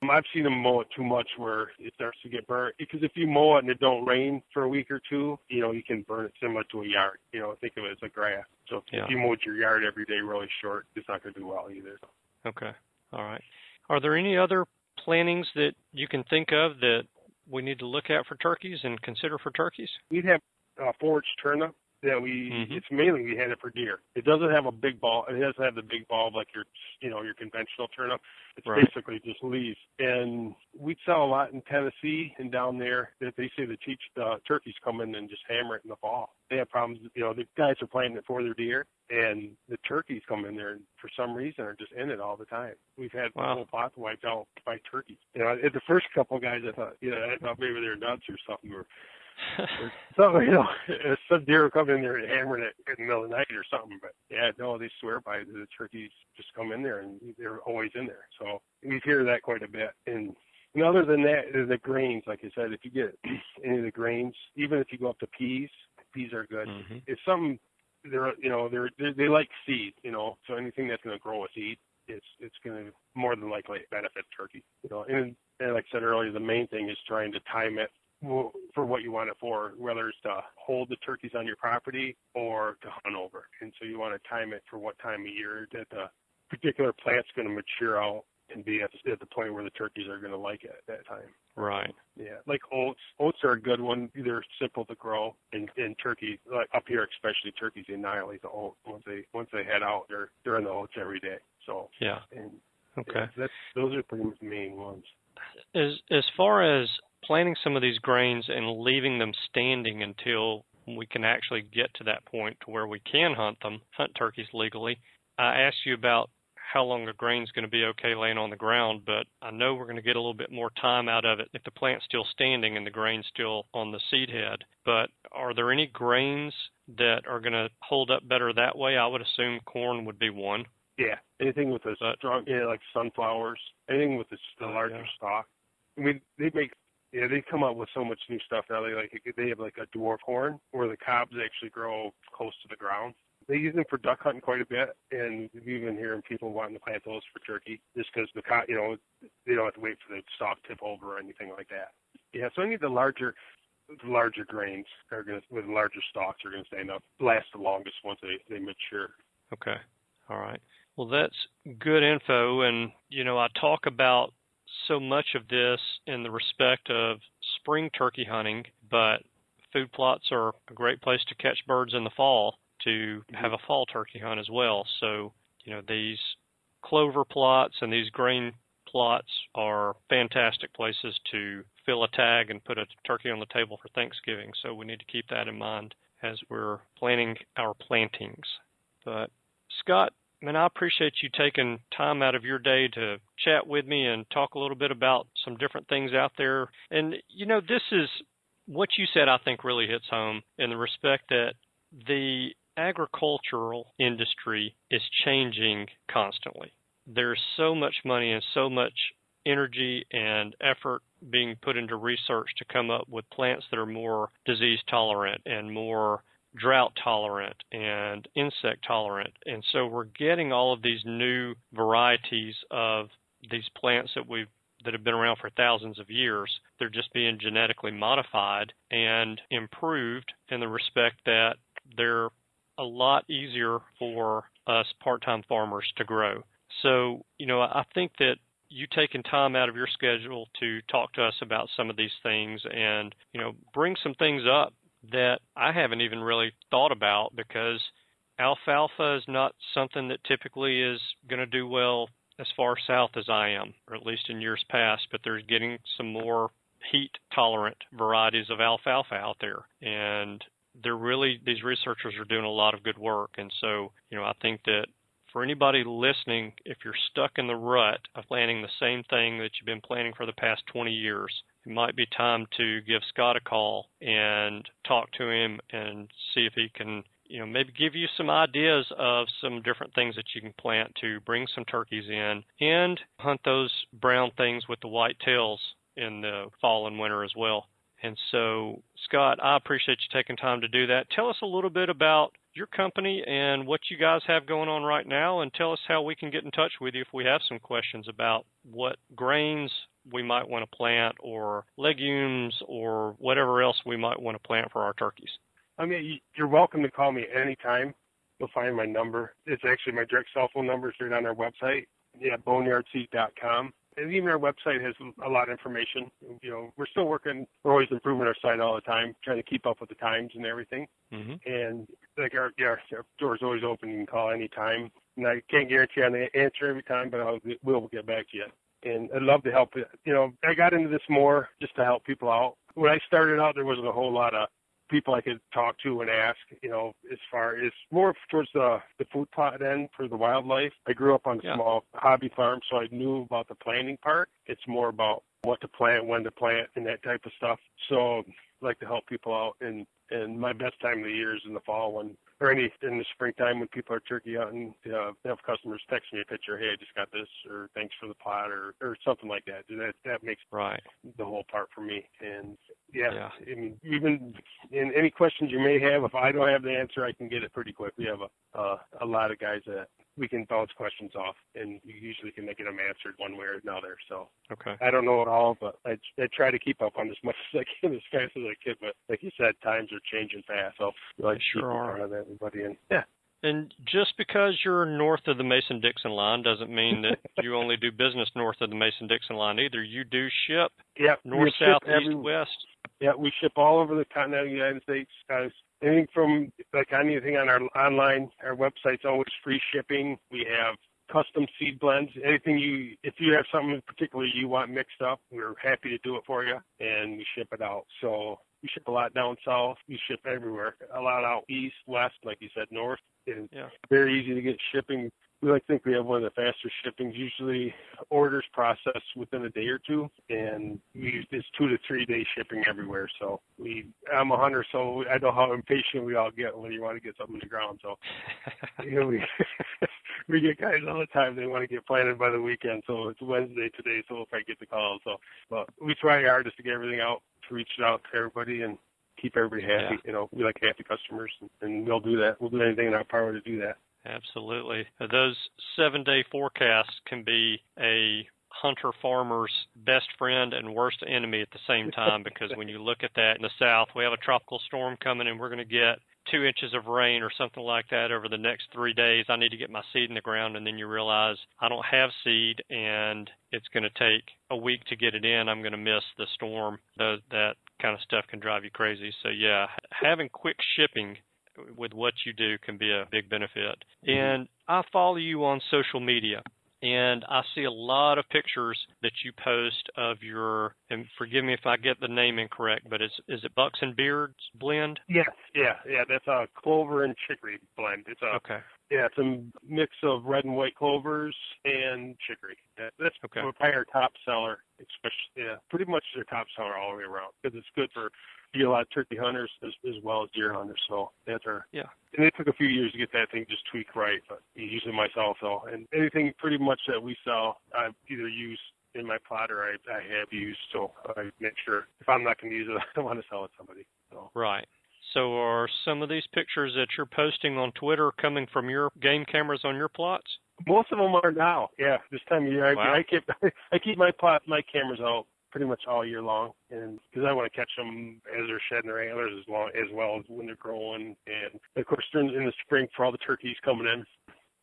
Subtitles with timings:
[0.08, 2.76] I've seen them mow it too much where it starts to get burnt.
[2.80, 5.62] Because if you mow it and it don't rain for a week or two, you
[5.62, 7.18] know you can burn it similar to a yard.
[7.34, 8.46] You know, think of it as a grass.
[8.70, 9.08] So if, Yeah.
[9.10, 12.00] you mow your yard every day really short, it's not going to do well either.
[12.46, 12.72] Okay.
[13.12, 13.44] All right.
[13.90, 14.66] Are there any other
[14.98, 17.04] plantings that you can think of that
[17.50, 19.90] we need to look at for turkeys and consider for turkeys?
[20.12, 20.42] We'd have
[20.82, 22.50] uh, forage turnip that we.
[22.50, 22.72] Mhm.
[22.72, 24.02] It's mainly we had it for deer.
[24.16, 25.26] It doesn't have a big ball.
[25.28, 26.66] It doesn't have the big ball like your,
[27.02, 28.22] you know, your conventional turnip.
[28.56, 28.86] It's Right.
[28.86, 29.78] basically just leaves.
[30.00, 34.02] And we sell a lot in Tennessee and down there that they say the teach
[34.16, 36.36] the turkeys come in and just hammer it in the fall.
[36.50, 37.00] They have problems.
[37.16, 40.56] You know, the guys are planting it for their deer, and the turkeys come in
[40.56, 42.76] there and for some reason are just in it all the time.
[42.98, 43.56] We've had Wow.
[43.56, 45.20] whole plots wiped out by turkeys.
[45.34, 47.96] You know, at the first couple guys, I thought, you know, I thought maybe they're
[47.96, 48.74] nuts or something.
[48.74, 48.86] Or
[50.16, 50.66] so you know,
[51.30, 53.48] some deer will come in there and hammering it in the middle of the night
[53.52, 53.98] or something.
[54.02, 55.48] But yeah, no, they swear by it.
[55.48, 58.28] The turkeys just come in there and they're always in there.
[58.40, 59.92] So we hear that quite a bit.
[60.08, 60.36] And,
[60.76, 63.18] and other than that, the grains, like I said, if you get
[63.66, 65.70] any of the grains, even if you go up to peas,
[66.14, 66.68] peas are good.
[66.68, 67.02] Mhm.
[67.08, 67.60] It's something
[68.10, 69.94] they're you know they're, they're they like seed.
[70.04, 71.78] You know, so anything that's going to grow a seed.
[72.08, 75.06] It's it's going to more than likely benefit turkey, you know.
[75.08, 78.86] And, and like I said earlier, the main thing is trying to time it for
[78.86, 82.78] what you want it for, whether it's to hold the turkeys on your property or
[82.82, 83.48] to hunt over.
[83.62, 86.10] And so you want to time it for what time of year that the
[86.50, 89.70] particular plant's going to mature out and be at the, at the point where the
[89.72, 91.30] turkeys are going to like it at that time.
[91.56, 91.94] right.
[92.18, 93.00] Yeah, like oats.
[93.20, 94.10] Oats are a good one.
[94.16, 98.78] They're simple to grow, and and turkey, like up here especially, turkeys annihilate the oats
[98.86, 100.06] once they once they head out.
[100.10, 101.38] They're they're in the oats every day.
[101.66, 102.20] So Yeah.
[102.36, 102.52] and
[102.98, 103.12] Okay.
[103.16, 105.04] yeah, that's those are pretty much the main ones.
[105.76, 106.90] As as far as
[107.24, 110.66] planting some of these grains and leaving them standing until
[110.98, 114.48] we can actually get to that point to where we can hunt them, hunt turkeys
[114.54, 115.00] legally.
[115.38, 116.30] I asked you about
[116.74, 119.74] how long the grain's going to be okay laying on the ground, but I know
[119.74, 122.06] we're going to get a little bit more time out of it if the plant's
[122.06, 124.60] still standing and the grain's still on the seed head.
[124.86, 126.54] But are there any grains
[126.98, 128.98] that are going to hold up better that way?
[128.98, 130.66] I would assume corn would be one.
[130.98, 133.60] Yeah, anything with a but, strong, yeah, like sunflowers,
[133.90, 135.04] anything with a, the larger yeah.
[135.16, 135.48] stalk.
[135.98, 136.72] I mean, they make
[137.12, 138.82] yeah, they come up with so much new stuff now.
[138.82, 142.68] They like they have like a dwarf corn where the cobs actually grow close to
[142.70, 143.16] the ground.
[143.48, 146.76] They use them for duck hunting quite a bit, and we've been hearing people wanting
[146.76, 148.96] to plant those for turkey just because the you know
[149.48, 151.90] they don't have to wait for the stalk tip over or anything like that.
[152.32, 153.34] Yeah, so I need the larger
[153.90, 157.48] the larger grains are going to with larger stalks are going to stand up last
[157.54, 159.10] the longest once they they mature.
[159.52, 159.78] Okay,
[160.30, 160.62] all right.
[160.96, 161.36] Well, that's
[161.80, 164.34] good info, and you know I talk about
[164.90, 167.20] so much of this in the respect of
[167.62, 169.20] spring turkey hunting, but
[169.72, 173.58] food plots are a great place to catch birds in the fall to have a
[173.68, 174.86] fall turkey hunt as well.
[175.00, 175.32] So,
[175.64, 176.20] you know, these
[176.82, 178.52] clover plots and these grain
[178.88, 183.80] plots are fantastic places to fill a tag and put a turkey on the table
[183.82, 184.52] for Thanksgiving.
[184.64, 188.48] So we need to keep that in mind as we're planning our plantings.
[189.06, 189.30] But
[189.80, 194.06] Scott, man, I appreciate you taking time out of your day to chat with me
[194.06, 196.70] and talk a little bit about some different things out there.
[196.92, 198.08] And you know, this is
[198.68, 201.54] what you said I think really hits home in the respect that
[202.08, 206.72] the agricultural industry is changing constantly.
[207.08, 208.94] There's so much money and so much
[209.46, 214.30] energy and effort being put into research to come up with plants that are more
[214.46, 216.24] disease tolerant and more
[216.56, 219.34] drought tolerant and insect tolerant.
[219.46, 223.08] And so we're getting all of these new varieties of
[223.50, 224.48] these plants that we've
[224.86, 226.50] that have been around for thousands of years.
[226.80, 231.56] They're just being genetically modified and improved in the respect that
[231.98, 232.30] they're
[232.78, 236.44] a lot easier for us part-time farmers to grow.
[236.82, 238.36] So, you know, I think that
[238.70, 242.14] you taking time out of your schedule to talk to us about some of these
[242.24, 244.74] things and, you know, bring some things up
[245.12, 247.82] that I haven't even really thought about because
[248.40, 253.28] alfalfa is not something that typically is going to do well as far south as
[253.30, 256.52] I am, or at least in years past, but they're getting some more
[256.92, 259.66] heat tolerant varieties of alfalfa out there.
[259.82, 260.44] And
[260.84, 264.24] they're really these researchers are doing a lot of good work, and so you know
[264.24, 264.86] I think that
[265.32, 269.52] for anybody listening, if you're stuck in the rut of planning the same thing that
[269.56, 271.32] you've been planning for the past 20 years,
[271.66, 276.46] it might be time to give Scott a call and talk to him and see
[276.46, 280.26] if he can, you know, maybe give you some ideas of some different things that
[280.34, 284.88] you can plant to bring some turkeys in and hunt those brown things with the
[284.88, 285.60] white tails
[285.98, 287.68] in the fall and winter as well.
[288.02, 291.10] And so, Scott, I appreciate you taking time to do that.
[291.12, 294.84] Tell us a little bit about your company and what you guys have going on
[294.84, 297.26] right now, and tell us how we can get in touch with you if we
[297.26, 299.72] have some questions about what grains
[300.12, 304.72] we might want to plant or legumes or whatever else we might want to plant
[304.72, 305.30] for our turkeys.
[305.78, 307.94] I mean, you're welcome to call me anytime.
[308.40, 309.34] You'll find my number.
[309.46, 310.90] It's actually my direct cell phone number.
[310.90, 311.86] It's right on our website.
[312.20, 314.94] Yeah, boneyardseed.com even our website has
[315.26, 316.10] a lot of information.
[316.42, 317.46] You know, we're still working.
[317.64, 320.32] We're always improving our site all the time, trying to keep up with the times
[320.36, 320.88] and everything.
[321.14, 321.52] Mm-hmm.
[321.52, 321.88] And
[322.18, 323.90] like our, yeah, our door's always open.
[323.90, 324.92] You can call anytime.
[325.18, 328.30] And I can't guarantee I'm going to answer every time, but I'll will get back
[328.32, 328.46] to you.
[328.84, 329.74] And I'd love to help.
[329.76, 332.56] You know, I got into this more just to help people out.
[332.76, 334.48] When I started out, there wasn't a whole lot of
[334.90, 338.80] people I could talk to and ask, you know, as far as more towards the
[338.98, 340.74] the food plot end for the wildlife.
[340.88, 341.56] I grew up on a yeah.
[341.56, 344.30] small hobby farm, so I knew about the planting part.
[344.46, 347.60] It's more about what to plant, when to plant, and that type of stuff.
[347.88, 348.24] So I
[348.62, 351.54] like to help people out, and and my best time of the year is in
[351.54, 355.42] the fall when or any in the springtime when people are turkey hunting, uh, have
[355.44, 358.50] customers text me a picture, hey, I just got this, or thanks for the pot,
[358.52, 359.66] or or something like that.
[359.70, 360.82] That that makes right
[361.18, 362.06] the whole part for me.
[362.22, 362.58] And
[362.94, 363.30] yeah, yeah.
[363.42, 364.34] I mean, even
[364.72, 367.44] in any questions you may have, if I don't have the answer, I can get
[367.44, 367.94] it pretty quick.
[367.98, 369.88] We have a uh, a lot of guys that
[370.20, 373.60] we can bounce questions off, and you usually can get them answered one way or
[373.64, 373.98] another.
[374.08, 377.10] So okay, I don't know it all, but I, I try to keep up on
[377.10, 378.76] as much as I can as fast as I can.
[378.82, 380.92] But like you said, times are changing fast, so
[381.24, 382.02] I like sure are.
[382.02, 383.04] Of everybody, and yeah.
[383.42, 387.78] And just because you're north of the Mason Dixon line doesn't mean that you only
[387.78, 389.82] do business north of the Mason Dixon line either.
[389.82, 392.52] You do ship yep, north, south, east, west.
[393.00, 397.50] Yeah, we ship all over the continental United States, guys anything from like anything on
[397.50, 400.18] our online, our website's always free shipping.
[400.32, 400.76] We have
[401.12, 402.12] custom seed blends.
[402.24, 406.16] Anything you, if you have something particularly you want mixed up, we're happy to do
[406.18, 407.86] it for you, and we ship it out.
[408.02, 409.78] So we ship a lot down south.
[409.88, 410.76] We ship everywhere.
[410.96, 413.00] A lot out east, west, like you said, north.
[413.28, 413.68] And yeah.
[413.90, 415.12] very easy to get shipping.
[415.42, 417.16] We like think we have one of the faster shippings.
[417.16, 417.74] Usually
[418.10, 422.64] orders process within a day or two, and we it's two to three day shipping
[422.68, 423.10] everywhere.
[423.20, 426.82] So we, I'm a hunter, so I know how impatient we all get when you
[426.82, 427.80] want to get something in the ground.
[427.82, 427.98] So
[428.84, 429.24] you know, we
[430.28, 431.36] we get guys all the time.
[431.36, 432.84] They want to get planted by the weekend.
[432.86, 435.18] So it's Wednesday today, so if I get the call, so
[435.50, 438.78] but we try our hardest to get everything out, to reach out to everybody, and
[439.22, 439.96] keep everybody happy.
[439.96, 440.02] Yeah.
[440.06, 441.32] You know, we like happy customers,
[441.62, 442.42] and we'll do that.
[442.42, 443.78] We'll do anything in our power to do that.
[444.10, 444.86] Absolutely.
[445.00, 445.38] Those
[445.76, 451.60] seven day forecasts can be a hunter farmer's best friend and worst enemy at the
[451.68, 454.60] same time because when you look at that in the south, we have a tropical
[454.66, 456.00] storm coming and we're going to get
[456.32, 459.26] two inches of rain or something like that over the next three days.
[459.30, 461.86] I need to get my seed in the ground, and then you realize I don't
[461.86, 465.50] have seed, and it's going to take a week to get it in.
[465.50, 466.80] I'm going to miss the storm.
[466.98, 469.12] That kind of stuff can drive you crazy.
[469.24, 471.18] So yeah, having quick shipping
[471.78, 473.84] with what you do can be a big benefit.
[474.08, 474.12] Mm-hmm.
[474.12, 476.42] And I follow you on social media
[476.82, 480.76] and I see a lot of pictures that you post of your.
[480.90, 483.96] And forgive me if I get the name incorrect, but is is it Bucks and
[483.96, 485.00] Beards blend?
[485.10, 486.04] Yes, yeah, yeah.
[486.08, 488.06] That's a clover and chicory blend.
[488.08, 488.60] It's a okay.
[488.90, 491.36] Yeah, it's a mix of red and white clovers
[491.66, 492.58] and chicory.
[492.78, 493.42] That's okay.
[493.42, 497.34] probably our top seller, especially yeah, pretty much their top seller all the way around
[497.44, 498.10] because it's good for
[498.54, 500.80] be a lot of turkey hunters as, as well as deer hunters.
[500.90, 501.84] So that's our yeah.
[502.18, 504.96] And it took a few years to get that thing just tweaked right, but using
[504.96, 508.60] myself though, and anything pretty much that we sell, I either use
[508.96, 510.60] in my plot or I, I have used.
[510.74, 513.46] So I make sure if I'm not going to use it, I want to sell
[513.46, 513.86] it to somebody.
[514.12, 514.32] So.
[514.34, 514.68] Right.
[515.14, 519.26] So are some of these pictures that you're posting on Twitter coming from your game
[519.26, 520.28] cameras on your plots?
[520.68, 521.70] Most of them are now.
[521.80, 522.94] Yeah, this time of year, wow.
[522.94, 523.24] I, I keep
[523.72, 527.34] I keep my plot my cameras out pretty much all year long, and because I
[527.34, 530.46] want to catch them as they're shedding their antlers as long as well as when
[530.46, 534.06] they're growing, and of course during in the spring for all the turkeys coming in.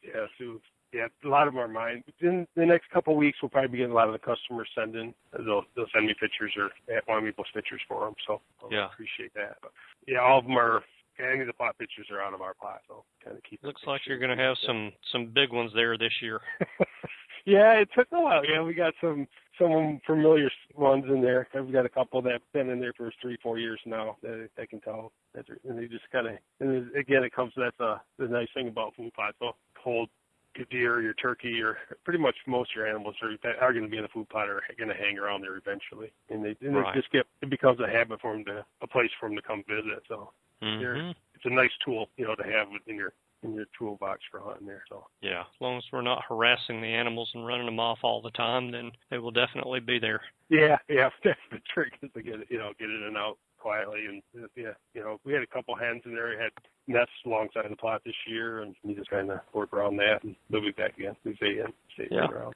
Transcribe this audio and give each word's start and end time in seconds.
Yeah, 0.02 0.26
so 0.38 0.60
yeah, 0.92 1.08
a 1.24 1.28
lot 1.28 1.46
of 1.46 1.54
them 1.54 1.62
are 1.62 1.68
mine. 1.68 2.02
In 2.20 2.46
the 2.56 2.64
next 2.64 2.90
couple 2.90 3.12
of 3.12 3.18
weeks, 3.18 3.38
we'll 3.42 3.50
probably 3.50 3.68
be 3.68 3.78
getting 3.78 3.92
a 3.92 3.94
lot 3.94 4.08
of 4.08 4.12
the 4.12 4.18
customers 4.18 4.68
sending. 4.74 5.12
They'll 5.32 5.64
they'll 5.74 5.86
send 5.92 6.06
me 6.06 6.14
pictures 6.18 6.52
or 6.56 6.70
eh, 6.94 7.00
want 7.08 7.24
me 7.24 7.30
to 7.30 7.36
post 7.36 7.50
pictures 7.54 7.80
for 7.88 8.04
them. 8.04 8.14
So 8.26 8.40
I'll 8.62 8.72
yeah, 8.72 8.86
appreciate 8.86 9.34
that. 9.34 9.56
But 9.62 9.72
yeah, 10.06 10.20
all 10.20 10.38
of 10.38 10.44
them 10.44 10.56
are. 10.56 10.82
Any 11.18 11.40
of 11.40 11.46
the 11.46 11.54
plot 11.54 11.78
pictures 11.78 12.08
are 12.12 12.20
out 12.20 12.34
of 12.34 12.42
our 12.42 12.52
plot, 12.52 12.82
so 12.86 13.02
kind 13.24 13.38
of 13.38 13.42
keep. 13.42 13.64
Looks 13.64 13.80
like 13.86 14.02
you're 14.06 14.18
going 14.18 14.36
to 14.36 14.42
have 14.42 14.54
some 14.66 14.92
some 15.12 15.32
big 15.34 15.50
ones 15.50 15.72
there 15.74 15.96
this 15.96 16.12
year. 16.20 16.40
yeah, 17.46 17.72
it 17.72 17.88
took 17.96 18.08
a 18.12 18.20
while. 18.20 18.42
Yeah, 18.44 18.62
we 18.62 18.74
got 18.74 18.92
some 19.00 19.26
some 19.58 20.00
familiar 20.06 20.50
ones 20.74 21.04
in 21.08 21.20
there. 21.20 21.48
I've 21.54 21.72
got 21.72 21.86
a 21.86 21.90
couple 21.90 22.20
that've 22.22 22.40
been 22.52 22.70
in 22.70 22.80
there 22.80 22.92
for 22.96 23.12
three, 23.20 23.38
four 23.42 23.58
years 23.58 23.80
now 23.86 24.16
that 24.22 24.48
I 24.58 24.66
can 24.66 24.80
tell. 24.80 25.12
That 25.34 25.46
and 25.68 25.78
they 25.78 25.86
just 25.86 26.04
kind 26.12 26.26
of, 26.26 26.34
and 26.60 26.94
again, 26.96 27.24
it 27.24 27.34
comes. 27.34 27.52
That's 27.56 27.78
uh, 27.80 27.98
the 28.18 28.28
nice 28.28 28.48
thing 28.54 28.68
about 28.68 28.94
food 28.96 29.12
plots. 29.14 29.36
So 29.40 29.52
hold 29.82 30.08
your 30.56 30.66
deer, 30.70 31.02
your 31.02 31.14
turkey, 31.14 31.60
or 31.60 31.78
pretty 32.04 32.18
much 32.18 32.34
most 32.46 32.70
of 32.72 32.76
your 32.76 32.86
animals 32.86 33.14
are 33.22 33.36
are 33.60 33.72
going 33.72 33.84
to 33.84 33.90
be 33.90 33.98
in 33.98 34.02
the 34.02 34.08
food 34.08 34.28
plot 34.28 34.48
or 34.48 34.62
going 34.78 34.88
to 34.88 34.94
hang 34.94 35.18
around 35.18 35.42
there 35.42 35.56
eventually, 35.56 36.12
and 36.30 36.44
they 36.44 36.56
and 36.60 36.76
right. 36.76 36.94
they 36.94 37.00
just 37.00 37.12
get 37.12 37.26
it 37.42 37.50
becomes 37.50 37.80
a 37.80 37.88
habit 37.88 38.20
for 38.20 38.32
them 38.32 38.44
to 38.46 38.64
a 38.82 38.86
place 38.86 39.10
for 39.20 39.28
them 39.28 39.36
to 39.36 39.42
come 39.42 39.64
visit. 39.68 40.02
So 40.08 40.30
mm-hmm. 40.62 41.10
it's 41.34 41.44
a 41.44 41.50
nice 41.50 41.70
tool, 41.84 42.08
you 42.16 42.26
know, 42.26 42.34
to 42.34 42.44
have 42.44 42.68
in 42.86 42.96
your 42.96 43.12
in 43.42 43.54
your 43.54 43.66
toolbox 43.78 44.20
for 44.30 44.40
hunting 44.40 44.66
there. 44.66 44.82
So 44.88 45.06
yeah, 45.20 45.40
as 45.40 45.60
long 45.60 45.78
as 45.78 45.84
we're 45.92 46.02
not 46.02 46.22
harassing 46.28 46.80
the 46.80 46.88
animals 46.88 47.30
and 47.34 47.46
running 47.46 47.66
them 47.66 47.80
off 47.80 47.98
all 48.02 48.22
the 48.22 48.30
time, 48.30 48.70
then 48.70 48.90
they 49.10 49.18
will 49.18 49.30
definitely 49.30 49.80
be 49.80 49.98
there. 49.98 50.20
Yeah, 50.48 50.78
yeah, 50.88 51.10
that's 51.24 51.38
the 51.50 51.58
trick 51.72 51.92
is 52.02 52.10
to 52.14 52.22
get 52.22 52.40
it, 52.40 52.48
you 52.50 52.58
know, 52.58 52.72
get 52.78 52.90
in 52.90 53.04
and 53.06 53.16
out 53.16 53.38
quietly. 53.58 54.06
And 54.08 54.22
yeah, 54.56 54.72
you 54.94 55.02
know, 55.02 55.18
we 55.24 55.32
had 55.32 55.42
a 55.42 55.46
couple 55.46 55.74
hens 55.76 56.02
in 56.04 56.14
there. 56.14 56.30
We 56.30 56.36
had 56.36 56.52
nests 56.86 57.12
alongside 57.24 57.70
the 57.70 57.76
plot 57.76 58.02
this 58.04 58.14
year, 58.26 58.62
and 58.62 58.74
we 58.82 58.94
just 58.94 59.10
kind 59.10 59.30
of 59.30 59.40
work 59.52 59.72
around 59.72 59.96
that 59.96 60.22
and 60.22 60.36
they'll 60.50 60.60
be 60.60 60.70
back 60.72 60.96
again. 60.98 61.16
We 61.24 61.36
stay 61.36 61.58
in, 61.58 61.72
stay 61.94 62.08
yeah. 62.10 62.26
around. 62.26 62.54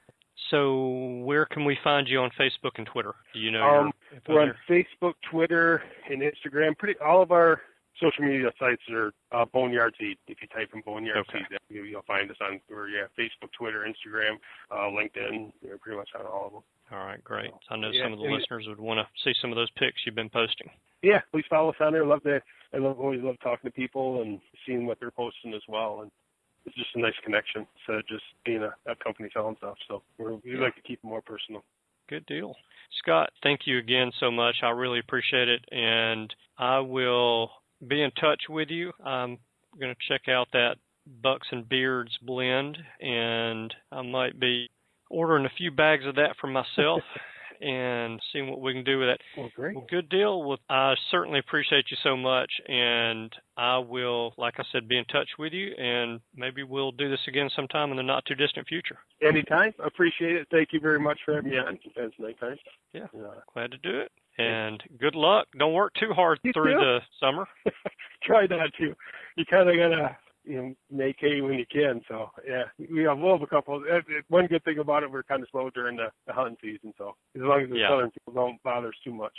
So, 0.50 1.20
where 1.24 1.46
can 1.46 1.64
we 1.64 1.78
find 1.84 2.08
you 2.08 2.18
on 2.20 2.30
Facebook 2.38 2.72
and 2.76 2.86
Twitter? 2.86 3.14
Do 3.34 3.40
you 3.40 3.52
know? 3.52 3.62
Um, 3.62 3.92
we're 4.28 4.40
on 4.40 4.54
Facebook, 4.68 5.14
Twitter, 5.30 5.82
and 6.10 6.22
Instagram. 6.22 6.76
Pretty 6.76 6.98
all 6.98 7.22
of 7.22 7.30
our 7.30 7.60
social 8.00 8.24
media 8.24 8.50
sites 8.58 8.82
are 8.90 9.12
uh, 9.32 9.44
Boneyard 9.52 9.94
Seed. 9.98 10.18
If 10.28 10.38
you 10.42 10.48
type 10.48 10.70
in 10.74 10.82
Boneyard 10.82 11.18
okay. 11.28 11.40
Seed, 11.48 11.58
you'll 11.68 12.02
find 12.02 12.30
us 12.30 12.36
on 12.40 12.60
or 12.70 12.88
yeah, 12.88 13.06
Facebook, 13.18 13.50
Twitter, 13.56 13.86
Instagram, 13.86 14.36
uh, 14.70 14.90
LinkedIn. 14.90 15.52
You're 15.62 15.78
pretty 15.78 15.98
much 15.98 16.10
on 16.18 16.26
all 16.26 16.46
of 16.46 16.52
them. 16.52 16.62
All 16.92 17.06
right, 17.06 17.22
great. 17.22 17.50
I 17.70 17.76
know 17.76 17.90
yeah, 17.92 18.04
some 18.04 18.12
of 18.12 18.18
the 18.18 18.24
listeners 18.24 18.66
would 18.66 18.80
want 18.80 18.98
to 18.98 19.06
see 19.24 19.32
some 19.40 19.50
of 19.50 19.56
those 19.56 19.70
pics 19.76 20.02
you've 20.04 20.16
been 20.16 20.30
posting. 20.30 20.70
Yeah, 21.02 21.20
please 21.30 21.44
follow 21.48 21.70
us 21.70 21.76
on 21.80 21.92
there. 21.92 22.04
Love 22.04 22.22
to. 22.24 22.40
I 22.74 22.78
love 22.78 22.98
always 22.98 23.22
love 23.22 23.36
talking 23.42 23.70
to 23.70 23.74
people 23.74 24.22
and 24.22 24.40
seeing 24.66 24.86
what 24.86 24.98
they're 25.00 25.10
posting 25.10 25.54
as 25.54 25.62
well. 25.68 26.00
And 26.02 26.10
it's 26.66 26.76
just 26.76 26.90
a 26.94 27.00
nice 27.00 27.14
connection 27.24 27.66
instead 27.76 28.00
of 28.00 28.08
just 28.08 28.24
being 28.44 28.62
a, 28.62 28.74
a 28.90 28.96
company 28.96 29.28
selling 29.32 29.56
stuff. 29.58 29.76
So 29.88 30.02
we're, 30.18 30.34
we 30.34 30.54
yeah. 30.54 30.60
like 30.60 30.74
to 30.76 30.82
keep 30.82 31.00
it 31.02 31.06
more 31.06 31.22
personal. 31.22 31.64
Good 32.08 32.26
deal. 32.26 32.54
Scott, 32.98 33.30
thank 33.42 33.60
you 33.66 33.78
again 33.78 34.10
so 34.18 34.30
much. 34.30 34.56
I 34.62 34.70
really 34.70 34.98
appreciate 34.98 35.48
it. 35.48 35.64
And 35.70 36.34
I 36.58 36.80
will 36.80 37.50
be 37.86 38.02
in 38.02 38.10
touch 38.12 38.42
with 38.48 38.68
you. 38.70 38.92
I'm 39.04 39.38
going 39.78 39.94
to 39.94 40.08
check 40.08 40.28
out 40.28 40.48
that 40.52 40.76
Bucks 41.22 41.48
and 41.50 41.68
Beards 41.68 42.16
blend, 42.22 42.76
and 43.00 43.72
I 43.90 44.02
might 44.02 44.38
be 44.38 44.68
ordering 45.08 45.46
a 45.46 45.56
few 45.56 45.70
bags 45.70 46.06
of 46.06 46.16
that 46.16 46.36
for 46.40 46.46
myself 46.46 47.02
and 47.60 48.20
seeing 48.32 48.50
what 48.50 48.60
we 48.60 48.72
can 48.72 48.84
do 48.84 48.98
with 48.98 49.08
it. 49.08 49.20
Well, 49.36 49.50
great. 49.54 49.76
Well, 49.76 49.86
good 49.88 50.08
deal. 50.08 50.42
Well, 50.42 50.58
I 50.68 50.94
certainly 51.10 51.38
appreciate 51.38 51.86
you 51.90 51.96
so 52.02 52.16
much, 52.16 52.50
and 52.68 53.32
I 53.56 53.78
will, 53.78 54.34
like 54.38 54.54
I 54.58 54.64
said, 54.72 54.88
be 54.88 54.98
in 54.98 55.04
touch 55.06 55.28
with 55.38 55.52
you, 55.52 55.72
and 55.76 56.20
maybe 56.34 56.62
we'll 56.62 56.92
do 56.92 57.10
this 57.10 57.20
again 57.28 57.50
sometime 57.54 57.90
in 57.90 57.96
the 57.96 58.02
not 58.02 58.24
too 58.24 58.34
distant 58.34 58.66
future. 58.66 58.98
Anytime. 59.22 59.72
Appreciate 59.84 60.36
it. 60.36 60.48
Thank 60.50 60.68
you 60.72 60.80
very 60.80 60.98
much 60.98 61.18
for 61.24 61.34
having 61.34 61.50
me 61.50 61.58
on. 61.58 61.78
It's 61.96 62.14
nighttime. 62.18 62.56
Yeah, 62.92 63.04
uh, 63.16 63.40
glad 63.52 63.70
to 63.72 63.78
do 63.78 64.00
it. 64.00 64.10
And 64.38 64.82
good 64.98 65.14
luck. 65.14 65.48
Don't 65.58 65.74
work 65.74 65.92
too 66.00 66.12
hard 66.14 66.38
you 66.42 66.52
through 66.52 66.74
too. 66.74 66.80
the 66.80 66.98
summer. 67.20 67.46
Try 68.24 68.46
not 68.46 68.70
to. 68.78 68.94
You 69.36 69.44
kind 69.44 69.68
of 69.68 69.76
gotta 69.76 70.16
you 70.44 70.56
know 70.56 70.74
make 70.90 71.16
hay 71.18 71.40
when 71.40 71.54
you 71.54 71.66
can. 71.70 72.00
So 72.08 72.30
yeah, 72.46 72.64
we 72.78 73.02
have 73.04 73.18
we'll 73.18 73.32
have 73.32 73.42
a 73.42 73.46
couple. 73.46 73.82
Uh, 73.90 74.00
one 74.28 74.46
good 74.46 74.64
thing 74.64 74.78
about 74.78 75.02
it, 75.02 75.10
we're 75.10 75.22
kind 75.22 75.42
of 75.42 75.48
slow 75.50 75.70
during 75.70 75.96
the, 75.96 76.08
the 76.26 76.32
hunting 76.32 76.56
season. 76.60 76.92
So 76.98 77.16
as 77.34 77.42
long 77.42 77.62
as 77.62 77.70
the 77.70 77.78
yeah. 77.78 77.90
southern 77.90 78.10
people 78.10 78.32
don't 78.32 78.62
bother 78.62 78.88
us 78.88 78.94
too 79.04 79.14
much, 79.14 79.34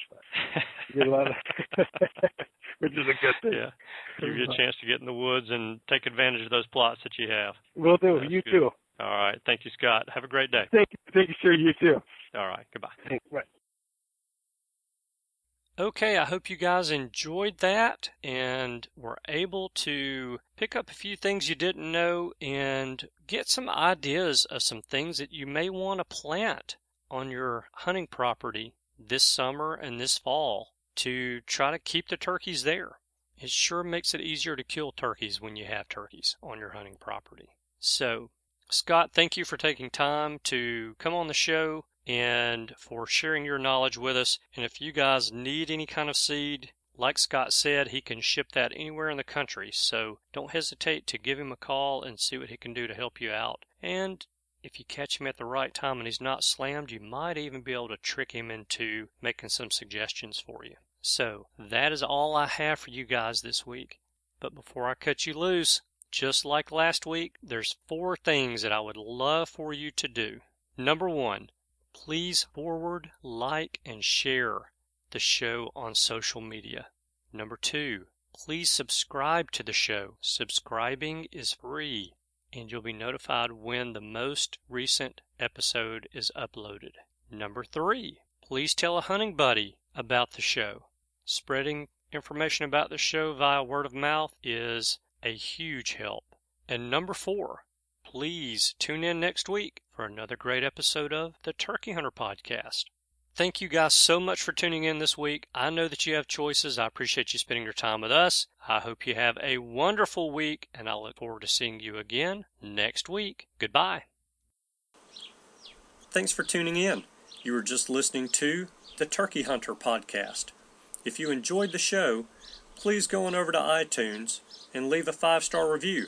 get 0.96 1.08
a 1.08 1.10
lot 1.10 1.28
of, 1.28 1.34
which 2.80 2.94
is 2.94 3.06
a 3.08 3.18
good 3.22 3.36
thing. 3.42 3.54
Yeah, 3.54 3.72
give 4.20 4.36
you 4.36 4.44
a 4.44 4.58
chance 4.58 4.76
to 4.82 4.88
get 4.88 5.00
in 5.00 5.06
the 5.06 5.14
woods 5.14 5.48
and 5.50 5.80
take 5.90 6.06
advantage 6.06 6.42
of 6.44 6.50
those 6.50 6.68
plots 6.68 7.00
that 7.04 7.14
you 7.18 7.30
have. 7.32 7.56
We'll 7.76 7.98
do. 7.98 8.20
That's 8.20 8.32
you 8.32 8.42
good. 8.44 8.52
too. 8.52 8.70
All 9.00 9.10
right. 9.10 9.40
Thank 9.46 9.66
you, 9.66 9.72
Scott. 9.78 10.06
Have 10.14 10.24
a 10.24 10.28
great 10.28 10.52
day. 10.52 10.66
Thank 10.72 10.90
you. 10.92 10.98
Thank 11.14 11.30
you, 11.30 11.36
sir. 11.42 11.54
You 11.54 11.72
too. 11.80 12.02
All 12.36 12.48
right. 12.48 12.66
Goodbye. 12.72 12.90
Thanks. 13.10 13.26
Bye. 13.32 13.42
Okay, 15.80 16.18
I 16.18 16.26
hope 16.26 16.50
you 16.50 16.58
guys 16.58 16.92
enjoyed 16.92 17.60
that 17.60 18.10
and 18.22 18.88
were 18.96 19.20
able 19.30 19.70
to 19.76 20.40
pick 20.58 20.76
up 20.76 20.90
a 20.90 20.94
few 20.94 21.16
things 21.16 21.48
you 21.48 21.56
didn't 21.56 21.90
know 21.90 22.34
and 22.42 23.08
get 23.26 23.48
some 23.48 23.70
ideas 23.70 24.44
of 24.46 24.64
some 24.64 24.82
things 24.82 25.18
that 25.18 25.32
you 25.32 25.48
may 25.48 25.70
want 25.70 26.00
to 26.00 26.04
plant 26.04 26.76
on 27.10 27.32
your 27.32 27.70
hunting 27.74 28.08
property 28.08 28.74
this 29.00 29.24
summer 29.24 29.74
and 29.74 30.00
this 30.00 30.18
fall 30.18 30.74
to 30.96 31.40
try 31.42 31.72
to 31.72 31.80
keep 31.80 32.10
the 32.10 32.18
turkeys 32.18 32.64
there. 32.64 33.00
It 33.38 33.50
sure 33.50 33.84
makes 33.84 34.14
it 34.14 34.22
easier 34.22 34.58
to 34.58 34.64
kill 34.64 34.92
turkeys 34.92 35.40
when 35.40 35.56
you 35.56 35.66
have 35.66 35.88
turkeys 35.88 36.36
on 36.44 36.60
your 36.60 36.72
hunting 36.72 36.98
property. 37.00 37.50
So, 37.80 38.30
Scott, 38.70 39.12
thank 39.14 39.38
you 39.38 39.46
for 39.46 39.58
taking 39.58 39.90
time 39.90 40.40
to 40.44 40.96
come 41.00 41.14
on 41.14 41.28
the 41.28 41.34
show 41.34 41.86
and 42.08 42.74
for 42.78 43.06
sharing 43.06 43.46
your 43.46 43.60
knowledge 43.60 43.98
with 43.98 44.18
us. 44.18 44.40
And 44.56 44.66
if 44.66 44.82
you 44.82 44.92
guys 44.92 45.32
need 45.32 45.70
any 45.70 45.86
kind 45.86 46.10
of 46.10 46.18
seed, 46.18 46.72
like 46.98 47.18
Scott 47.18 47.54
said, 47.54 47.90
he 47.90 48.02
can 48.02 48.22
ship 48.22 48.52
that 48.52 48.72
anywhere 48.76 49.10
in 49.10 49.18
the 49.18 49.24
country. 49.24 49.72
So 49.72 50.20
don't 50.34 50.52
hesitate 50.52 51.08
to 51.08 51.18
give 51.18 51.40
him 51.40 51.52
a 51.52 51.58
call 51.58 52.04
and 52.04 52.20
see 52.20 52.38
what 52.38 52.50
he 52.50 52.58
can 52.58 52.74
do 52.74 52.88
to 52.88 52.94
help 52.94 53.22
you 53.22 53.32
out. 53.32 53.66
And 53.82 54.26
if 54.64 54.78
you 54.78 54.86
catch 54.86 55.20
him 55.20 55.28
at 55.28 55.38
the 55.38 55.46
right 55.46 55.74
time 55.74 55.98
and 55.98 56.08
he's 56.08 56.22
not 56.22 56.44
slammed, 56.44 56.92
you 56.92 57.00
might 57.00 57.38
even 57.38 57.62
be 57.62 57.74
able 57.74 57.88
to 57.88 57.98
trick 57.98 58.34
him 58.34 58.52
into 58.52 59.10
making 59.22 59.50
some 59.50 59.72
suggestions 59.72 60.40
for 60.40 60.64
you. 60.64 60.76
So 61.02 61.48
that 61.58 61.92
is 61.92 62.04
all 62.04 62.36
I 62.36 62.46
have 62.46 62.80
for 62.80 62.92
you 62.92 63.06
guys 63.06 63.42
this 63.42 63.66
week. 63.66 64.00
But 64.40 64.54
before 64.54 64.88
I 64.88 64.94
cut 64.94 65.26
you 65.26 65.34
loose, 65.34 65.82
just 66.12 66.46
like 66.46 66.72
last 66.72 67.06
week, 67.06 67.38
there's 67.42 67.78
four 67.88 68.16
things 68.16 68.62
that 68.62 68.72
I 68.72 68.82
would 68.82 68.98
love 68.98 69.50
for 69.50 69.74
you 69.74 69.92
to 69.92 70.08
do. 70.08 70.42
Number 70.78 71.10
one, 71.10 71.50
please 71.94 72.44
forward, 72.54 73.12
like, 73.22 73.80
and 73.86 74.04
share 74.04 74.72
the 75.12 75.20
show 75.20 75.72
on 75.76 75.94
social 75.94 76.42
media. 76.42 76.88
Number 77.34 77.58
two, 77.58 78.08
please 78.34 78.70
subscribe 78.70 79.52
to 79.52 79.64
the 79.64 79.74
show. 79.74 80.16
Subscribing 80.22 81.28
is 81.32 81.54
free, 81.54 82.14
and 82.54 82.72
you'll 82.72 82.82
be 82.82 82.94
notified 82.94 83.52
when 83.52 83.94
the 83.94 84.02
most 84.02 84.58
recent 84.70 85.22
episode 85.40 86.08
is 86.14 86.32
uploaded. 86.36 86.94
Number 87.30 87.64
three, 87.64 88.20
please 88.42 88.74
tell 88.74 88.98
a 88.98 89.02
hunting 89.02 89.36
buddy 89.36 89.78
about 89.96 90.32
the 90.32 90.42
show. 90.42 90.86
Spreading 91.26 91.88
information 92.12 92.66
about 92.66 92.90
the 92.90 92.98
show 92.98 93.34
via 93.34 93.64
word 93.64 93.86
of 93.86 93.94
mouth 93.94 94.34
is 94.44 95.00
a 95.24 95.34
huge 95.34 95.94
help. 95.94 96.24
And 96.68 96.90
number 96.90 97.14
four, 97.14 97.66
please 98.12 98.76
tune 98.78 99.06
in 99.06 99.22
next 99.22 99.48
week 99.48 99.84
for 99.96 100.04
another 100.04 100.36
great 100.36 100.66
episode 100.66 101.14
of 101.14 101.36
the 101.44 101.54
Turkey 101.54 101.94
Hunter 101.94 102.12
Podcast. 102.12 102.84
Thank 103.34 103.62
you 103.62 103.70
guys 103.70 103.94
so 103.94 104.20
much 104.20 104.42
for 104.42 104.52
tuning 104.52 104.84
in 104.84 105.00
this 105.00 105.18
week. 105.18 105.48
I 105.56 105.70
know 105.70 105.88
that 105.88 106.06
you 106.06 106.16
have 106.16 106.28
choices. 106.28 106.78
I 106.78 106.88
appreciate 106.88 107.32
you 107.32 107.40
spending 107.40 107.64
your 107.64 107.72
time 107.72 108.02
with 108.02 108.12
us. 108.12 108.48
I 108.68 108.80
hope 108.80 109.08
you 109.08 109.16
have 109.16 109.38
a 109.42 109.60
wonderful 109.60 110.30
week, 110.30 110.68
and 110.74 110.90
I 110.90 110.96
look 110.96 111.20
forward 111.20 111.44
to 111.44 111.48
seeing 111.48 111.80
you 111.80 111.98
again 111.98 112.44
next 112.62 113.08
week. 113.08 113.48
Goodbye. 113.60 114.04
Thanks 116.12 116.34
for 116.34 116.44
tuning 116.44 116.76
in. 116.76 117.06
You 117.44 117.54
were 117.54 117.64
just 117.64 117.90
listening 117.90 118.28
to 118.28 118.68
the 118.98 119.06
Turkey 119.06 119.44
Hunter 119.44 119.74
Podcast. 119.74 120.48
If 121.06 121.18
you 121.18 121.32
enjoyed 121.32 121.72
the 121.72 121.80
show, 121.80 122.26
please 122.76 123.08
go 123.08 123.26
on 123.26 123.36
over 123.36 123.54
to 123.54 123.58
iTunes 123.58 124.42
and 124.74 124.90
leave 124.90 125.08
a 125.08 125.14
five 125.14 125.46
star 125.46 125.72
review. 125.72 126.08